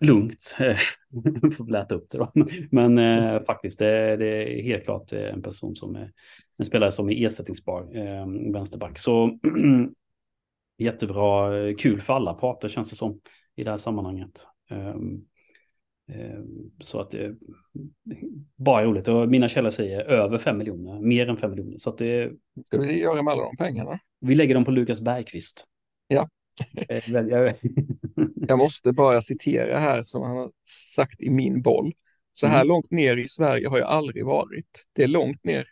lugnt. 0.00 0.56
Får 1.56 1.70
läta 1.70 1.94
upp 1.94 2.10
det 2.10 2.18
då. 2.18 2.28
Men 2.70 2.98
eh, 2.98 3.42
faktiskt, 3.42 3.78
det, 3.78 4.16
det, 4.16 4.26
är 4.26 4.62
helt 4.62 4.84
klart 4.84 5.12
eh, 5.12 5.32
en 5.32 5.42
person 5.42 5.76
som 5.76 5.96
är 5.96 6.12
en 6.58 6.66
spelare 6.66 6.92
som 6.92 7.10
är 7.10 7.26
ersättningsbar, 7.26 7.96
eh, 7.96 8.52
vänsterback. 8.52 8.98
Så 8.98 9.38
jättebra, 10.78 11.58
eh, 11.58 11.76
kul 11.76 12.00
för 12.00 12.12
alla 12.12 12.34
parter 12.34 12.68
känns 12.68 12.90
det 12.90 12.96
som 12.96 13.20
i 13.56 13.64
det 13.64 13.70
här 13.70 13.78
sammanhanget. 13.78 14.46
Um, 14.70 15.24
så 16.80 17.00
att 17.00 17.10
det 17.10 17.34
bara 18.56 18.80
är 18.80 18.86
roligt. 18.86 19.08
Och 19.08 19.28
mina 19.28 19.48
källor 19.48 19.70
säger 19.70 20.04
över 20.04 20.38
5 20.38 20.58
miljoner, 20.58 21.00
mer 21.00 21.28
än 21.28 21.36
5 21.36 21.50
miljoner. 21.50 21.78
Så 21.78 21.90
att 21.90 21.98
det... 21.98 22.32
Ska 22.66 22.78
vi 22.78 23.00
göra 23.00 23.22
med 23.22 23.32
alla 23.32 23.42
de 23.42 23.56
pengarna? 23.56 23.98
Vi 24.20 24.34
lägger 24.34 24.54
dem 24.54 24.64
på 24.64 24.70
Lukas 24.70 25.00
Bergqvist. 25.00 25.64
Ja. 26.08 26.28
jag 28.34 28.58
måste 28.58 28.92
bara 28.92 29.20
citera 29.20 29.78
här 29.78 30.02
som 30.02 30.22
han 30.22 30.36
har 30.36 30.50
sagt 30.94 31.20
i 31.20 31.30
min 31.30 31.62
boll. 31.62 31.92
Så 32.34 32.46
här 32.46 32.60
mm. 32.60 32.68
långt 32.68 32.90
ner 32.90 33.16
i 33.16 33.28
Sverige 33.28 33.68
har 33.68 33.78
jag 33.78 33.88
aldrig 33.88 34.26
varit. 34.26 34.86
Det 34.92 35.02
är 35.02 35.08
långt 35.08 35.44
ner. 35.44 35.64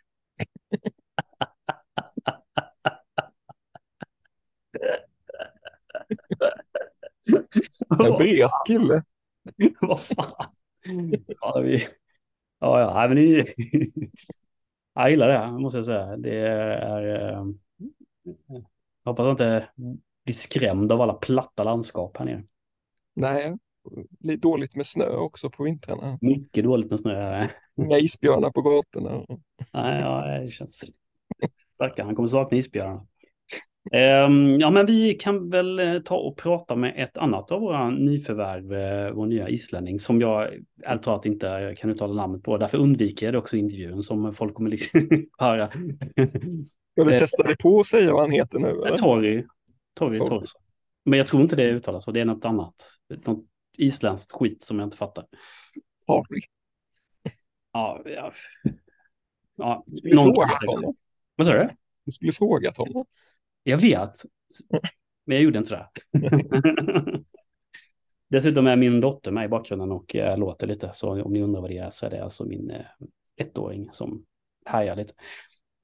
en 7.89 8.17
bredast 8.17 8.67
kille. 8.67 9.03
Vad 9.81 9.99
fan. 9.99 10.51
Ja, 11.41 11.61
vi... 11.63 11.87
ja, 12.59 12.79
ja, 12.79 13.07
men 13.07 13.15
ni... 13.17 13.45
jag 14.93 15.09
gillar 15.09 15.27
det, 15.27 15.59
måste 15.59 15.77
jag 15.77 15.85
säga. 15.85 16.17
Det 16.17 16.37
är... 16.37 17.01
Jag 17.01 17.33
eh, 17.35 17.45
hoppas 19.05 19.25
att 19.25 19.31
inte 19.31 19.69
blir 20.25 20.35
skrämd 20.35 20.91
av 20.91 21.01
alla 21.01 21.13
platta 21.13 21.63
landskap 21.63 22.17
här 22.17 22.25
nere. 22.25 22.43
Nej, 23.13 23.57
lite 24.19 24.41
dåligt 24.41 24.75
med 24.75 24.85
snö 24.85 25.15
också 25.15 25.49
på 25.49 25.63
vintrarna. 25.63 26.17
Mycket 26.21 26.63
dåligt 26.63 26.89
med 26.89 26.99
snö 26.99 27.15
här. 27.15 27.51
Inga 27.77 27.97
isbjörnar 27.97 28.51
på 28.51 28.61
gatorna. 28.61 29.25
Nej, 29.73 30.01
ja, 30.01 30.39
det 30.39 30.47
känns... 30.47 30.83
Stackarn, 31.75 32.05
han 32.05 32.15
kommer 32.15 32.29
sakna 32.29 32.57
isbjörnarna. 32.57 33.07
Um, 33.91 34.59
ja, 34.59 34.69
men 34.69 34.85
vi 34.85 35.13
kan 35.13 35.49
väl 35.49 35.79
eh, 35.79 35.99
ta 35.99 36.15
och 36.15 36.37
prata 36.37 36.75
med 36.75 36.93
ett 36.97 37.17
annat 37.17 37.51
av 37.51 37.61
våra 37.61 37.89
nyförvärv, 37.89 38.73
eh, 38.73 39.13
vår 39.13 39.25
nya 39.25 39.49
islänning, 39.49 39.99
som 39.99 40.21
jag 40.21 40.49
ärligt 40.83 41.03
talat 41.03 41.25
inte 41.25 41.75
kan 41.77 41.89
uttala 41.89 42.13
namnet 42.13 42.43
på. 42.43 42.57
Därför 42.57 42.77
undviker 42.77 43.25
jag 43.25 43.33
det 43.33 43.37
också 43.37 43.55
i 43.55 43.59
intervjun 43.59 44.03
som 44.03 44.33
folk 44.33 44.53
kommer 44.53 44.69
liksom 44.69 45.09
höra. 45.37 45.67
Ska 46.91 47.03
vi 47.03 47.11
testa 47.11 47.43
det 47.43 47.55
på 47.59 47.79
att 47.79 47.87
säga 47.87 48.11
vad 48.11 48.21
han 48.21 48.31
heter 48.31 48.59
nu? 48.59 48.67
Eller? 48.67 48.97
Torri. 48.97 49.45
Torri, 49.93 50.17
Torri. 50.17 50.45
Men 51.05 51.17
jag 51.17 51.27
tror 51.27 51.41
inte 51.41 51.55
det 51.55 51.69
uttalas 51.69 52.03
så. 52.03 52.11
Det 52.11 52.19
är 52.19 52.25
något 52.25 52.45
annat. 52.45 52.75
Något 53.25 53.45
isländskt 53.77 54.31
skit 54.31 54.63
som 54.63 54.79
jag 54.79 54.85
inte 54.85 54.97
fattar. 54.97 55.25
Torri. 56.07 56.41
Ja, 57.73 58.01
ja. 58.05 58.31
ja. 59.55 59.83
Du 59.87 59.97
skulle 59.97 60.17
frågat 60.17 60.65
honom. 60.65 60.95
Vad 61.35 61.47
sa 61.47 61.53
du? 61.53 61.69
Du 62.05 62.11
skulle 62.11 62.31
frågat 62.31 62.77
honom. 62.77 63.05
Jag 63.63 63.77
vet. 63.77 64.11
Men 65.25 65.35
jag 65.35 65.43
gjorde 65.43 65.59
inte 65.59 65.75
det. 65.75 65.87
Dessutom 68.29 68.67
är 68.67 68.75
min 68.75 69.01
dotter 69.01 69.31
med 69.31 69.45
i 69.45 69.47
bakgrunden 69.47 69.91
och 69.91 70.15
äh, 70.15 70.37
låter 70.37 70.67
lite. 70.67 70.89
Så 70.93 71.23
om 71.23 71.33
ni 71.33 71.41
undrar 71.41 71.61
vad 71.61 71.69
det 71.69 71.77
är 71.77 71.89
så 71.89 72.05
är 72.05 72.09
det 72.09 72.23
alltså 72.23 72.45
min 72.45 72.71
äh, 72.71 72.85
ettåring 73.37 73.89
som 73.91 74.25
härjar 74.65 74.95
lite. 74.95 75.13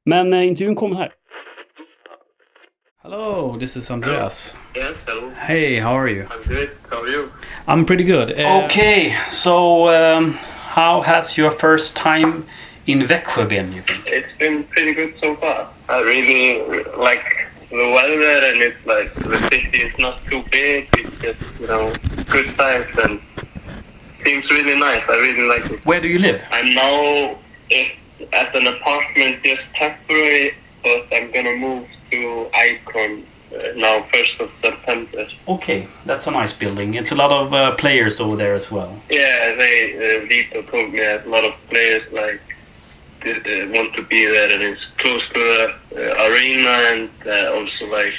Men 0.06 0.34
äh, 0.34 0.48
intervjun 0.48 0.76
kommer 0.76 0.96
här. 0.96 1.14
Hello, 3.04 3.60
this 3.60 3.78
is 3.78 3.92
Andreas. 3.92 4.56
Yes, 4.76 4.96
hello. 5.06 5.30
Hey, 5.36 5.80
how 5.80 5.94
are 5.94 6.10
you? 6.10 6.24
I'm 6.24 6.50
good. 6.50 6.70
How 6.90 7.04
are 7.04 7.08
you? 7.08 7.30
I'm 7.68 7.86
pretty 7.86 8.04
good. 8.04 8.32
Uh, 8.32 8.66
okay, 8.66 9.14
so 9.30 9.90
um, 9.90 10.34
how 10.76 11.02
has 11.02 11.38
your 11.38 11.52
first 11.52 11.96
time 11.96 12.44
in 12.86 13.08
Växjö 13.08 13.50
been, 13.50 13.74
you 13.74 13.82
think? 13.82 14.08
It's 14.08 14.38
been 14.40 14.64
pretty 14.64 14.94
good 14.94 15.14
so 15.22 15.36
far. 15.36 15.68
I 15.88 16.02
really 16.02 16.64
like 16.98 17.45
the 17.76 17.90
weather 17.90 18.22
and 18.50 18.62
it's 18.62 18.86
like 18.86 19.14
the 19.14 19.38
city 19.50 19.82
is 19.82 19.98
not 20.00 20.18
too 20.30 20.44
big. 20.52 20.88
It's 20.94 21.22
just 21.22 21.40
you 21.60 21.68
know 21.68 21.94
good 22.30 22.56
size 22.56 22.88
and 23.04 23.22
seems 24.24 24.50
really 24.50 24.80
nice. 24.80 25.04
I 25.08 25.16
really 25.16 25.48
like 25.48 25.66
it. 25.72 25.86
Where 25.86 26.02
do 26.02 26.08
you 26.08 26.20
live? 26.20 26.42
I'm 26.52 26.74
now 26.74 27.38
at 28.34 28.56
an 28.56 28.68
apartment 28.68 29.44
just 29.44 29.62
temporary, 29.76 30.56
but 30.84 31.08
I'm 31.12 31.32
gonna 31.32 31.56
move 31.56 31.88
to 32.12 32.50
Icon 32.54 33.26
uh, 33.54 33.72
now, 33.76 34.06
first 34.14 34.40
of 34.40 34.52
September. 34.62 35.26
Okay, 35.48 35.88
that's 36.06 36.28
a 36.28 36.32
nice 36.32 36.54
building. 36.54 36.94
It's 36.94 37.12
a 37.12 37.16
lot 37.16 37.32
of 37.32 37.54
uh, 37.54 37.76
players 37.76 38.20
over 38.20 38.36
there 38.36 38.54
as 38.54 38.72
well. 38.72 39.00
Yeah, 39.10 39.56
they 39.56 40.22
uh, 40.24 40.28
Vito 40.28 40.62
told 40.64 40.92
me 40.92 41.00
a 41.00 41.24
lot 41.26 41.44
of 41.44 41.54
players 41.70 42.04
like 42.12 42.42
uh, 43.28 43.72
want 43.74 43.94
to 43.96 44.04
be 44.04 44.26
there, 44.26 44.52
and 44.52 44.62
it's 44.64 44.86
close 44.98 45.28
to 45.30 45.34
the 45.34 45.76
uh, 45.96 46.28
arena, 46.28 46.74
and 46.92 47.10
uh, 47.26 47.56
also 47.56 47.86
like 47.88 48.14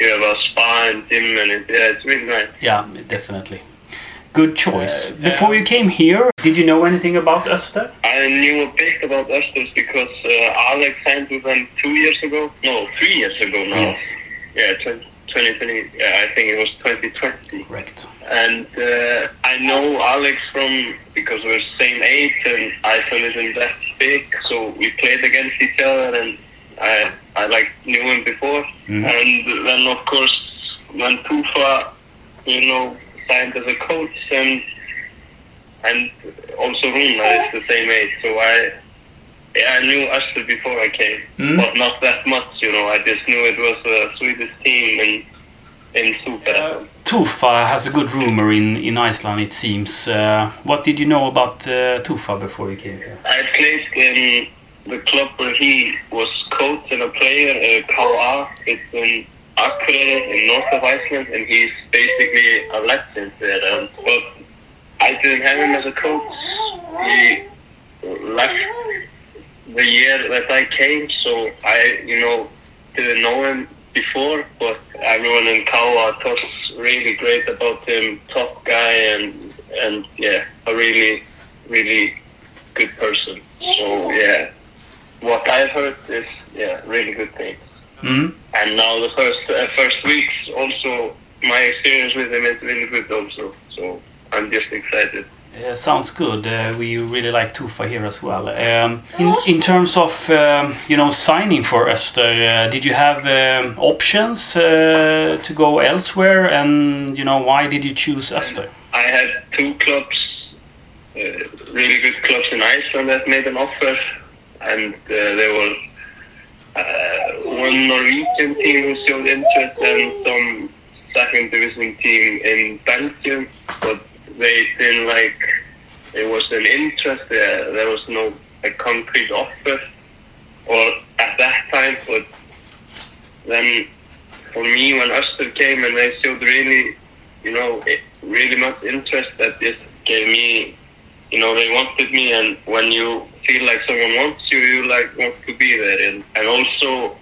you 0.00 0.08
have 0.08 0.22
a 0.22 0.40
spa 0.40 0.88
and 0.90 1.08
gym, 1.08 1.24
and 1.38 1.50
it, 1.50 1.64
yeah, 1.68 1.92
it's 1.92 2.04
really 2.04 2.26
nice. 2.26 2.48
Yeah, 2.60 2.86
definitely. 3.08 3.60
Good 4.32 4.56
choice. 4.56 5.10
Before 5.10 5.54
you 5.54 5.62
came 5.62 5.88
here, 5.90 6.30
did 6.38 6.56
you 6.56 6.64
know 6.64 6.84
anything 6.84 7.16
about 7.16 7.44
Öster? 7.44 7.90
I 8.02 8.28
knew 8.28 8.62
a 8.62 8.72
bit 8.72 9.02
about 9.02 9.28
Öster 9.28 9.74
because 9.74 10.08
Alex 10.72 10.96
signed 11.04 11.28
with 11.28 11.42
them 11.42 11.68
two 11.76 11.90
years 11.90 12.18
ago. 12.22 12.50
No, 12.64 12.88
three 12.98 13.14
years 13.16 13.38
ago 13.42 13.62
now. 13.64 13.76
Yes. 13.76 14.14
Yeah, 14.54 14.72
2020. 15.34 15.90
Yeah, 15.98 16.24
I 16.24 16.34
think 16.34 16.48
it 16.48 16.58
was 16.58 16.70
2020. 16.78 17.64
Correct. 17.64 18.06
And 18.30 18.66
uh, 18.78 19.28
I 19.44 19.58
know 19.58 20.00
Alex 20.00 20.38
from 20.52 20.94
because 21.14 21.42
we're 21.44 21.60
same 21.78 22.02
age 22.02 22.34
and 22.46 22.72
Iceland 22.84 23.24
isn't 23.24 23.54
that 23.56 23.74
big, 23.98 24.34
so 24.48 24.70
we 24.70 24.90
played 24.92 25.22
against 25.24 25.60
each 25.60 25.78
other, 25.80 26.16
and 26.18 26.38
I 26.80 27.12
I 27.36 27.46
like 27.46 27.70
knew 27.84 28.02
him 28.02 28.24
before. 28.24 28.64
Mm. 28.86 29.04
And 29.04 29.66
then 29.66 29.96
of 29.96 30.04
course 30.06 30.34
when 30.92 31.18
Tufa, 31.18 31.92
you 32.46 32.66
know, 32.68 32.96
signed 33.28 33.56
as 33.56 33.66
a 33.66 33.74
coach, 33.76 34.16
and 34.30 34.62
and 35.84 36.10
also 36.58 36.86
Runa 36.88 37.22
is 37.22 37.52
the 37.52 37.64
same 37.68 37.90
age, 37.90 38.12
so 38.22 38.28
I. 38.28 38.72
Yeah, 39.54 39.68
I 39.68 39.80
knew 39.82 40.06
Öster 40.08 40.46
before 40.46 40.80
I 40.80 40.88
came, 40.88 41.20
mm. 41.36 41.58
but 41.58 41.76
not 41.76 42.00
that 42.00 42.26
much, 42.26 42.46
you 42.62 42.72
know. 42.72 42.86
I 42.86 42.96
just 43.04 43.28
knew 43.28 43.36
it 43.36 43.58
was 43.58 43.84
a 43.84 44.16
Swedish 44.16 44.50
team 44.64 44.98
and 44.98 45.24
in 45.94 46.14
Superettan. 46.24 46.88
Tufa 47.04 47.66
has 47.66 47.86
a 47.86 47.90
good 47.90 48.12
rumor 48.12 48.52
in, 48.52 48.76
in 48.76 48.96
Iceland, 48.96 49.40
it 49.40 49.52
seems. 49.52 50.08
Uh, 50.08 50.50
what 50.64 50.84
did 50.84 50.98
you 50.98 51.06
know 51.06 51.26
about 51.26 51.66
uh, 51.66 52.00
Tufa 52.02 52.38
before 52.38 52.70
you 52.70 52.76
came 52.76 52.98
here? 52.98 53.18
I 53.24 53.42
played 53.54 53.86
in 53.94 54.48
the 54.90 54.98
club 55.00 55.30
where 55.36 55.54
he 55.54 55.96
was 56.10 56.28
coach 56.50 56.90
and 56.90 57.02
a 57.02 57.08
player, 57.08 57.82
uh, 57.82 57.92
KA. 57.92 58.50
It's 58.66 58.82
in 58.92 59.26
Akureyri 59.56 60.40
in 60.40 60.46
north 60.46 60.72
of 60.72 60.82
Iceland, 60.82 61.28
and 61.28 61.46
he's 61.46 61.72
basically 61.90 62.68
a 62.68 62.80
legend 62.80 63.32
there. 63.38 63.74
Um, 63.74 63.88
but 63.96 64.22
I 65.00 65.18
didn't 65.22 65.42
have 65.42 65.58
him 65.58 65.74
as 65.74 65.86
a 65.86 65.92
coach. 65.92 66.32
He 67.04 67.44
left 68.02 68.58
the 69.74 69.84
year 69.84 70.28
that 70.28 70.50
I 70.50 70.64
came, 70.64 71.08
so 71.22 71.50
I, 71.64 72.02
you 72.04 72.20
know, 72.20 72.48
didn't 72.94 73.22
know 73.22 73.44
him 73.44 73.68
before, 73.92 74.44
but 74.58 74.78
everyone 75.00 75.46
in 75.46 75.64
Kawa 75.66 76.16
talks 76.22 76.61
really 76.82 77.14
great 77.14 77.48
about 77.48 77.80
him. 77.88 78.20
Top 78.28 78.64
guy 78.64 78.92
and 79.14 79.54
and 79.82 80.04
yeah, 80.18 80.44
a 80.66 80.74
really 80.74 81.22
really 81.68 82.14
good 82.74 82.90
person. 82.90 83.40
So 83.60 84.10
yeah, 84.10 84.50
what 85.20 85.48
I've 85.48 85.70
heard 85.70 85.96
is 86.08 86.26
yeah, 86.54 86.82
really 86.86 87.12
good 87.12 87.32
things. 87.34 87.58
Mm-hmm. 88.02 88.36
And 88.54 88.76
now 88.76 89.00
the 89.00 89.10
first 89.16 89.50
uh, 89.50 89.68
first 89.76 90.04
weeks 90.04 90.34
also 90.56 91.14
my 91.42 91.58
experience 91.58 92.14
with 92.14 92.32
him 92.32 92.44
is 92.44 92.60
really 92.62 92.86
good 92.86 93.10
also. 93.10 93.54
So 93.70 94.02
I'm 94.32 94.50
just 94.50 94.70
excited. 94.72 95.26
Uh, 95.54 95.74
sounds 95.74 96.10
good. 96.10 96.46
Uh, 96.46 96.74
we 96.78 96.96
really 96.96 97.30
like 97.30 97.52
Tufa 97.52 97.86
here 97.86 98.06
as 98.06 98.22
well. 98.22 98.48
Um, 98.48 99.02
in, 99.18 99.34
in, 99.46 99.60
terms 99.60 99.96
of 99.96 100.30
um, 100.30 100.74
you 100.88 100.96
know 100.96 101.10
signing 101.10 101.62
for 101.62 101.88
Öster, 101.88 102.22
uh, 102.22 102.70
did 102.70 102.84
you 102.84 102.94
have 102.94 103.26
um, 103.26 103.78
options 103.78 104.56
uh, 104.56 105.38
to 105.42 105.52
go 105.52 105.78
elsewhere? 105.78 106.50
And 106.50 107.18
you 107.18 107.24
know 107.24 107.38
why 107.38 107.68
did 107.68 107.84
you 107.84 107.94
choose 107.94 108.30
Öster? 108.30 108.68
I 108.94 109.02
had 109.02 109.42
two 109.52 109.74
clubs 109.74 110.22
uh, 111.14 111.20
really 111.72 112.00
good 112.00 112.22
clubs 112.22 112.46
in 112.52 112.62
Iceland 112.62 113.08
that 113.10 113.28
made 113.28 113.46
an 113.46 113.58
offer, 113.58 113.98
and 114.62 114.94
uh, 114.94 114.98
there 115.08 115.52
were 115.52 115.76
uh, 116.76 117.60
one 117.60 117.88
Norwegian 117.88 118.54
team 118.54 118.94
who 118.94 119.06
showed 119.06 119.26
interest 119.26 119.82
and 119.82 120.26
some 120.26 120.70
second 121.14 121.50
division 121.50 121.96
team 121.96 122.40
in 122.42 122.80
Belgium, 122.86 123.46
but 123.82 124.00
they 124.38 124.66
didn't 124.78 125.06
like. 125.06 125.40
It 126.14 126.30
was 126.30 126.50
an 126.52 126.66
interest. 126.66 127.28
there. 127.28 127.72
there 127.72 127.88
was 127.88 128.06
no 128.08 128.32
a 128.64 128.70
concrete 128.70 129.30
offer, 129.30 129.80
or 130.66 130.92
at 131.18 131.36
that 131.38 131.66
time. 131.72 131.96
But 132.06 132.26
then, 133.46 133.86
for 134.52 134.62
me, 134.62 134.98
when 134.98 135.08
Öster 135.08 135.54
came 135.54 135.84
and 135.84 135.96
they 135.96 136.14
showed 136.22 136.40
really, 136.40 136.96
you 137.44 137.52
know, 137.52 137.82
really 138.22 138.56
much 138.56 138.82
interest, 138.82 139.30
that 139.38 139.58
this 139.58 139.76
gave 140.04 140.28
me, 140.28 140.76
you 141.30 141.40
know, 141.40 141.54
they 141.54 141.70
wanted 141.70 142.12
me, 142.12 142.32
and 142.32 142.56
when 142.66 142.92
you 142.92 143.26
feel 143.46 143.66
like 143.66 143.80
someone 143.86 144.14
wants 144.16 144.50
you, 144.52 144.58
you 144.58 144.88
like 144.88 145.16
want 145.18 145.34
to 145.46 145.56
be 145.56 145.76
there, 145.76 146.08
and 146.08 146.24
and 146.36 146.46
also 146.46 147.16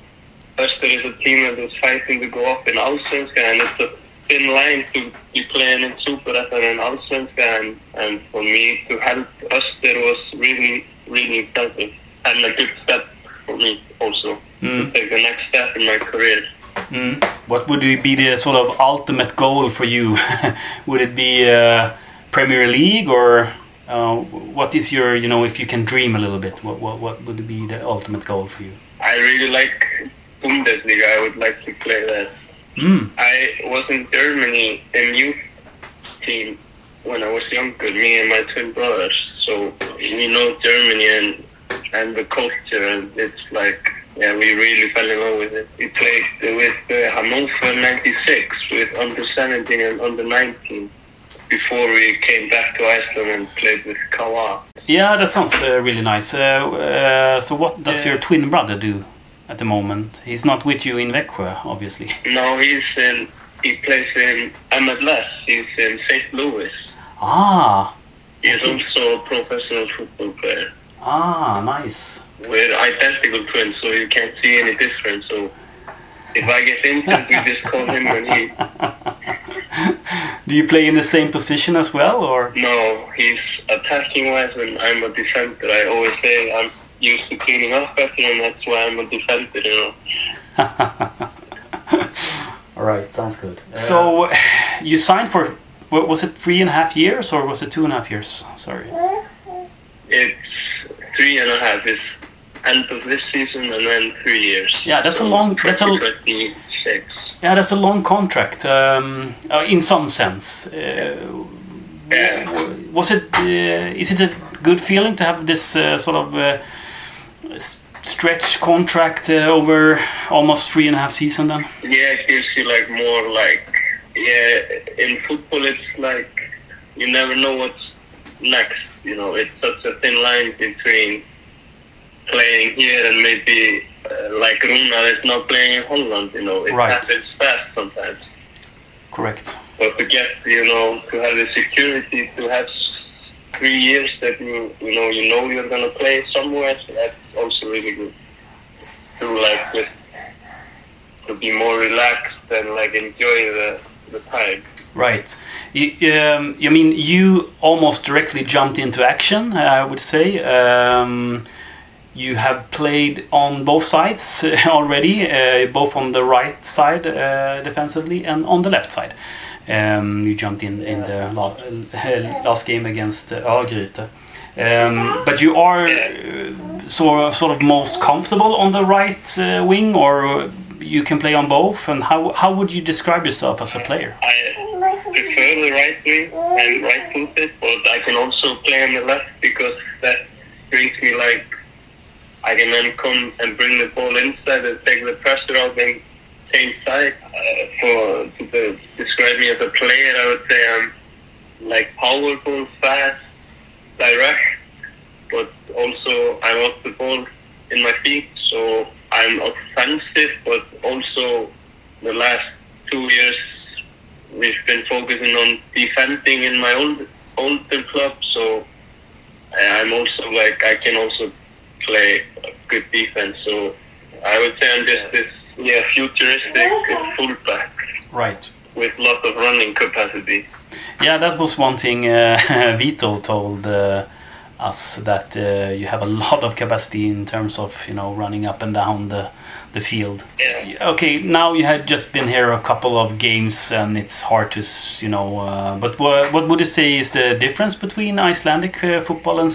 Öster 0.58 0.84
is 0.84 1.04
a 1.04 1.16
team 1.24 1.42
that 1.44 1.56
was 1.56 1.74
fighting 1.78 2.20
to 2.20 2.28
go 2.28 2.44
up 2.52 2.68
in 2.68 2.74
Allsvenskan, 2.74 3.38
and 3.38 3.62
it's 3.62 3.80
a 3.80 3.99
thin 4.30 4.46
line 4.54 4.84
to 4.94 5.10
be 5.34 5.42
playing 5.50 5.82
in 5.82 5.92
Superettan 6.06 6.62
and 6.70 6.78
Allsvenskan, 6.86 7.50
and, 7.58 7.76
and 7.94 8.20
for 8.30 8.42
me 8.42 8.84
to 8.88 8.96
help 8.98 9.26
Öster 9.50 9.94
was 10.06 10.20
really, 10.38 10.86
really 11.08 11.38
exciting, 11.40 11.90
and 12.24 12.44
a 12.44 12.52
good 12.54 12.70
step 12.84 13.04
for 13.44 13.56
me 13.56 13.82
also 14.00 14.38
mm. 14.62 14.78
to 14.78 14.90
take 14.92 15.10
the 15.10 15.22
next 15.28 15.48
step 15.48 15.76
in 15.76 15.84
my 15.84 15.98
career. 15.98 16.46
Mm. 16.94 17.24
What 17.48 17.68
would 17.68 17.80
be 17.80 18.14
the 18.14 18.36
sort 18.38 18.56
of 18.56 18.78
ultimate 18.78 19.34
goal 19.34 19.68
for 19.68 19.84
you? 19.84 20.16
would 20.86 21.00
it 21.00 21.14
be 21.16 21.50
uh, 21.50 21.92
Premier 22.30 22.68
League 22.68 23.08
or 23.08 23.52
uh, 23.88 24.16
what 24.58 24.74
is 24.76 24.92
your, 24.92 25.16
you 25.16 25.26
know, 25.26 25.44
if 25.44 25.58
you 25.58 25.66
can 25.66 25.84
dream 25.84 26.14
a 26.14 26.20
little 26.20 26.38
bit, 26.38 26.62
what, 26.62 26.78
what, 26.78 27.00
what 27.00 27.24
would 27.24 27.48
be 27.48 27.66
the 27.66 27.84
ultimate 27.84 28.24
goal 28.24 28.46
for 28.46 28.62
you? 28.62 28.72
I 29.00 29.16
really 29.16 29.50
like 29.50 29.86
Bundesliga. 30.42 31.18
I 31.18 31.22
would 31.22 31.36
like 31.36 31.64
to 31.64 31.74
play 31.74 32.06
that. 32.06 32.30
Mm. 32.80 33.10
I 33.18 33.60
was 33.64 33.88
in 33.90 34.08
Germany 34.10 34.82
in 34.94 35.14
youth 35.14 35.36
team 36.22 36.58
when 37.04 37.22
I 37.22 37.30
was 37.30 37.42
younger, 37.52 37.90
me 37.90 38.20
and 38.20 38.28
my 38.30 38.42
twin 38.52 38.72
brothers. 38.72 39.14
So 39.44 39.72
we 39.98 40.26
know 40.26 40.56
Germany 40.62 41.08
and 41.18 41.44
and 41.92 42.16
the 42.16 42.24
culture, 42.24 42.84
and 42.92 43.10
it's 43.16 43.44
like 43.52 43.92
yeah, 44.16 44.34
we 44.34 44.54
really 44.54 44.90
fell 44.92 45.10
in 45.10 45.20
love 45.20 45.38
with 45.38 45.52
it. 45.52 45.68
We 45.78 45.88
played 45.88 46.24
with 46.42 46.76
uh, 46.90 47.10
Hannover 47.14 47.80
'96 47.80 48.70
with 48.70 48.94
under 48.96 49.26
17 49.26 49.80
and 49.80 50.00
under 50.00 50.24
19 50.24 50.90
before 51.48 51.86
we 51.86 52.16
came 52.22 52.48
back 52.48 52.76
to 52.78 52.84
Iceland 52.84 53.30
and 53.30 53.48
played 53.56 53.84
with 53.84 53.98
Kawa. 54.10 54.62
Yeah, 54.86 55.16
that 55.16 55.30
sounds 55.30 55.52
uh, 55.62 55.80
really 55.82 56.02
nice. 56.02 56.32
Uh, 56.32 56.38
uh 56.38 57.40
so, 57.40 57.54
what 57.56 57.82
does 57.82 58.04
your 58.04 58.18
twin 58.18 58.48
brother 58.50 58.78
do 58.78 59.04
at 59.50 59.58
the 59.58 59.64
moment? 59.64 60.22
He's 60.24 60.44
not 60.44 60.64
with 60.64 60.86
you 60.86 60.96
in 60.96 61.10
Växjö, 61.10 61.58
obviously. 61.64 62.08
No, 62.26 62.58
he's 62.58 62.84
in. 62.96 63.28
He 63.62 63.76
plays 63.76 64.06
in 64.16 64.52
MLS. 64.70 65.28
He's 65.44 65.66
in 65.76 66.00
St. 66.08 66.32
Louis. 66.32 66.72
Ah. 67.20 67.94
He's 68.42 68.62
okay. 68.62 68.72
also 68.72 69.16
a 69.16 69.18
professional 69.26 69.88
football 69.88 70.32
player. 70.40 70.72
Ah, 71.02 71.60
nice. 71.64 72.24
We're 72.48 72.74
identical 72.78 73.44
twins, 73.46 73.76
so 73.82 73.88
you 73.88 74.08
can't 74.08 74.34
see 74.40 74.60
any 74.62 74.74
difference. 74.76 75.26
So 75.28 75.50
if 76.34 76.48
I 76.48 76.64
get 76.64 76.86
injured, 76.86 77.26
we 77.28 77.52
just 77.52 77.62
call 77.64 77.86
him 77.86 78.04
when 78.04 78.24
he. 78.32 78.40
Do 80.46 80.54
you 80.54 80.66
play 80.66 80.86
in 80.86 80.94
the 80.94 81.02
same 81.02 81.30
position 81.30 81.76
as 81.76 81.92
well, 81.92 82.24
or? 82.24 82.52
No, 82.56 83.10
he's 83.16 83.40
attacking 83.68 84.30
wise, 84.30 84.54
and 84.56 84.78
I'm 84.78 85.02
a 85.02 85.10
defender. 85.10 85.66
I 85.66 85.86
always 85.86 86.14
say 86.22 86.52
I'm 86.52 86.70
used 87.00 87.28
to 87.30 87.36
cleaning 87.36 87.72
up 87.72 87.90
after, 87.98 88.22
and 88.22 88.40
that's 88.40 88.66
why 88.66 88.86
I'm 88.86 88.98
a 88.98 89.06
defender. 89.06 89.60
You 89.60 89.70
know. 89.76 89.94
All 92.76 92.84
right, 92.84 93.10
sounds 93.12 93.36
good. 93.36 93.60
Uh, 93.72 93.76
so, 93.76 94.30
you 94.82 94.96
signed 94.96 95.30
for 95.30 95.56
what, 95.90 96.08
was 96.08 96.22
it 96.22 96.32
three 96.32 96.60
and 96.60 96.70
a 96.70 96.72
half 96.72 96.96
years, 96.96 97.32
or 97.32 97.46
was 97.46 97.62
it 97.62 97.70
two 97.70 97.84
and 97.84 97.92
a 97.92 97.96
half 97.96 98.10
years? 98.10 98.44
Sorry. 98.56 98.86
It's 100.08 100.38
three 101.16 101.38
and 101.38 101.50
a 101.50 101.58
half. 101.58 101.86
It's 101.86 102.00
end 102.64 102.90
of 102.90 103.04
this 103.04 103.20
season 103.32 103.72
and 103.72 103.86
then 103.86 104.14
three 104.22 104.40
years. 104.40 104.80
Yeah, 104.84 105.02
that's 105.02 105.18
so 105.18 105.26
a 105.26 105.28
long. 105.28 105.58
That's 105.62 105.82
a. 105.82 106.54
Yeah, 107.42 107.54
that's 107.54 107.72
a 107.72 107.76
long 107.76 108.02
contract. 108.02 108.64
Um, 108.64 109.34
uh, 109.50 109.64
in 109.66 109.80
some 109.80 110.08
sense. 110.08 110.66
Uh, 110.66 111.44
yeah. 112.10 112.74
Was 112.92 113.10
it? 113.10 113.34
Uh, 113.34 113.98
is 113.98 114.10
it 114.10 114.20
a 114.20 114.34
good 114.62 114.80
feeling 114.80 115.16
to 115.16 115.24
have 115.24 115.46
this 115.46 115.76
uh, 115.76 115.98
sort 115.98 116.16
of 116.16 116.34
uh, 116.34 116.58
stretch 118.02 118.60
contract 118.60 119.28
uh, 119.30 119.46
over 119.46 120.00
almost 120.30 120.70
three 120.70 120.86
and 120.86 120.96
a 120.96 120.98
half 120.98 121.12
season? 121.12 121.48
Then. 121.48 121.64
Yeah, 121.82 122.14
it 122.14 122.28
gives 122.28 122.46
you 122.56 122.64
like 122.64 122.90
more 122.90 123.30
like 123.32 123.66
yeah. 124.14 125.04
In 125.04 125.20
football, 125.22 125.64
it's 125.64 125.98
like 125.98 126.30
you 126.96 127.10
never 127.10 127.36
know 127.36 127.56
what's 127.56 127.92
next. 128.40 128.80
You 129.04 129.16
know, 129.16 129.34
it's 129.34 129.50
such 129.60 129.84
a 129.84 129.94
thin 130.00 130.22
line 130.22 130.54
between 130.58 131.22
playing 132.26 132.76
here 132.76 133.06
and 133.06 133.22
maybe 133.22 133.86
uh, 134.10 134.38
like 134.38 134.62
Runa 134.62 134.96
is 135.14 135.24
not 135.24 135.48
playing 135.48 135.82
in 135.82 135.84
Holland. 135.84 136.32
You 136.34 136.42
know, 136.42 136.66
it 136.66 136.72
right. 136.72 136.92
happens 136.92 137.24
fast 137.38 137.74
sometimes. 137.74 138.18
Correct. 139.10 139.58
But 139.78 139.96
to 139.98 140.04
get 140.04 140.28
you 140.44 140.64
know 140.64 141.00
to 141.10 141.16
have 141.20 141.36
the 141.36 141.48
security 141.54 142.30
to 142.36 142.48
have 142.48 142.68
three 143.60 143.78
years 143.90 144.10
that 144.22 144.40
you 144.40 144.74
you 144.80 144.92
know 144.96 145.06
you 145.18 145.24
know 145.30 145.40
you're 145.52 145.68
gonna 145.68 145.94
play 146.02 146.24
somewhere, 146.36 146.74
so 146.84 146.92
that's 146.94 147.20
also 147.36 147.66
really 147.74 147.94
good. 148.00 148.14
To 149.20 149.26
like 149.46 149.62
just 149.74 149.92
to 151.26 151.34
be 151.34 151.50
more 151.52 151.76
relaxed 151.78 152.50
and 152.50 152.66
like 152.80 152.92
enjoy 152.94 153.38
the 153.58 153.68
the 154.12 154.20
time. 154.20 154.62
Right. 154.94 155.36
You, 155.72 155.86
um, 156.14 156.56
you 156.58 156.70
mean 156.70 156.88
you 157.10 157.52
almost 157.60 158.04
directly 158.04 158.42
jumped 158.42 158.78
into 158.78 159.06
action? 159.14 159.52
I 159.52 159.84
would 159.84 160.00
say. 160.00 160.26
Um, 160.42 161.44
you 162.12 162.34
have 162.36 162.68
played 162.70 163.16
on 163.30 163.64
both 163.64 163.84
sides 163.84 164.44
already, 164.66 165.30
uh, 165.30 165.66
both 165.66 165.94
on 165.94 166.12
the 166.12 166.24
right 166.24 166.64
side 166.64 167.06
uh, 167.06 167.62
defensively 167.62 168.24
and 168.24 168.44
on 168.46 168.62
the 168.62 168.70
left 168.70 168.92
side. 168.92 169.14
Um, 169.70 170.26
you 170.26 170.34
jumped 170.34 170.62
in 170.62 170.82
in 170.82 171.00
the 171.02 171.30
la 171.32 171.54
last 172.44 172.66
game 172.66 172.86
against 172.86 173.32
uh, 173.32 173.40
Örgryte. 173.42 174.08
Um, 174.56 175.24
but 175.24 175.40
you 175.40 175.56
are 175.56 175.86
uh, 175.86 176.88
so, 176.88 177.30
sort 177.30 177.52
of 177.52 177.62
most 177.62 178.00
comfortable 178.00 178.56
on 178.56 178.72
the 178.72 178.84
right 178.84 179.38
uh, 179.38 179.64
wing, 179.64 179.94
or 179.94 180.50
you 180.80 181.04
can 181.04 181.18
play 181.18 181.34
on 181.34 181.48
both. 181.48 181.88
And 181.88 182.02
how 182.02 182.32
how 182.32 182.52
would 182.52 182.72
you 182.72 182.82
describe 182.82 183.24
yourself 183.24 183.62
as 183.62 183.76
a 183.76 183.80
player? 183.80 184.16
I 184.22 184.96
prefer 185.04 185.54
the 185.62 185.70
right 185.70 185.98
wing. 186.04 186.30
I'm 186.34 186.82
right-footed, 186.82 187.52
but 187.60 187.90
I 187.90 188.00
can 188.04 188.16
also 188.16 188.56
play 188.56 188.82
on 188.84 188.94
the 188.94 189.02
left 189.02 189.28
because 189.40 189.76
that 190.02 190.26
brings 190.70 191.00
me 191.02 191.14
like 191.14 191.46
I 192.42 192.54
can 192.56 192.70
then 192.70 192.96
come 192.96 193.32
and 193.38 193.56
bring 193.56 193.78
the 193.78 193.86
ball 193.94 194.16
inside 194.16 194.64
and 194.64 194.78
take 194.84 195.04
the 195.04 195.12
pressure 195.12 195.56
out 195.58 195.78
and 195.78 196.00
same 196.52 196.74
side. 196.84 197.14
Uh, 197.24 197.66
for 197.80 198.46
to 198.46 198.78
describe 198.96 199.38
me 199.38 199.50
as 199.50 199.60
a 199.60 199.70
player, 199.70 200.12
I 200.16 200.26
would 200.26 200.50
say 200.50 200.60
I'm 200.74 200.92
like 201.68 201.94
powerful, 201.96 202.66
fast, 202.80 203.22
direct, 203.98 204.40
but 205.30 205.52
also 205.76 206.38
I 206.42 206.60
want 206.60 206.82
the 206.82 206.90
ball 206.90 207.26
in 207.70 207.82
my 207.82 207.92
feet. 208.02 208.28
So 208.50 208.86
I'm 209.12 209.40
offensive, 209.40 210.32
but 210.44 210.66
also 210.82 211.50
the 212.02 212.12
last 212.12 212.46
two 212.90 213.00
years 213.00 213.36
we've 214.34 214.64
been 214.66 214.84
focusing 214.86 215.34
on 215.34 215.58
defending 215.74 216.44
in 216.44 216.58
my 216.58 216.72
old 216.74 217.08
older 217.36 217.82
club. 217.84 218.12
So 218.22 218.64
I'm 219.56 219.92
also 219.92 220.30
like 220.30 220.62
I 220.64 220.76
can 220.76 220.96
also 220.96 221.30
play 221.80 222.24
good 222.68 222.84
defense. 222.92 223.36
So 223.44 223.74
I 224.24 224.38
would 224.38 224.58
say 224.60 224.78
I'm 224.78 224.86
just 224.86 225.12
this 225.12 225.32
yeah 225.62 225.82
futuristic 225.94 226.70
fullback. 227.16 227.70
Right. 228.12 228.52
With 228.74 228.98
lots 228.98 229.24
of 229.26 229.36
running 229.36 229.74
capacity. 229.74 230.46
Yeah, 231.00 231.18
that 231.18 231.38
was 231.38 231.58
one 231.58 231.76
thing 231.76 232.08
uh, 232.08 232.76
Vito 232.78 233.18
told 233.20 233.66
uh, 233.66 234.06
us 234.58 234.96
that 234.96 235.36
uh, 235.36 235.72
you 235.72 235.86
have 235.86 236.02
a 236.02 236.06
lot 236.06 236.44
of 236.44 236.54
capacity 236.56 237.08
in 237.08 237.26
terms 237.26 237.58
of 237.58 237.86
you 237.88 237.94
know 237.94 238.14
running 238.14 238.46
up 238.46 238.62
and 238.62 238.74
down 238.74 239.08
the 239.08 239.30
the 239.72 239.80
field. 239.80 240.24
Yeah. 240.38 240.90
Okay, 240.90 241.22
now 241.22 241.52
you 241.52 241.64
had 241.64 241.86
just 241.86 242.12
been 242.12 242.28
here 242.28 242.52
a 242.52 242.60
couple 242.60 242.98
of 242.98 243.18
games, 243.18 243.72
and 243.72 243.96
it's 243.96 244.22
hard 244.22 244.52
to 244.52 244.62
you 245.00 245.08
know. 245.08 245.38
Uh, 245.38 245.78
but 245.78 245.98
what, 245.98 246.32
what 246.32 246.48
would 246.48 246.60
you 246.60 246.66
say 246.66 246.98
is 246.98 247.10
the 247.10 247.34
difference 247.34 247.74
between 247.74 248.18
Icelandic 248.18 248.82
uh, 248.82 249.00
football 249.00 249.40
and 249.40 249.52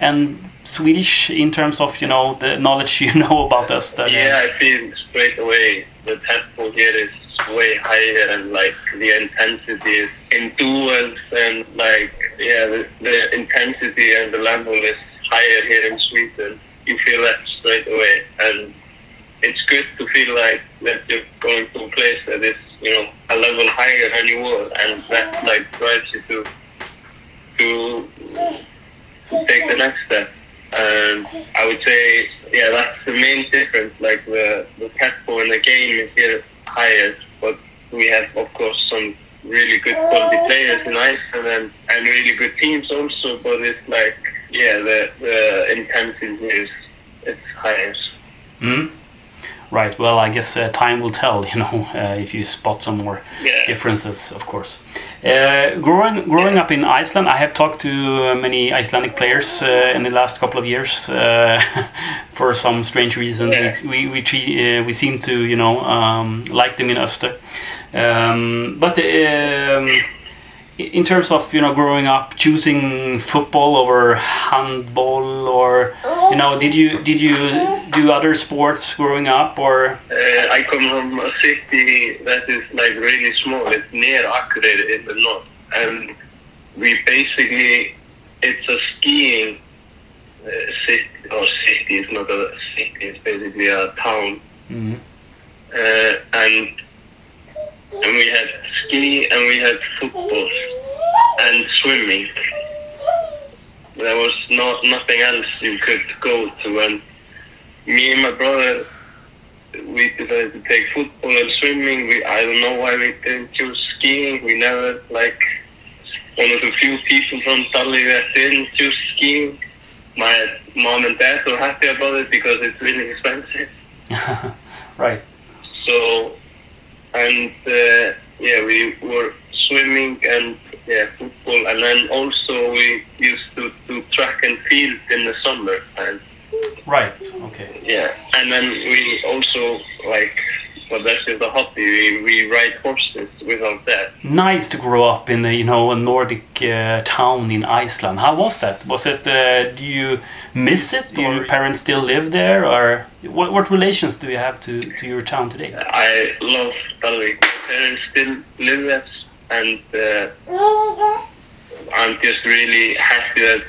and 0.00 0.38
Swedish 0.66 1.30
in 1.30 1.50
terms 1.50 1.80
of 1.80 2.00
you 2.00 2.08
know 2.08 2.34
the 2.34 2.58
knowledge 2.58 3.00
you 3.06 3.14
know 3.14 3.46
about 3.46 3.70
us? 3.70 3.92
That, 3.92 4.10
yeah, 4.10 4.42
I 4.44 4.58
feel 4.58 4.92
straight 5.08 5.38
away 5.38 5.86
the 6.04 6.16
tempo 6.16 6.70
here 6.70 6.94
is 6.94 7.10
way 7.54 7.76
higher 7.76 8.30
and 8.30 8.52
like 8.52 8.74
the 8.94 9.22
intensity 9.22 9.90
is 9.90 10.10
in 10.32 10.52
duels 10.56 11.18
and 11.32 11.64
like 11.76 12.12
yeah, 12.38 12.66
the, 12.66 12.86
the 13.00 13.34
intensity 13.34 14.14
and 14.14 14.32
the 14.32 14.38
level 14.38 14.72
is 14.72 14.96
higher 15.30 15.66
here 15.66 15.92
in 15.92 15.98
Sweden. 15.98 16.60
You 16.84 16.98
feel 16.98 17.20
that 17.22 17.38
straight 17.58 17.86
away, 17.86 18.22
and 18.40 18.74
it's 19.42 19.60
good 19.62 19.86
to 19.98 20.06
feel 20.08 20.34
like 20.34 20.60
that 20.82 21.08
you're 21.08 21.24
going 21.40 21.68
to 21.70 21.84
a 21.84 21.88
place 21.90 22.20
that 22.26 22.42
is, 22.42 22.56
you 22.80 22.90
know, 22.90 23.10
a 23.30 23.36
level 23.36 23.66
higher 23.68 24.08
than 24.10 24.28
you 24.28 24.38
were, 24.42 24.70
and 24.80 25.02
that 25.04 25.44
like 25.44 25.66
drives 25.78 26.12
you 26.12 26.22
to 26.28 26.44
to 27.58 28.08
take 29.46 29.68
the 29.68 29.76
next 29.78 30.04
step. 30.06 30.30
And 30.72 31.26
I 31.54 31.66
would 31.66 31.82
say, 31.84 32.28
yeah, 32.52 32.70
that's 32.70 33.04
the 33.04 33.12
main 33.12 33.50
difference. 33.50 33.94
Like 34.00 34.24
the 34.26 34.66
the 34.78 34.88
tempo 34.90 35.40
in 35.40 35.48
the 35.48 35.58
game 35.58 36.00
is 36.00 36.10
here 36.14 36.42
higher, 36.66 37.16
but 37.40 37.58
we 37.92 38.08
have, 38.08 38.36
of 38.36 38.52
course, 38.54 38.86
some 38.90 39.14
really 39.44 39.78
good 39.78 39.96
quality 39.96 40.38
players 40.46 40.86
in 40.86 40.96
Iceland 40.96 41.46
and, 41.46 41.72
and 41.90 42.06
really 42.06 42.36
good 42.36 42.56
teams 42.58 42.90
also. 42.90 43.38
But 43.38 43.60
it's 43.62 43.88
like, 43.88 44.16
yeah, 44.50 44.78
the 44.78 45.10
the 45.20 45.72
intensity 45.72 46.46
is 46.46 46.70
it's 47.22 47.40
higher. 47.56 47.94
Mm. 48.60 48.90
Right. 49.70 49.98
Well, 49.98 50.18
I 50.18 50.28
guess 50.28 50.56
uh, 50.56 50.70
time 50.70 51.00
will 51.00 51.10
tell. 51.10 51.44
You 51.52 51.60
know, 51.60 51.88
uh, 51.94 52.16
if 52.18 52.34
you 52.34 52.44
spot 52.44 52.82
some 52.82 52.98
more 52.98 53.22
yeah. 53.42 53.66
differences, 53.66 54.32
of 54.32 54.46
course. 54.46 54.82
Uh, 55.26 55.74
growing 55.80 56.28
growing 56.28 56.56
up 56.56 56.70
in 56.70 56.84
Iceland, 56.84 57.28
I 57.28 57.36
have 57.36 57.52
talked 57.52 57.80
to 57.80 57.90
uh, 57.90 58.34
many 58.36 58.72
Icelandic 58.72 59.16
players 59.16 59.60
uh, 59.60 59.92
in 59.92 60.02
the 60.02 60.10
last 60.10 60.38
couple 60.38 60.60
of 60.60 60.66
years. 60.66 61.08
Uh, 61.08 61.60
for 62.32 62.54
some 62.54 62.84
strange 62.84 63.16
reason, 63.16 63.50
yeah. 63.50 63.76
we 63.82 64.06
we 64.06 64.22
we, 64.32 64.80
we, 64.82 64.92
seem 64.92 65.18
to 65.18 65.44
you 65.44 65.56
know 65.56 65.80
um, 65.80 66.44
like 66.44 66.76
them 66.76 66.90
in 66.90 66.96
Öster. 66.96 67.34
Um, 67.92 68.76
but 68.78 68.98
um, 68.98 69.88
in 70.78 71.02
terms 71.02 71.32
of 71.32 71.52
you 71.52 71.60
know 71.60 71.74
growing 71.74 72.06
up 72.06 72.36
choosing 72.36 73.18
football 73.18 73.76
over 73.76 74.14
handball 74.14 75.48
or 75.48 75.96
you 76.30 76.36
know 76.36 76.56
did 76.56 76.72
you 76.72 77.02
did 77.02 77.20
you 77.20 77.75
do 77.96 78.12
other 78.12 78.34
sports 78.34 78.94
growing 78.94 79.26
up 79.28 79.58
or? 79.58 79.98
Uh, 80.10 80.54
I 80.56 80.64
come 80.68 80.88
from 80.88 81.18
a 81.18 81.32
city 81.40 82.18
that 82.24 82.48
is 82.48 82.62
like 82.72 82.94
really 82.94 83.34
small. 83.42 83.66
It's 83.68 83.92
near 83.92 84.22
Akureyri 84.24 85.00
in 85.00 85.04
the 85.06 85.14
north. 85.14 85.46
And 85.74 86.16
we 86.76 87.02
basically 87.04 87.94
it's 88.42 88.68
a 88.68 88.78
skiing 88.98 89.58
uh, 90.44 90.50
city. 90.86 91.08
Or 91.30 91.46
city 91.66 91.98
it's 91.98 92.12
not 92.12 92.30
a 92.30 92.52
city 92.74 92.94
it's 93.00 93.18
basically 93.24 93.68
a 93.68 93.92
town. 93.92 94.40
Mm-hmm. 94.70 94.94
uh, 95.72 96.38
and 96.42 96.74
and 97.92 98.16
we 98.16 98.28
had 98.28 98.48
ski 98.84 99.28
and 99.30 99.40
we 99.46 99.58
had 99.58 99.78
football 99.98 100.50
and 101.40 101.66
swimming. 101.82 102.28
There 103.96 104.16
was 104.16 104.34
not 104.50 104.84
nothing 104.84 105.20
else 105.20 105.46
you 105.60 105.78
could 105.78 106.04
go 106.20 106.50
to, 106.50 106.80
and 106.80 107.00
me 107.86 108.12
and 108.12 108.22
my 108.22 108.32
brother, 108.32 108.84
we 109.86 110.10
decided 110.10 110.52
to 110.52 110.60
take 110.68 110.88
football 110.92 111.30
and 111.30 111.50
swimming. 111.58 112.08
We 112.08 112.24
I 112.24 112.42
don't 112.42 112.60
know 112.60 112.80
why 112.80 112.96
we 112.96 113.14
didn't 113.24 113.52
choose 113.52 113.78
skiing. 113.96 114.44
We 114.44 114.58
never 114.58 115.02
like 115.10 115.40
one 116.36 116.50
of 116.50 116.60
the 116.60 116.72
few 116.72 116.98
people 116.98 117.40
from 117.42 117.64
Dali 117.72 118.04
that 118.06 118.34
didn't 118.34 118.68
choose 118.74 118.96
skiing. 119.14 119.58
My 120.16 120.58
mom 120.74 121.04
and 121.04 121.18
dad 121.18 121.44
were 121.46 121.58
happy 121.58 121.88
about 121.88 122.14
it 122.14 122.30
because 122.30 122.58
it's 122.62 122.80
really 122.80 123.10
expensive. 123.10 123.68
right. 124.98 125.22
So, 125.84 126.32
and 127.14 127.50
uh, 127.66 128.14
yeah, 128.40 128.64
we 128.64 128.96
were 129.02 129.34
swimming 129.52 130.18
and 130.24 130.58
yeah, 130.86 131.06
football, 131.18 131.66
and 131.66 131.82
then 131.82 132.08
also 132.10 132.72
we 132.72 133.04
used 133.18 133.44
to 133.56 133.72
do 133.88 134.02
track 134.12 134.42
and 134.42 134.58
field 134.60 134.98
in 135.10 135.26
the 135.26 135.34
summer. 135.42 135.76
And 135.98 136.20
right. 136.86 137.32
Okay. 137.48 137.80
Yeah, 137.84 138.14
and 138.36 138.50
then 138.52 138.70
we 138.70 139.22
also 139.26 139.80
like. 140.08 140.40
Well, 140.88 141.02
that's 141.02 141.24
just 141.24 141.42
a 141.42 141.50
hobby. 141.50 141.82
We, 141.84 142.22
we 142.22 142.48
ride 142.48 142.74
horses 142.74 143.28
without 143.44 143.84
that. 143.86 144.12
Nice 144.22 144.68
to 144.68 144.76
grow 144.76 145.02
up 145.04 145.28
in 145.28 145.44
a 145.44 145.50
you 145.50 145.64
know 145.64 145.90
a 145.90 145.96
Nordic 145.96 146.62
uh, 146.62 147.02
town 147.04 147.50
in 147.50 147.64
Iceland. 147.64 148.20
How 148.20 148.36
was 148.36 148.60
that? 148.60 148.86
Was 148.86 149.04
it? 149.04 149.26
Uh, 149.26 149.72
do 149.72 149.84
you 149.84 150.20
miss 150.54 150.92
it? 150.92 151.10
Do 151.12 151.22
your 151.22 151.44
parents 151.44 151.80
still 151.80 152.02
live 152.02 152.30
there, 152.30 152.64
or 152.64 153.06
what? 153.22 153.52
What 153.52 153.68
relations 153.68 154.16
do 154.16 154.30
you 154.30 154.36
have 154.38 154.60
to 154.60 154.92
to 154.92 155.06
your 155.08 155.22
town 155.22 155.48
today? 155.50 155.74
I 155.76 156.36
love 156.40 156.72
Dalvik. 157.00 157.40
My 157.42 157.48
parents 157.66 158.02
still 158.12 158.36
live 158.58 158.82
there, 158.86 159.04
and 159.50 159.80
uh, 159.92 161.20
I'm 161.96 162.16
just 162.20 162.44
really 162.44 162.94
happy 162.94 163.40
that 163.40 163.64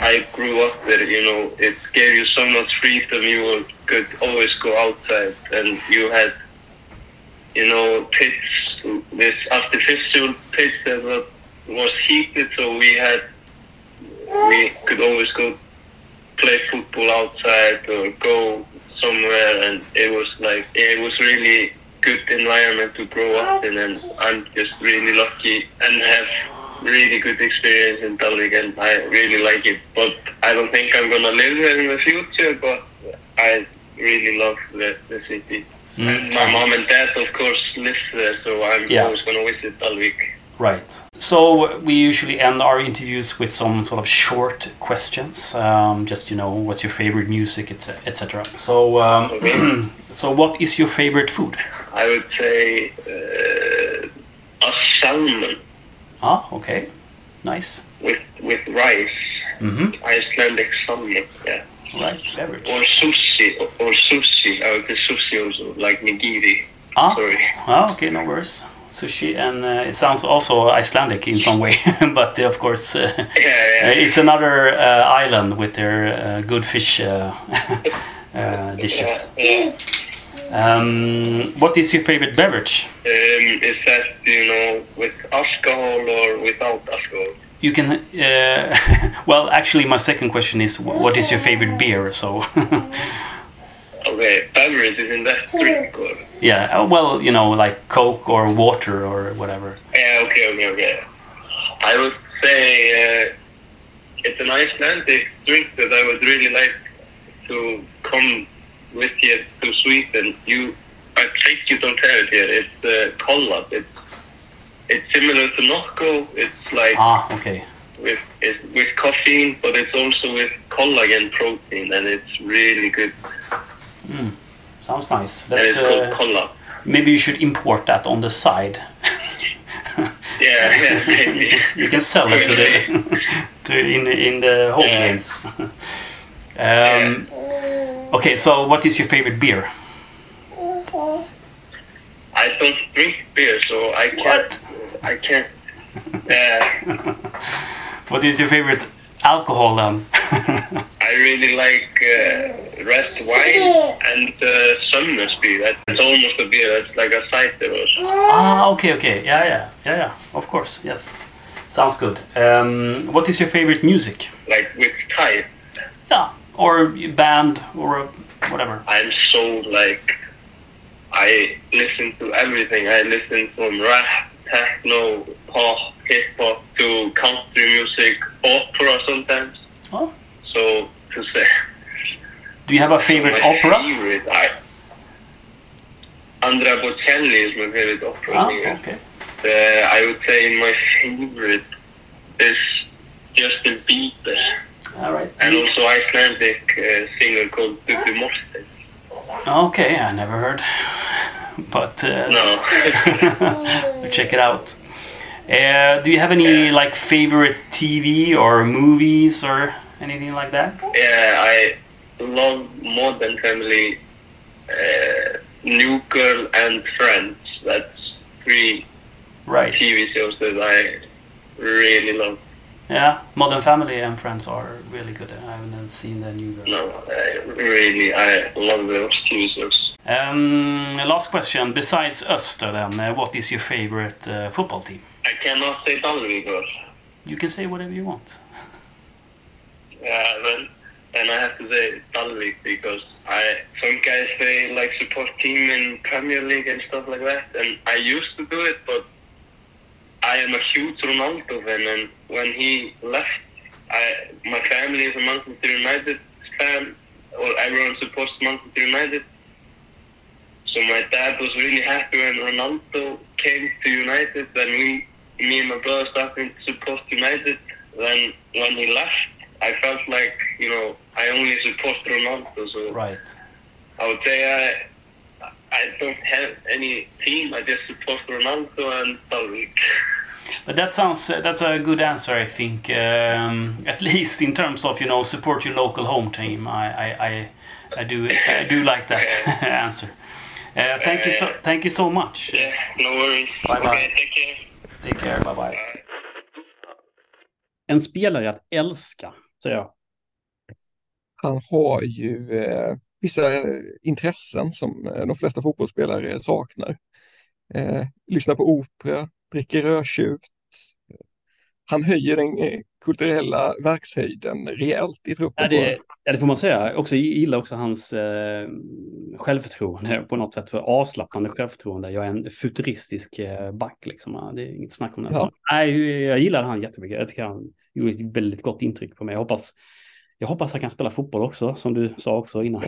I 0.00 0.26
grew 0.32 0.66
up 0.66 0.84
there. 0.86 1.04
You 1.04 1.22
know, 1.24 1.52
it 1.58 1.76
gave 1.92 2.14
you 2.14 2.26
so 2.26 2.46
much 2.46 2.70
freedom. 2.80 3.22
You 3.22 3.64
could 3.86 4.06
always 4.20 4.52
go 4.54 4.76
outside, 4.78 5.34
and 5.52 5.78
you 5.90 6.10
had, 6.10 6.32
you 7.54 7.68
know, 7.68 8.06
pits. 8.12 8.36
This 9.12 9.36
artificial 9.50 10.34
pit 10.52 10.72
that 10.84 11.26
was 11.68 11.92
heated, 12.06 12.50
so 12.54 12.76
we 12.76 12.94
had, 12.94 13.22
we 14.48 14.70
could 14.84 15.00
always 15.00 15.32
go 15.32 15.56
play 16.36 16.58
football 16.70 17.10
outside 17.10 17.88
or 17.88 18.10
go 18.20 18.66
somewhere, 19.00 19.62
and 19.62 19.82
it 19.94 20.10
was 20.14 20.28
like 20.40 20.66
it 20.74 21.00
was 21.00 21.18
really 21.18 21.72
good 22.02 22.28
environment 22.28 22.94
to 22.96 23.06
grow 23.06 23.38
up 23.38 23.64
in, 23.64 23.78
and 23.78 24.02
I'm 24.18 24.44
just 24.54 24.78
really 24.82 25.14
lucky 25.16 25.66
and 25.80 26.02
have 26.02 26.26
really 26.84 27.18
good 27.18 27.40
experience 27.40 28.02
in 28.02 28.18
Dalvik, 28.18 28.52
and 28.58 28.78
I 28.78 29.04
really 29.04 29.42
like 29.42 29.66
it. 29.66 29.80
But 29.94 30.16
I 30.42 30.52
don't 30.54 30.70
think 30.70 30.94
I'm 30.94 31.10
gonna 31.10 31.32
live 31.32 31.56
there 31.58 31.80
in 31.80 31.88
the 31.88 31.98
future. 31.98 32.54
But 32.54 32.82
I 33.38 33.66
really 33.96 34.38
love 34.38 34.58
the, 34.72 34.96
the 35.08 35.20
city. 35.28 35.66
Mm. 35.96 36.08
And 36.08 36.34
my 36.34 36.50
mom 36.50 36.72
and 36.72 36.86
dad, 36.88 37.16
of 37.16 37.32
course, 37.32 37.62
live 37.76 37.96
there, 38.12 38.42
so 38.42 38.62
I'm 38.62 38.88
yeah. 38.88 39.04
always 39.04 39.22
gonna 39.22 39.44
visit 39.44 39.78
Dalvik. 39.78 40.34
Right. 40.58 41.02
So 41.16 41.78
we 41.80 41.94
usually 41.94 42.38
end 42.40 42.62
our 42.62 42.78
interviews 42.78 43.38
with 43.38 43.52
some 43.52 43.84
sort 43.84 43.98
of 43.98 44.06
short 44.06 44.72
questions. 44.78 45.54
Um, 45.54 46.06
just 46.06 46.30
you 46.30 46.36
know, 46.36 46.52
what's 46.52 46.82
your 46.82 46.90
favorite 46.90 47.28
music, 47.28 47.70
etc. 47.72 48.44
So, 48.56 49.00
um, 49.00 49.30
okay. 49.32 49.88
so 50.10 50.30
what 50.30 50.60
is 50.60 50.78
your 50.78 50.88
favorite 50.88 51.30
food? 51.30 51.56
I 51.92 52.06
would 52.08 52.26
say 52.38 52.92
uh, 53.08 54.68
a 54.68 54.72
salmon. 55.00 55.56
Ah, 56.24 56.48
okay, 56.52 56.88
nice. 57.44 57.84
With 58.00 58.22
with 58.40 58.66
rice, 58.68 59.18
mm-hmm. 59.60 60.02
Icelandic 60.04 60.70
salmon, 60.86 61.12
yeah. 61.44 61.64
Right, 61.94 62.38
average. 62.38 62.68
Or 62.68 62.82
sushi, 62.98 63.60
or, 63.60 63.92
sushi. 63.92 64.58
Would 64.58 64.86
say 64.88 64.96
sushi 65.06 65.36
also, 65.44 65.74
like 65.78 66.00
nigiri. 66.00 66.64
Ah, 66.96 67.14
Sorry. 67.14 67.38
ah 67.68 67.92
okay, 67.92 68.10
no 68.10 68.24
worries 68.24 68.64
sushi, 68.94 69.36
and 69.36 69.64
uh, 69.64 69.88
it 69.88 69.94
sounds 69.94 70.24
also 70.24 70.68
Icelandic 70.70 71.26
in 71.28 71.40
some 71.40 71.58
way. 71.58 71.76
but 72.14 72.38
uh, 72.38 72.46
of 72.46 72.58
course, 72.58 72.94
uh, 72.94 73.12
yeah, 73.16 73.26
yeah. 73.36 74.02
it's 74.02 74.16
another 74.16 74.78
uh, 74.78 75.22
island 75.22 75.58
with 75.58 75.74
their 75.74 76.06
uh, 76.06 76.40
good 76.42 76.64
fish 76.64 77.00
uh, 77.00 77.34
dishes. 78.76 79.28
Yeah, 79.36 79.72
um, 80.54 81.52
what 81.58 81.76
is 81.76 81.92
your 81.92 82.02
favorite 82.02 82.36
beverage? 82.36 82.86
Um, 83.04 83.10
is 83.70 83.76
that 83.86 84.04
you 84.24 84.46
know 84.46 84.82
with 84.96 85.14
alcohol 85.32 86.08
or 86.08 86.38
without 86.38 86.88
alcohol? 86.88 87.34
You 87.60 87.72
can. 87.72 88.04
well, 89.26 89.50
actually, 89.50 89.84
my 89.86 89.96
second 89.96 90.30
question 90.30 90.60
is, 90.60 90.78
what 90.78 91.16
is 91.16 91.30
your 91.30 91.40
favorite 91.40 91.78
beer? 91.78 92.12
So. 92.12 92.46
Okay, 94.06 94.48
beverage 94.52 94.98
is 94.98 95.10
in 95.10 95.24
that 95.24 95.50
drink 95.50 95.98
or? 95.98 96.16
Yeah, 96.40 96.78
uh, 96.78 96.86
well, 96.86 97.22
you 97.22 97.32
know, 97.32 97.50
like 97.50 97.88
Coke 97.88 98.28
or 98.28 98.52
water 98.52 99.06
or 99.06 99.32
whatever. 99.34 99.78
Yeah, 99.94 100.26
okay, 100.26 100.52
okay, 100.52 100.68
okay. 100.72 101.04
I 101.80 101.96
would 101.96 102.14
say 102.42 103.30
uh, 103.30 103.32
it's 104.24 104.40
an 104.40 104.50
Icelandic 104.50 105.28
drink 105.46 105.74
that 105.76 105.92
I 105.92 106.06
would 106.06 106.22
really 106.22 106.52
like 106.52 106.74
to 107.48 107.82
come 108.02 108.46
with 108.94 109.12
you 109.22 109.44
to 109.62 109.72
Sweden. 109.72 110.34
You, 110.46 110.74
I 111.16 111.28
think 111.44 111.68
you 111.68 111.78
don't 111.78 111.98
have 111.98 112.10
it 112.24 112.28
here. 112.30 112.48
It's 112.48 112.84
uh, 112.84 113.16
Collab. 113.24 113.72
It's 113.72 113.86
it's 114.88 115.12
similar 115.14 115.48
to 115.48 115.62
Nocco. 115.68 116.28
It's 116.34 116.72
like 116.72 116.94
ah, 116.98 117.34
okay. 117.36 117.64
With 117.98 118.20
with 118.74 118.96
caffeine, 118.96 119.56
but 119.62 119.76
it's 119.76 119.94
also 119.94 120.34
with 120.34 120.52
collagen 120.68 121.30
protein, 121.32 121.92
and 121.92 122.06
it's 122.06 122.40
really 122.40 122.90
good. 122.90 123.12
Mm. 124.06 124.32
Sounds 124.80 125.10
nice. 125.10 125.46
That's 125.46 125.76
uh, 125.78 126.48
maybe 126.84 127.10
you 127.12 127.18
should 127.18 127.40
import 127.40 127.86
that 127.86 128.06
on 128.06 128.20
the 128.20 128.28
side. 128.28 128.78
yeah, 129.96 130.12
yeah, 130.40 131.10
you, 131.30 131.48
can, 131.48 131.78
you 131.78 131.88
can 131.88 132.00
sell 132.00 132.30
it 132.30 132.44
to 132.44 132.54
the 132.54 133.20
to 133.64 133.78
in 133.78 134.06
in 134.06 134.40
the 134.40 134.72
home 134.74 134.84
yeah. 134.84 135.08
games. 135.08 135.38
um, 135.58 135.70
yeah. 136.58 137.53
Okay, 138.14 138.36
so 138.36 138.64
what 138.68 138.86
is 138.86 138.96
your 138.96 139.08
favorite 139.08 139.40
beer? 139.40 139.68
I 142.32 142.56
don't 142.60 142.76
drink 142.94 143.24
beer, 143.34 143.60
so 143.62 143.92
I 143.92 144.08
can't. 144.10 144.54
What? 144.54 144.64
I 145.02 145.16
can't. 145.16 145.48
Yeah. 146.30 147.14
what 148.08 148.22
is 148.22 148.38
your 148.38 148.48
favorite 148.48 148.86
alcohol 149.24 149.74
then? 149.74 150.06
I 150.12 151.10
really 151.26 151.56
like 151.56 151.90
uh, 152.02 152.84
red 152.84 153.10
wine 153.26 153.98
and 154.06 154.32
uh, 154.40 154.80
Somersby. 154.92 155.58
That's 155.58 156.00
almost 156.00 156.38
a 156.38 156.48
beer. 156.48 156.82
That's 156.82 156.96
like 156.96 157.12
a 157.12 157.28
cider 157.30 157.72
or 157.72 157.86
something. 157.96 158.30
Ah, 158.30 158.70
okay, 158.74 158.92
okay. 158.94 159.24
Yeah, 159.24 159.44
yeah, 159.44 159.70
yeah, 159.84 159.96
yeah. 159.96 160.12
Of 160.34 160.46
course, 160.46 160.84
yes. 160.84 161.16
Sounds 161.68 161.96
good. 161.96 162.20
Um, 162.36 163.12
what 163.12 163.28
is 163.28 163.40
your 163.40 163.48
favorite 163.48 163.82
music? 163.82 164.28
Like 164.48 164.70
which 164.76 164.94
type? 165.16 165.46
Yeah, 166.08 166.30
or 166.56 166.86
band 166.88 167.62
or 167.76 168.08
whatever. 168.50 168.82
I'm 168.86 169.10
so 169.32 169.60
like 169.70 170.16
I 171.12 171.56
listen 171.72 172.14
to 172.18 172.32
everything. 172.34 172.88
I 172.88 173.02
listen 173.02 173.48
from 173.54 173.80
rap, 173.80 174.30
techno, 174.46 175.24
pop, 175.46 175.92
hip 176.06 176.24
hop 176.38 176.62
to 176.78 177.10
country 177.12 177.64
music, 177.66 178.22
opera 178.44 178.98
sometimes. 179.06 179.58
Oh. 179.92 180.12
So 180.52 180.88
to 181.14 181.24
say. 181.32 181.46
Do 182.66 182.74
you 182.74 182.80
have 182.80 182.92
a 182.92 182.98
favorite 182.98 183.32
my 183.40 183.56
opera? 183.58 183.82
Favorite, 183.82 184.22
I, 184.30 184.50
Andrea 186.42 186.76
Bocelli 186.76 187.50
is 187.50 187.56
my 187.56 187.70
favorite 187.72 188.02
opera 188.02 188.34
Ah, 188.36 188.48
singer. 188.48 188.78
okay. 188.80 188.98
Uh, 189.44 189.88
I 189.92 190.06
would 190.06 190.20
say 190.26 190.58
my 190.58 190.74
favorite 191.02 191.64
is 192.40 192.56
Justin 193.34 193.78
Bieber 193.86 194.58
All 194.98 195.12
right. 195.12 195.30
and 195.42 195.54
also 195.56 195.86
Icelandic 195.86 196.62
uh, 196.78 197.06
singer 197.18 197.48
called 197.48 197.84
Bubi 197.86 198.16
Morten. 198.18 198.66
Okay, 199.46 199.96
I 199.98 200.12
never 200.12 200.38
heard, 200.38 200.62
but 201.70 202.02
uh, 202.04 202.28
No. 202.28 204.08
check 204.10 204.32
it 204.32 204.38
out. 204.38 204.74
Uh, 205.48 206.00
do 206.00 206.10
you 206.10 206.18
have 206.18 206.30
any 206.32 206.70
like 206.70 206.94
favorite 206.94 207.56
TV 207.70 208.34
or 208.36 208.64
movies 208.64 209.44
or 209.44 209.74
anything 210.00 210.32
like 210.32 210.52
that? 210.52 210.74
yeah, 210.94 211.34
I 211.38 211.76
love 212.20 212.66
Modern 212.82 213.38
Family, 213.38 213.98
uh, 214.70 215.38
New 215.64 216.00
Girl 216.08 216.48
and 216.54 216.84
Friends. 216.96 217.36
That's 217.64 218.14
three 218.42 218.86
Right. 219.46 219.74
TV 219.74 220.10
shows 220.14 220.38
that 220.38 220.56
I 220.58 221.00
really 221.62 222.16
love. 222.16 222.38
Yeah, 222.88 223.22
Modern 223.34 223.62
Family 223.62 224.00
and 224.00 224.20
Friends 224.20 224.46
are 224.46 224.76
really 224.90 225.12
good. 225.12 225.30
I 225.30 225.52
haven't 225.52 225.90
seen 225.90 226.20
the 226.20 226.32
new. 226.32 226.52
Girl. 226.52 226.66
No, 226.66 227.02
I 227.08 227.38
really, 227.46 228.12
I 228.14 228.52
love 228.56 228.86
those 228.88 229.12
shows. 229.24 229.96
Um, 230.06 230.94
last 230.94 231.30
question. 231.30 231.72
Besides 231.72 232.22
Öster, 232.22 232.72
then, 232.72 233.00
uh, 233.00 233.14
what 233.14 233.34
is 233.34 233.50
your 233.50 233.60
favorite 233.60 234.28
uh, 234.28 234.50
football 234.50 234.82
team? 234.82 235.00
I 235.24 235.32
cannot 235.42 235.86
say 235.86 236.00
Dalvik 236.00 236.46
or 236.46 236.62
You 237.24 237.36
can 237.38 237.48
say 237.48 237.66
whatever 237.66 237.92
you 237.92 238.04
want. 238.04 238.36
Yeah, 240.02 240.38
then 240.42 240.68
then 241.14 241.30
I 241.30 241.40
have 241.40 241.56
to 241.56 241.70
say 241.70 242.02
Dalvik 242.12 242.56
because 242.62 243.00
I 243.26 243.62
some 243.80 243.98
guys 244.04 244.28
they 244.38 244.74
like 244.74 244.92
support 245.00 245.30
team 245.40 245.70
in 245.70 245.98
Premier 246.02 246.42
League 246.42 246.68
and 246.68 246.82
stuff 246.88 247.08
like 247.08 247.22
that, 247.22 247.44
and 247.58 247.78
I 247.86 247.94
used 247.94 248.36
to 248.36 248.44
do 248.44 248.60
it, 248.66 248.76
but 248.86 249.06
I 250.24 250.36
am 250.38 250.54
a 250.54 250.58
huge 250.74 251.00
Ronaldo 251.02 251.64
fan, 251.64 251.82
and 251.86 252.08
when 252.28 252.52
he 252.52 252.94
left, 253.02 253.28
I 253.90 254.02
my 254.44 254.60
family 254.60 255.04
is 255.04 255.16
a 255.16 255.20
Manchester 255.20 255.68
United 255.68 256.20
fan, 256.58 256.96
or 257.38 257.48
everyone 257.58 257.96
supports 258.00 258.32
Manchester 258.40 258.86
United. 258.86 259.24
So 260.66 260.80
my 260.82 261.04
dad 261.12 261.40
was 261.40 261.54
really 261.56 261.82
happy 261.82 262.18
when 262.18 262.34
Ronaldo 262.36 263.18
came 263.36 263.70
to 263.84 263.90
United, 263.90 264.48
then 264.54 264.68
we, 264.68 265.06
me 265.38 265.60
and 265.60 265.68
my 265.68 265.78
brother 265.78 266.08
started 266.10 266.52
to 266.56 266.72
support 266.72 267.00
United. 267.10 267.58
Then 267.96 268.32
when 268.54 268.72
he 268.72 268.92
left, 268.92 269.14
I 269.62 269.72
felt 269.82 270.00
like, 270.08 270.36
you 270.58 270.68
know, 270.70 270.96
I 271.16 271.28
only 271.28 271.56
support 271.62 271.96
Ronaldo, 272.06 272.72
so 272.72 272.92
Right. 272.92 273.18
I 274.00 274.08
would 274.08 274.18
say 274.24 274.36
I 274.52 274.86
I 275.74 275.96
don't 276.00 276.16
have 276.16 276.50
any 276.70 277.08
team. 277.24 277.54
I 277.54 277.62
just 277.62 277.82
support 277.86 278.20
Ronaldo 278.28 279.02
and 279.02 279.18
Dalvik. 279.30 279.78
But 280.66 280.76
that 280.76 280.94
sounds 280.94 281.30
uh, 281.30 281.40
that's 281.40 281.62
a 281.62 281.78
good 281.78 282.00
answer, 282.00 282.42
I 282.42 282.46
think. 282.46 282.88
Um, 282.90 283.76
at 283.86 284.00
least 284.02 284.42
in 284.42 284.54
terms 284.54 284.84
of 284.84 285.00
you 285.00 285.06
know 285.06 285.22
support 285.24 285.64
your 285.64 285.74
local 285.74 286.04
home 286.04 286.30
team. 286.30 286.68
I 286.68 286.86
I, 287.06 287.26
I, 287.28 287.48
I 288.00 288.04
do 288.04 288.28
I 288.48 288.64
do 288.64 288.82
like 288.84 289.06
that 289.08 289.26
answer. 289.62 290.08
Uh, 290.76 290.98
thank 291.04 291.26
you 291.26 291.32
so 291.32 291.46
thank 291.62 291.84
you 291.84 291.90
so 291.90 292.10
much. 292.10 292.52
Yeah, 292.54 292.74
no 292.98 293.10
worries. 293.10 293.48
Bye, 293.68 293.80
bye. 293.80 293.88
Okay, 293.88 294.12
take 294.16 294.34
care. 294.34 294.56
Take 295.02 295.18
care. 295.18 295.40
Bye 295.44 295.54
bye. 295.54 295.76
En 297.86 298.00
spelare 298.00 298.50
att 298.50 298.66
älska, 298.70 299.34
säger 299.62 299.76
jag. 299.76 299.90
Han 301.42 301.60
har 301.70 302.02
ju 302.02 302.62
eh, 302.64 302.96
vissa 303.24 303.54
eh, 303.54 303.80
intressen 304.02 304.72
som 304.72 305.06
eh, 305.06 305.26
de 305.26 305.36
flesta 305.36 305.62
fotbollsspelare 305.62 306.38
saknar. 306.38 306.96
Eh, 307.74 308.06
lyssnar 308.26 308.54
på 308.54 308.68
opera, 308.68 309.28
dricker 309.52 309.82
rödtjut. 309.82 310.40
Han 311.90 312.02
höjer 312.02 312.36
den 312.36 312.58
eh, 312.58 312.80
kulturella 313.04 313.74
verkshöjden 313.84 314.68
rejält 314.68 315.28
i 315.28 315.34
truppen. 315.34 315.62
Ja, 315.62 315.68
det, 315.68 315.98
ja, 316.24 316.32
det 316.32 316.38
får 316.38 316.46
man 316.46 316.56
säga. 316.56 316.96
Också 316.96 317.16
gillar 317.16 317.58
också 317.58 317.74
hans 317.74 318.12
eh, 318.12 318.68
självförtroende 319.38 320.26
på 320.28 320.36
något 320.36 320.54
sätt. 320.54 320.70
För 320.70 320.78
avslappnande 320.78 321.48
självförtroende. 321.48 322.10
Jag 322.10 322.26
är 322.26 322.30
en 322.30 322.50
futuristisk 322.50 323.38
eh, 323.38 323.72
back 323.72 324.06
liksom. 324.06 324.52
Det 324.56 324.62
är 324.62 324.76
inget 324.76 324.92
snack 324.92 325.18
om 325.18 325.22
det. 325.22 325.30
Ja. 325.32 325.50
Nej, 325.72 326.22
jag 326.22 326.38
gillar 326.38 326.62
han 326.62 326.82
jättemycket. 326.82 327.18
Jag 327.18 327.28
tycker 327.28 327.42
han 327.42 327.72
gjorde 327.94 328.10
ett 328.10 328.36
väldigt 328.36 328.62
gott 328.62 328.82
intryck 328.82 329.16
på 329.16 329.24
mig. 329.24 329.32
Jag 329.32 329.40
hoppas, 329.40 329.72
jag 330.38 330.48
hoppas 330.48 330.72
han 330.72 330.80
kan 330.80 330.90
spela 330.90 331.10
fotboll 331.10 331.42
också, 331.42 331.74
som 331.74 331.94
du 331.94 332.14
sa 332.18 332.36
också 332.36 332.62
innan. 332.62 332.82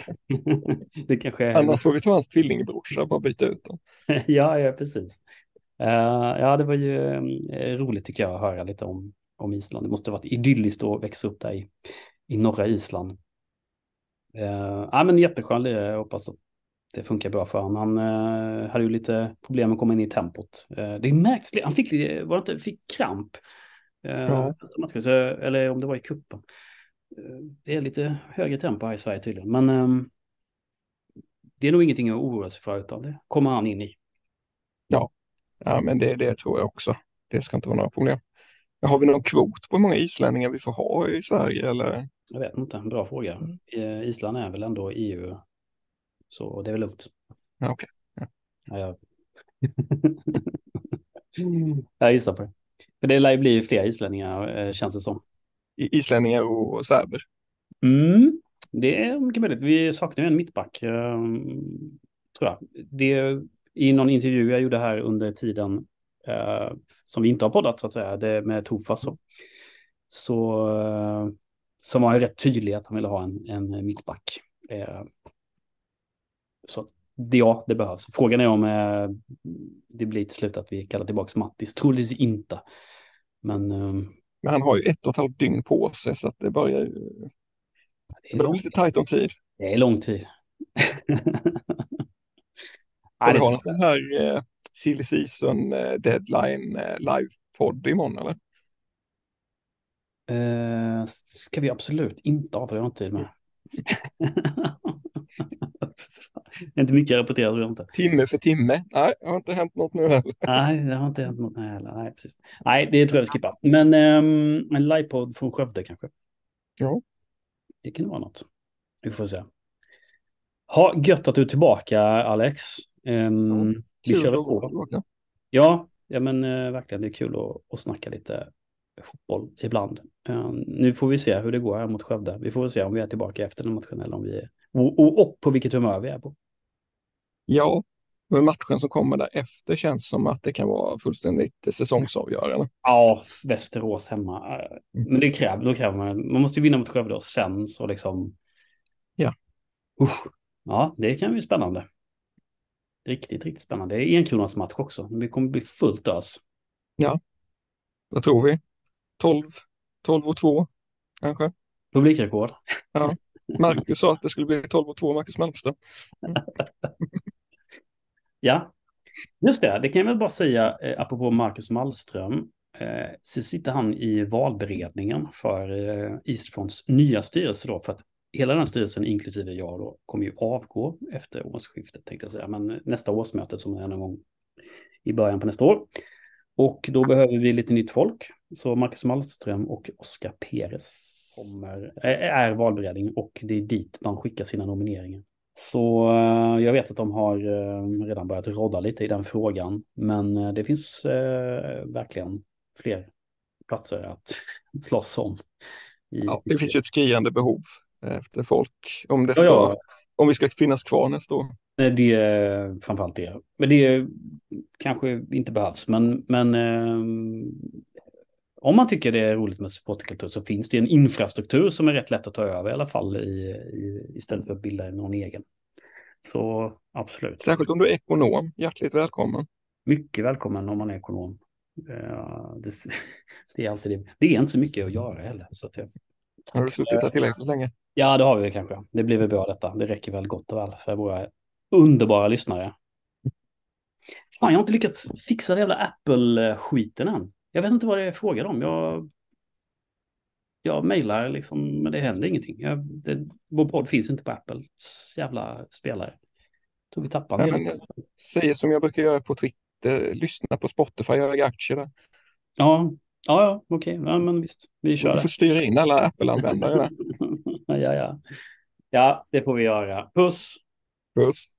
det 1.06 1.16
kanske 1.16 1.44
är... 1.44 1.54
Annars 1.54 1.82
får 1.82 1.92
vi 1.92 2.00
ta 2.00 2.12
hans 2.12 2.28
tvillingbrorsa 2.28 3.02
och 3.02 3.08
bara 3.08 3.20
byta 3.20 3.46
ut 3.46 3.64
dem. 3.64 3.78
ja, 4.26 4.58
ja, 4.58 4.72
precis. 4.72 5.16
Eh, 5.78 6.38
ja, 6.38 6.56
det 6.56 6.64
var 6.64 6.74
ju 6.74 7.10
eh, 7.50 7.76
roligt 7.76 8.04
tycker 8.04 8.22
jag 8.22 8.34
att 8.34 8.40
höra 8.40 8.64
lite 8.64 8.84
om, 8.84 9.12
om 9.36 9.52
Island. 9.52 9.86
Det 9.86 9.90
måste 9.90 10.10
ha 10.10 10.18
varit 10.18 10.32
idylliskt 10.32 10.82
att 10.82 11.02
växa 11.02 11.28
upp 11.28 11.40
där 11.40 11.52
i, 11.52 11.68
i 12.28 12.36
norra 12.36 12.66
Island. 12.66 13.18
Uh, 14.38 14.88
ja, 14.92 15.04
men 15.06 15.18
jätteskön 15.18 15.62
lirare. 15.62 15.90
Jag 15.90 15.98
hoppas 15.98 16.28
att 16.28 16.36
det 16.94 17.02
funkar 17.02 17.30
bra 17.30 17.46
för 17.46 17.58
honom. 17.58 17.76
Han 17.76 17.98
eh, 17.98 18.70
hade 18.70 18.84
ju 18.84 18.90
lite 18.90 19.36
problem 19.46 19.72
att 19.72 19.78
komma 19.78 19.92
in 19.92 20.00
i 20.00 20.08
tempot. 20.08 20.66
Eh, 20.76 20.94
det 20.94 21.12
märks, 21.12 21.50
han 21.64 21.72
fick, 21.72 21.92
var 22.24 22.36
det 22.36 22.52
inte, 22.52 22.58
fick 22.58 22.80
kramp. 22.96 23.36
Uh, 24.06 24.12
Ja. 24.12 24.54
eller 25.42 25.70
om 25.70 25.80
det 25.80 25.86
var 25.86 25.96
i 25.96 26.00
kuppen. 26.00 26.42
Det 27.62 27.74
är 27.74 27.80
lite 27.80 28.16
högre 28.28 28.58
tempo 28.58 28.86
här 28.86 28.94
i 28.94 28.98
Sverige 28.98 29.20
tydligen. 29.20 29.50
Men 29.50 29.68
ehm, 29.68 30.10
det 31.58 31.68
är 31.68 31.72
nog 31.72 31.82
ingenting 31.82 32.08
att 32.08 32.16
oroa 32.16 32.50
sig 32.50 32.62
för, 32.62 32.78
utan 32.78 33.02
det 33.02 33.18
kommer 33.28 33.50
han 33.50 33.66
in 33.66 33.82
i. 33.82 33.96
Ja, 35.58 35.80
men 35.80 35.98
det, 35.98 36.14
det 36.14 36.38
tror 36.38 36.58
jag 36.58 36.66
också. 36.66 36.96
Det 37.28 37.42
ska 37.42 37.56
inte 37.56 37.68
vara 37.68 37.76
några 37.76 37.90
problem. 37.90 38.18
Har 38.82 38.98
vi 38.98 39.06
någon 39.06 39.22
kvot 39.22 39.68
på 39.70 39.76
hur 39.76 39.82
många 39.82 39.96
islänningar 39.96 40.50
vi 40.50 40.58
får 40.58 40.72
ha 40.72 41.08
i 41.08 41.22
Sverige 41.22 41.70
eller? 41.70 42.08
Jag 42.30 42.40
vet 42.40 42.58
inte, 42.58 42.78
bra 42.78 43.04
fråga. 43.04 43.34
Mm. 43.34 43.58
Eh, 43.72 44.08
Island 44.08 44.36
är 44.36 44.50
väl 44.50 44.62
ändå 44.62 44.90
EU, 44.90 45.36
så 46.28 46.62
det 46.62 46.70
är 46.70 46.72
väl 46.72 46.80
lugnt. 46.80 47.06
Ja, 47.58 47.70
okej. 47.70 47.88
Ja, 48.64 48.78
jag... 48.78 48.96
jag 51.98 52.12
gissar 52.12 52.32
på 52.32 52.42
det. 52.42 52.52
För 53.00 53.06
det 53.06 53.18
lär 53.18 53.30
ju 53.30 53.38
bli 53.38 53.62
fler 53.62 53.86
islänningar, 53.86 54.56
eh, 54.56 54.72
känns 54.72 54.94
det 54.94 55.00
som. 55.00 55.22
I- 55.76 55.96
Islänningar 55.98 56.42
och 56.42 56.86
serber. 56.86 57.20
Mm, 57.82 58.40
det 58.72 59.04
är 59.04 59.20
mycket 59.20 59.40
möjligt. 59.40 59.62
Vi 59.62 59.92
saknar 59.92 60.24
ju 60.24 60.28
en 60.28 60.36
mittback, 60.36 60.82
ehm, 60.82 61.44
tror 62.38 62.50
jag. 62.50 62.58
Det, 62.90 63.42
I 63.74 63.92
någon 63.92 64.10
intervju 64.10 64.50
jag 64.50 64.60
gjorde 64.60 64.78
här 64.78 64.98
under 64.98 65.32
tiden 65.32 65.86
eh, 66.26 66.72
som 67.04 67.22
vi 67.22 67.28
inte 67.28 67.44
har 67.44 67.50
poddat, 67.50 67.80
så 67.80 67.86
att 67.86 67.92
säga, 67.92 68.16
det 68.16 68.42
med 68.42 68.64
Tofas, 68.64 69.02
så, 69.02 69.18
så, 70.08 70.68
eh, 70.78 71.28
så 71.78 71.98
var 71.98 72.08
han 72.10 72.20
rätt 72.20 72.36
tydlig 72.36 72.72
att 72.72 72.86
han 72.86 72.96
ville 72.96 73.08
ha 73.08 73.22
en, 73.22 73.48
en 73.48 73.86
mittback. 73.86 74.40
Eh, 74.70 75.02
så 76.68 76.88
det, 77.16 77.38
ja, 77.38 77.64
det 77.68 77.74
behövs. 77.74 78.06
Frågan 78.12 78.40
är 78.40 78.48
om 78.48 78.64
eh, 78.64 79.08
det 79.88 80.06
blir 80.06 80.24
till 80.24 80.36
slut 80.36 80.56
att 80.56 80.72
vi 80.72 80.86
kallar 80.86 81.06
tillbaka 81.06 81.38
Mattis. 81.38 81.74
Troligtvis 81.74 82.12
inte. 82.20 82.60
Men 83.40 83.70
eh, 83.70 83.94
men 84.46 84.52
han 84.52 84.62
har 84.62 84.76
ju 84.76 84.82
ett 84.82 85.06
och 85.06 85.10
ett 85.10 85.16
halvt 85.16 85.38
dygn 85.38 85.62
på 85.62 85.90
sig 85.92 86.16
så 86.16 86.28
att 86.28 86.38
det 86.38 86.50
börjar 86.50 86.80
ju... 86.80 86.92
det, 88.30 88.36
blir 88.38 88.52
lite 88.52 88.70
tajt 88.70 88.96
om 88.96 89.06
tid. 89.06 89.30
det 89.58 89.72
är 89.72 89.78
lång 89.78 90.00
tid. 90.00 90.20
Ska 90.20 91.14
Nej, 93.20 93.32
vi 93.32 93.32
det 93.32 93.38
ha 93.38 93.52
en 93.52 93.58
sån 93.58 93.80
här 93.80 94.20
eh, 94.20 94.42
silly 94.72 95.04
season 95.04 95.72
eh, 95.72 95.92
deadline 95.92 96.76
eh, 96.76 96.98
live-podd 96.98 97.86
imorgon 97.86 98.18
eller? 98.18 98.36
Eh, 100.30 101.06
ska 101.26 101.60
vi 101.60 101.70
absolut 101.70 102.18
inte 102.18 102.58
ha, 102.58 102.68
för 102.68 102.76
har 102.76 102.86
inte 102.86 103.04
tid 103.04 103.12
med. 103.12 103.28
inte 106.74 106.94
mycket 106.94 107.16
rapporterat 107.16 107.52
tror 107.52 107.60
jag 107.60 107.70
inte. 107.70 107.86
Timme 107.92 108.26
för 108.26 108.38
timme. 108.38 108.84
Nej, 108.90 109.14
det 109.20 109.28
har 109.28 109.36
inte 109.36 109.52
hänt 109.52 109.74
något 109.74 109.94
nu 109.94 110.02
heller. 110.02 110.32
Nej, 110.46 110.76
det 110.76 110.94
har 110.94 111.06
inte 111.06 111.22
hänt 111.22 111.38
något 111.38 111.56
nu 111.56 111.62
heller. 111.62 111.92
Nej, 111.92 112.12
precis. 112.12 112.38
Nej, 112.64 112.88
det 112.92 113.06
tror 113.06 113.16
jag 113.16 113.22
vi 113.22 113.28
skippar. 113.28 113.54
Men 113.62 113.94
um, 113.94 114.76
en 114.76 114.88
livepodd 114.88 115.36
från 115.36 115.52
Skövde 115.52 115.82
kanske. 115.82 116.08
Ja. 116.78 117.00
Det 117.82 117.90
kan 117.90 118.08
vara 118.08 118.18
något. 118.18 118.42
Vi 119.02 119.10
får 119.10 119.26
se. 119.26 119.42
Ha, 120.74 120.94
gött 121.04 121.28
att 121.28 121.34
du 121.34 121.40
är 121.40 121.46
tillbaka, 121.46 122.00
Alex. 122.02 122.62
Um, 123.06 123.72
ja, 123.72 124.14
vi 124.14 124.20
kör 124.20 124.32
på. 124.32 125.02
Ja, 125.50 125.88
ja, 126.06 126.20
men 126.20 126.44
uh, 126.44 126.72
verkligen. 126.72 127.02
Det 127.02 127.08
är 127.08 127.12
kul 127.12 127.36
att, 127.36 127.72
att 127.72 127.80
snacka 127.80 128.10
lite 128.10 128.48
fotboll 129.02 129.50
ibland. 129.58 130.00
Uh, 130.28 130.50
nu 130.66 130.92
får 130.92 131.08
vi 131.08 131.18
se 131.18 131.40
hur 131.40 131.52
det 131.52 131.58
går 131.58 131.78
här 131.78 131.86
mot 131.86 132.02
Skövde. 132.02 132.38
Vi 132.40 132.50
får 132.50 132.68
se 132.68 132.82
om 132.82 132.94
vi 132.94 133.00
är 133.00 133.06
tillbaka 133.06 133.44
efter 133.44 133.64
den 133.64 133.74
matchen 133.74 134.00
eller 134.00 134.16
om 134.16 134.22
vi 134.22 134.38
är, 134.38 134.50
och, 134.72 134.98
och, 134.98 135.18
och 135.18 135.40
på 135.40 135.50
vilket 135.50 135.72
humör 135.72 136.00
vi 136.00 136.08
är 136.08 136.18
på. 136.18 136.34
Ja, 137.46 137.82
men 138.28 138.44
matchen 138.44 138.78
som 138.78 138.88
kommer 138.88 139.16
därefter 139.16 139.76
känns 139.76 140.08
som 140.08 140.26
att 140.26 140.42
det 140.42 140.52
kan 140.52 140.68
vara 140.68 140.98
fullständigt 140.98 141.68
säsongsavgörande. 141.70 142.68
Ja, 142.82 143.24
Västerås 143.44 144.08
hemma. 144.08 144.58
Mm. 144.58 144.78
Men 144.92 145.20
det 145.20 145.30
kräver, 145.30 145.64
då 145.64 145.74
kräver 145.74 145.96
man, 145.96 146.32
man 146.32 146.42
måste 146.42 146.60
ju 146.60 146.62
vinna 146.62 146.78
mot 146.78 146.88
Skövde 146.88 147.14
och 147.14 147.22
sen 147.22 147.68
så 147.68 147.86
liksom. 147.86 148.36
Ja. 149.14 149.34
Usch. 150.02 150.26
Ja, 150.64 150.94
det 150.98 151.14
kan 151.14 151.32
bli 151.32 151.42
spännande. 151.42 151.88
Riktigt, 153.04 153.44
riktigt 153.44 153.62
spännande. 153.62 153.96
Det 153.96 154.04
är 154.04 154.18
en 154.18 154.24
kronas 154.24 154.56
match 154.56 154.74
också. 154.76 155.02
Det 155.02 155.28
kommer 155.28 155.48
bli 155.48 155.60
fullt 155.60 156.08
ös. 156.08 156.36
Ja, 156.96 157.20
vad 158.08 158.22
tror 158.22 158.42
vi? 158.42 158.60
12, 159.16 159.44
12 160.02 160.26
och 160.26 160.36
2 160.36 160.66
kanske? 161.20 161.52
Publikrekord. 161.92 162.50
Ja. 162.92 163.16
Marcus 163.58 163.98
sa 163.98 164.12
att 164.12 164.22
det 164.22 164.28
skulle 164.28 164.46
bli 164.46 164.62
12 164.62 164.88
och 164.88 164.96
2, 164.96 165.14
Marcus 165.14 165.38
Malmström. 165.38 165.74
Ja, 168.46 168.72
just 169.46 169.60
det. 169.60 169.78
Det 169.82 169.88
kan 169.88 170.00
jag 170.00 170.06
väl 170.06 170.18
bara 170.18 170.28
säga, 170.28 170.78
eh, 170.82 171.00
apropå 171.00 171.30
Marcus 171.30 171.70
Malmström, 171.70 172.48
eh, 172.78 173.06
så 173.22 173.42
sitter 173.42 173.72
han 173.72 173.94
i 173.94 174.24
valberedningen 174.24 175.26
för 175.32 175.88
eh, 175.88 176.18
Eastfronts 176.24 176.88
nya 176.88 177.22
styrelse 177.22 177.68
då, 177.68 177.80
för 177.80 177.92
att 177.92 178.00
hela 178.32 178.54
den 178.54 178.66
styrelsen, 178.66 179.04
inklusive 179.04 179.52
jag, 179.52 179.78
då, 179.78 179.96
kommer 180.06 180.24
ju 180.24 180.32
avgå 180.36 180.98
efter 181.12 181.46
årsskiftet, 181.46 182.04
tänkte 182.04 182.24
jag 182.24 182.32
säga, 182.32 182.48
men 182.48 182.80
nästa 182.84 183.12
årsmöte 183.12 183.58
som 183.58 183.76
är 183.76 183.82
en 183.82 184.00
gång 184.00 184.18
i 185.04 185.12
början 185.12 185.40
på 185.40 185.46
nästa 185.46 185.64
år. 185.64 185.86
Och 186.56 186.90
då 186.92 187.04
behöver 187.04 187.38
vi 187.38 187.52
lite 187.52 187.72
nytt 187.72 187.90
folk. 187.90 188.26
Så 188.56 188.76
Marcus 188.76 189.04
Malmström 189.04 189.70
och 189.70 189.90
Oskar 189.98 190.32
Peres 190.40 191.14
kommer, 191.36 191.92
är 192.06 192.52
valberedning 192.52 193.12
och 193.16 193.40
det 193.42 193.54
är 193.54 193.62
dit 193.62 193.98
man 194.00 194.16
skickar 194.16 194.44
sina 194.44 194.66
nomineringar. 194.66 195.22
Så 195.58 196.08
eh, 196.10 196.64
jag 196.64 196.72
vet 196.72 196.90
att 196.90 196.96
de 196.96 197.12
har 197.12 197.36
eh, 197.36 198.06
redan 198.06 198.28
börjat 198.28 198.46
rodda 198.46 198.80
lite 198.80 199.04
i 199.04 199.08
den 199.08 199.24
frågan. 199.24 199.82
Men 199.94 200.36
eh, 200.36 200.52
det 200.52 200.64
finns 200.64 201.00
verkligen 201.84 202.42
fler 202.78 203.08
platser 203.68 204.02
att 204.02 204.34
slåss 204.86 205.18
om. 205.18 205.38
Ja, 206.08 206.42
det 206.44 206.58
finns 206.58 206.74
ju 206.74 206.78
ett 206.78 206.86
skriande 206.86 207.30
behov 207.30 207.60
efter 208.06 208.42
folk. 208.42 209.04
Om, 209.08 209.26
det 209.26 209.34
ska, 209.34 209.44
ja, 209.44 209.70
ja. 209.72 209.76
om 210.16 210.28
vi 210.28 210.34
ska 210.34 210.48
finnas 210.48 210.84
kvar 210.84 211.08
nästa 211.08 211.34
år. 211.34 211.46
Det 211.76 212.12
är 212.12 212.80
framförallt 212.82 213.16
det. 213.16 213.36
Men 213.58 213.68
det 213.68 214.06
kanske 214.78 215.24
inte 215.32 215.52
behövs. 215.52 215.88
Men, 215.88 216.24
men 216.28 216.54
om 218.60 218.76
man 218.76 218.88
tycker 218.88 219.12
det 219.12 219.20
är 219.20 219.36
roligt 219.36 219.60
med 219.60 219.72
supporterkultur 219.72 220.28
så 220.28 220.42
finns 220.42 220.68
det 220.68 220.78
en 220.78 220.86
infrastruktur 220.86 221.68
som 221.68 221.88
är 221.88 221.92
rätt 221.92 222.10
lätt 222.10 222.26
att 222.26 222.34
ta 222.34 222.42
över 222.42 222.70
i 222.70 222.72
alla 222.72 222.86
fall 222.86 223.16
i, 223.16 223.50
i, 223.72 224.12
istället 224.14 224.46
för 224.46 224.52
att 224.52 224.62
bilda 224.62 224.90
någon 224.90 225.14
egen. 225.14 225.42
Så 226.32 226.72
absolut. 226.92 227.42
Särskilt 227.42 227.70
om 227.70 227.78
du 227.78 227.86
är 227.86 227.92
ekonom. 227.92 228.52
Hjärtligt 228.56 228.94
välkommen. 228.94 229.46
Mycket 229.84 230.24
välkommen 230.24 230.68
om 230.68 230.78
man 230.78 230.90
är 230.90 230.96
ekonom. 230.96 231.38
Det, 231.74 232.72
det 233.56 233.66
är 233.66 233.70
alltid 233.70 233.92
det. 233.92 234.10
Det 234.18 234.26
är 234.26 234.40
inte 234.40 234.52
så 234.52 234.58
mycket 234.58 234.86
att 234.86 234.92
göra 234.92 235.22
heller. 235.22 235.48
Så 235.50 235.66
att 235.66 235.76
jag, 235.76 235.90
har 236.52 236.64
du 236.64 236.70
suttit 236.70 237.00
där 237.00 237.08
tillräckligt 237.08 237.46
länge? 237.46 237.70
Ja, 237.94 238.18
det 238.18 238.24
har 238.24 238.36
vi 238.36 238.50
kanske. 238.50 238.84
Det 238.92 239.04
blir 239.04 239.18
väl 239.18 239.28
bra 239.28 239.46
detta. 239.46 239.74
Det 239.74 239.86
räcker 239.86 240.12
väl 240.12 240.26
gott 240.26 240.52
och 240.52 240.58
väl 240.58 240.74
för 240.84 240.96
våra 240.96 241.26
underbara 241.70 242.28
lyssnare. 242.28 242.74
Fan, 244.40 244.52
jag 244.52 244.58
har 244.58 244.62
inte 244.62 244.72
lyckats 244.72 245.24
fixa 245.28 245.54
den 245.54 245.60
jävla 245.60 245.74
Apple-skiten 245.74 247.08
än. 247.08 247.32
Jag 247.56 247.62
vet 247.62 247.72
inte 247.72 247.86
vad 247.86 247.98
det 247.98 248.04
är 248.04 248.12
frågan 248.12 248.46
om. 248.46 248.62
Jag, 248.62 249.10
jag 250.62 250.84
mejlar 250.84 251.28
liksom, 251.28 251.82
men 251.82 251.92
det 251.92 252.00
händer 252.00 252.28
ingenting. 252.28 252.56
Jag, 252.60 252.84
det, 252.84 253.26
vår 253.50 253.68
podd 253.68 253.88
finns 253.88 254.10
inte 254.10 254.22
på 254.22 254.30
Apples 254.30 255.14
jävla 255.16 255.66
spelare. 255.70 256.10
Jag 256.10 256.94
tror 256.94 257.04
vi 257.04 257.10
tappar 257.10 257.38
den. 257.38 257.80
Säg 258.32 258.54
som 258.54 258.70
jag 258.70 258.80
brukar 258.82 259.02
göra 259.02 259.20
på 259.20 259.34
Twitter, 259.34 260.14
lyssna 260.14 260.56
på 260.56 260.68
Spotify, 260.68 261.12
jag 261.12 261.34
äger 261.34 261.44
aktier 261.44 261.76
där. 261.76 261.90
Ja, 262.56 262.92
ja, 263.26 263.42
ja 263.42 263.64
okej, 263.68 263.94
ja, 263.94 264.18
men 264.18 264.40
visst, 264.40 264.64
vi 264.80 264.96
kör. 264.96 265.12
Du 265.12 265.18
får 265.18 265.28
styra 265.28 265.62
in 265.62 265.78
alla 265.78 266.00
Apple-användare 266.00 266.74
där. 266.78 266.90
ja, 267.80 267.94
ja. 267.94 268.20
Ja, 268.90 269.26
det 269.30 269.42
får 269.42 269.54
vi 269.54 269.62
göra. 269.62 270.10
Puss! 270.14 270.56
Puss! 271.14 271.55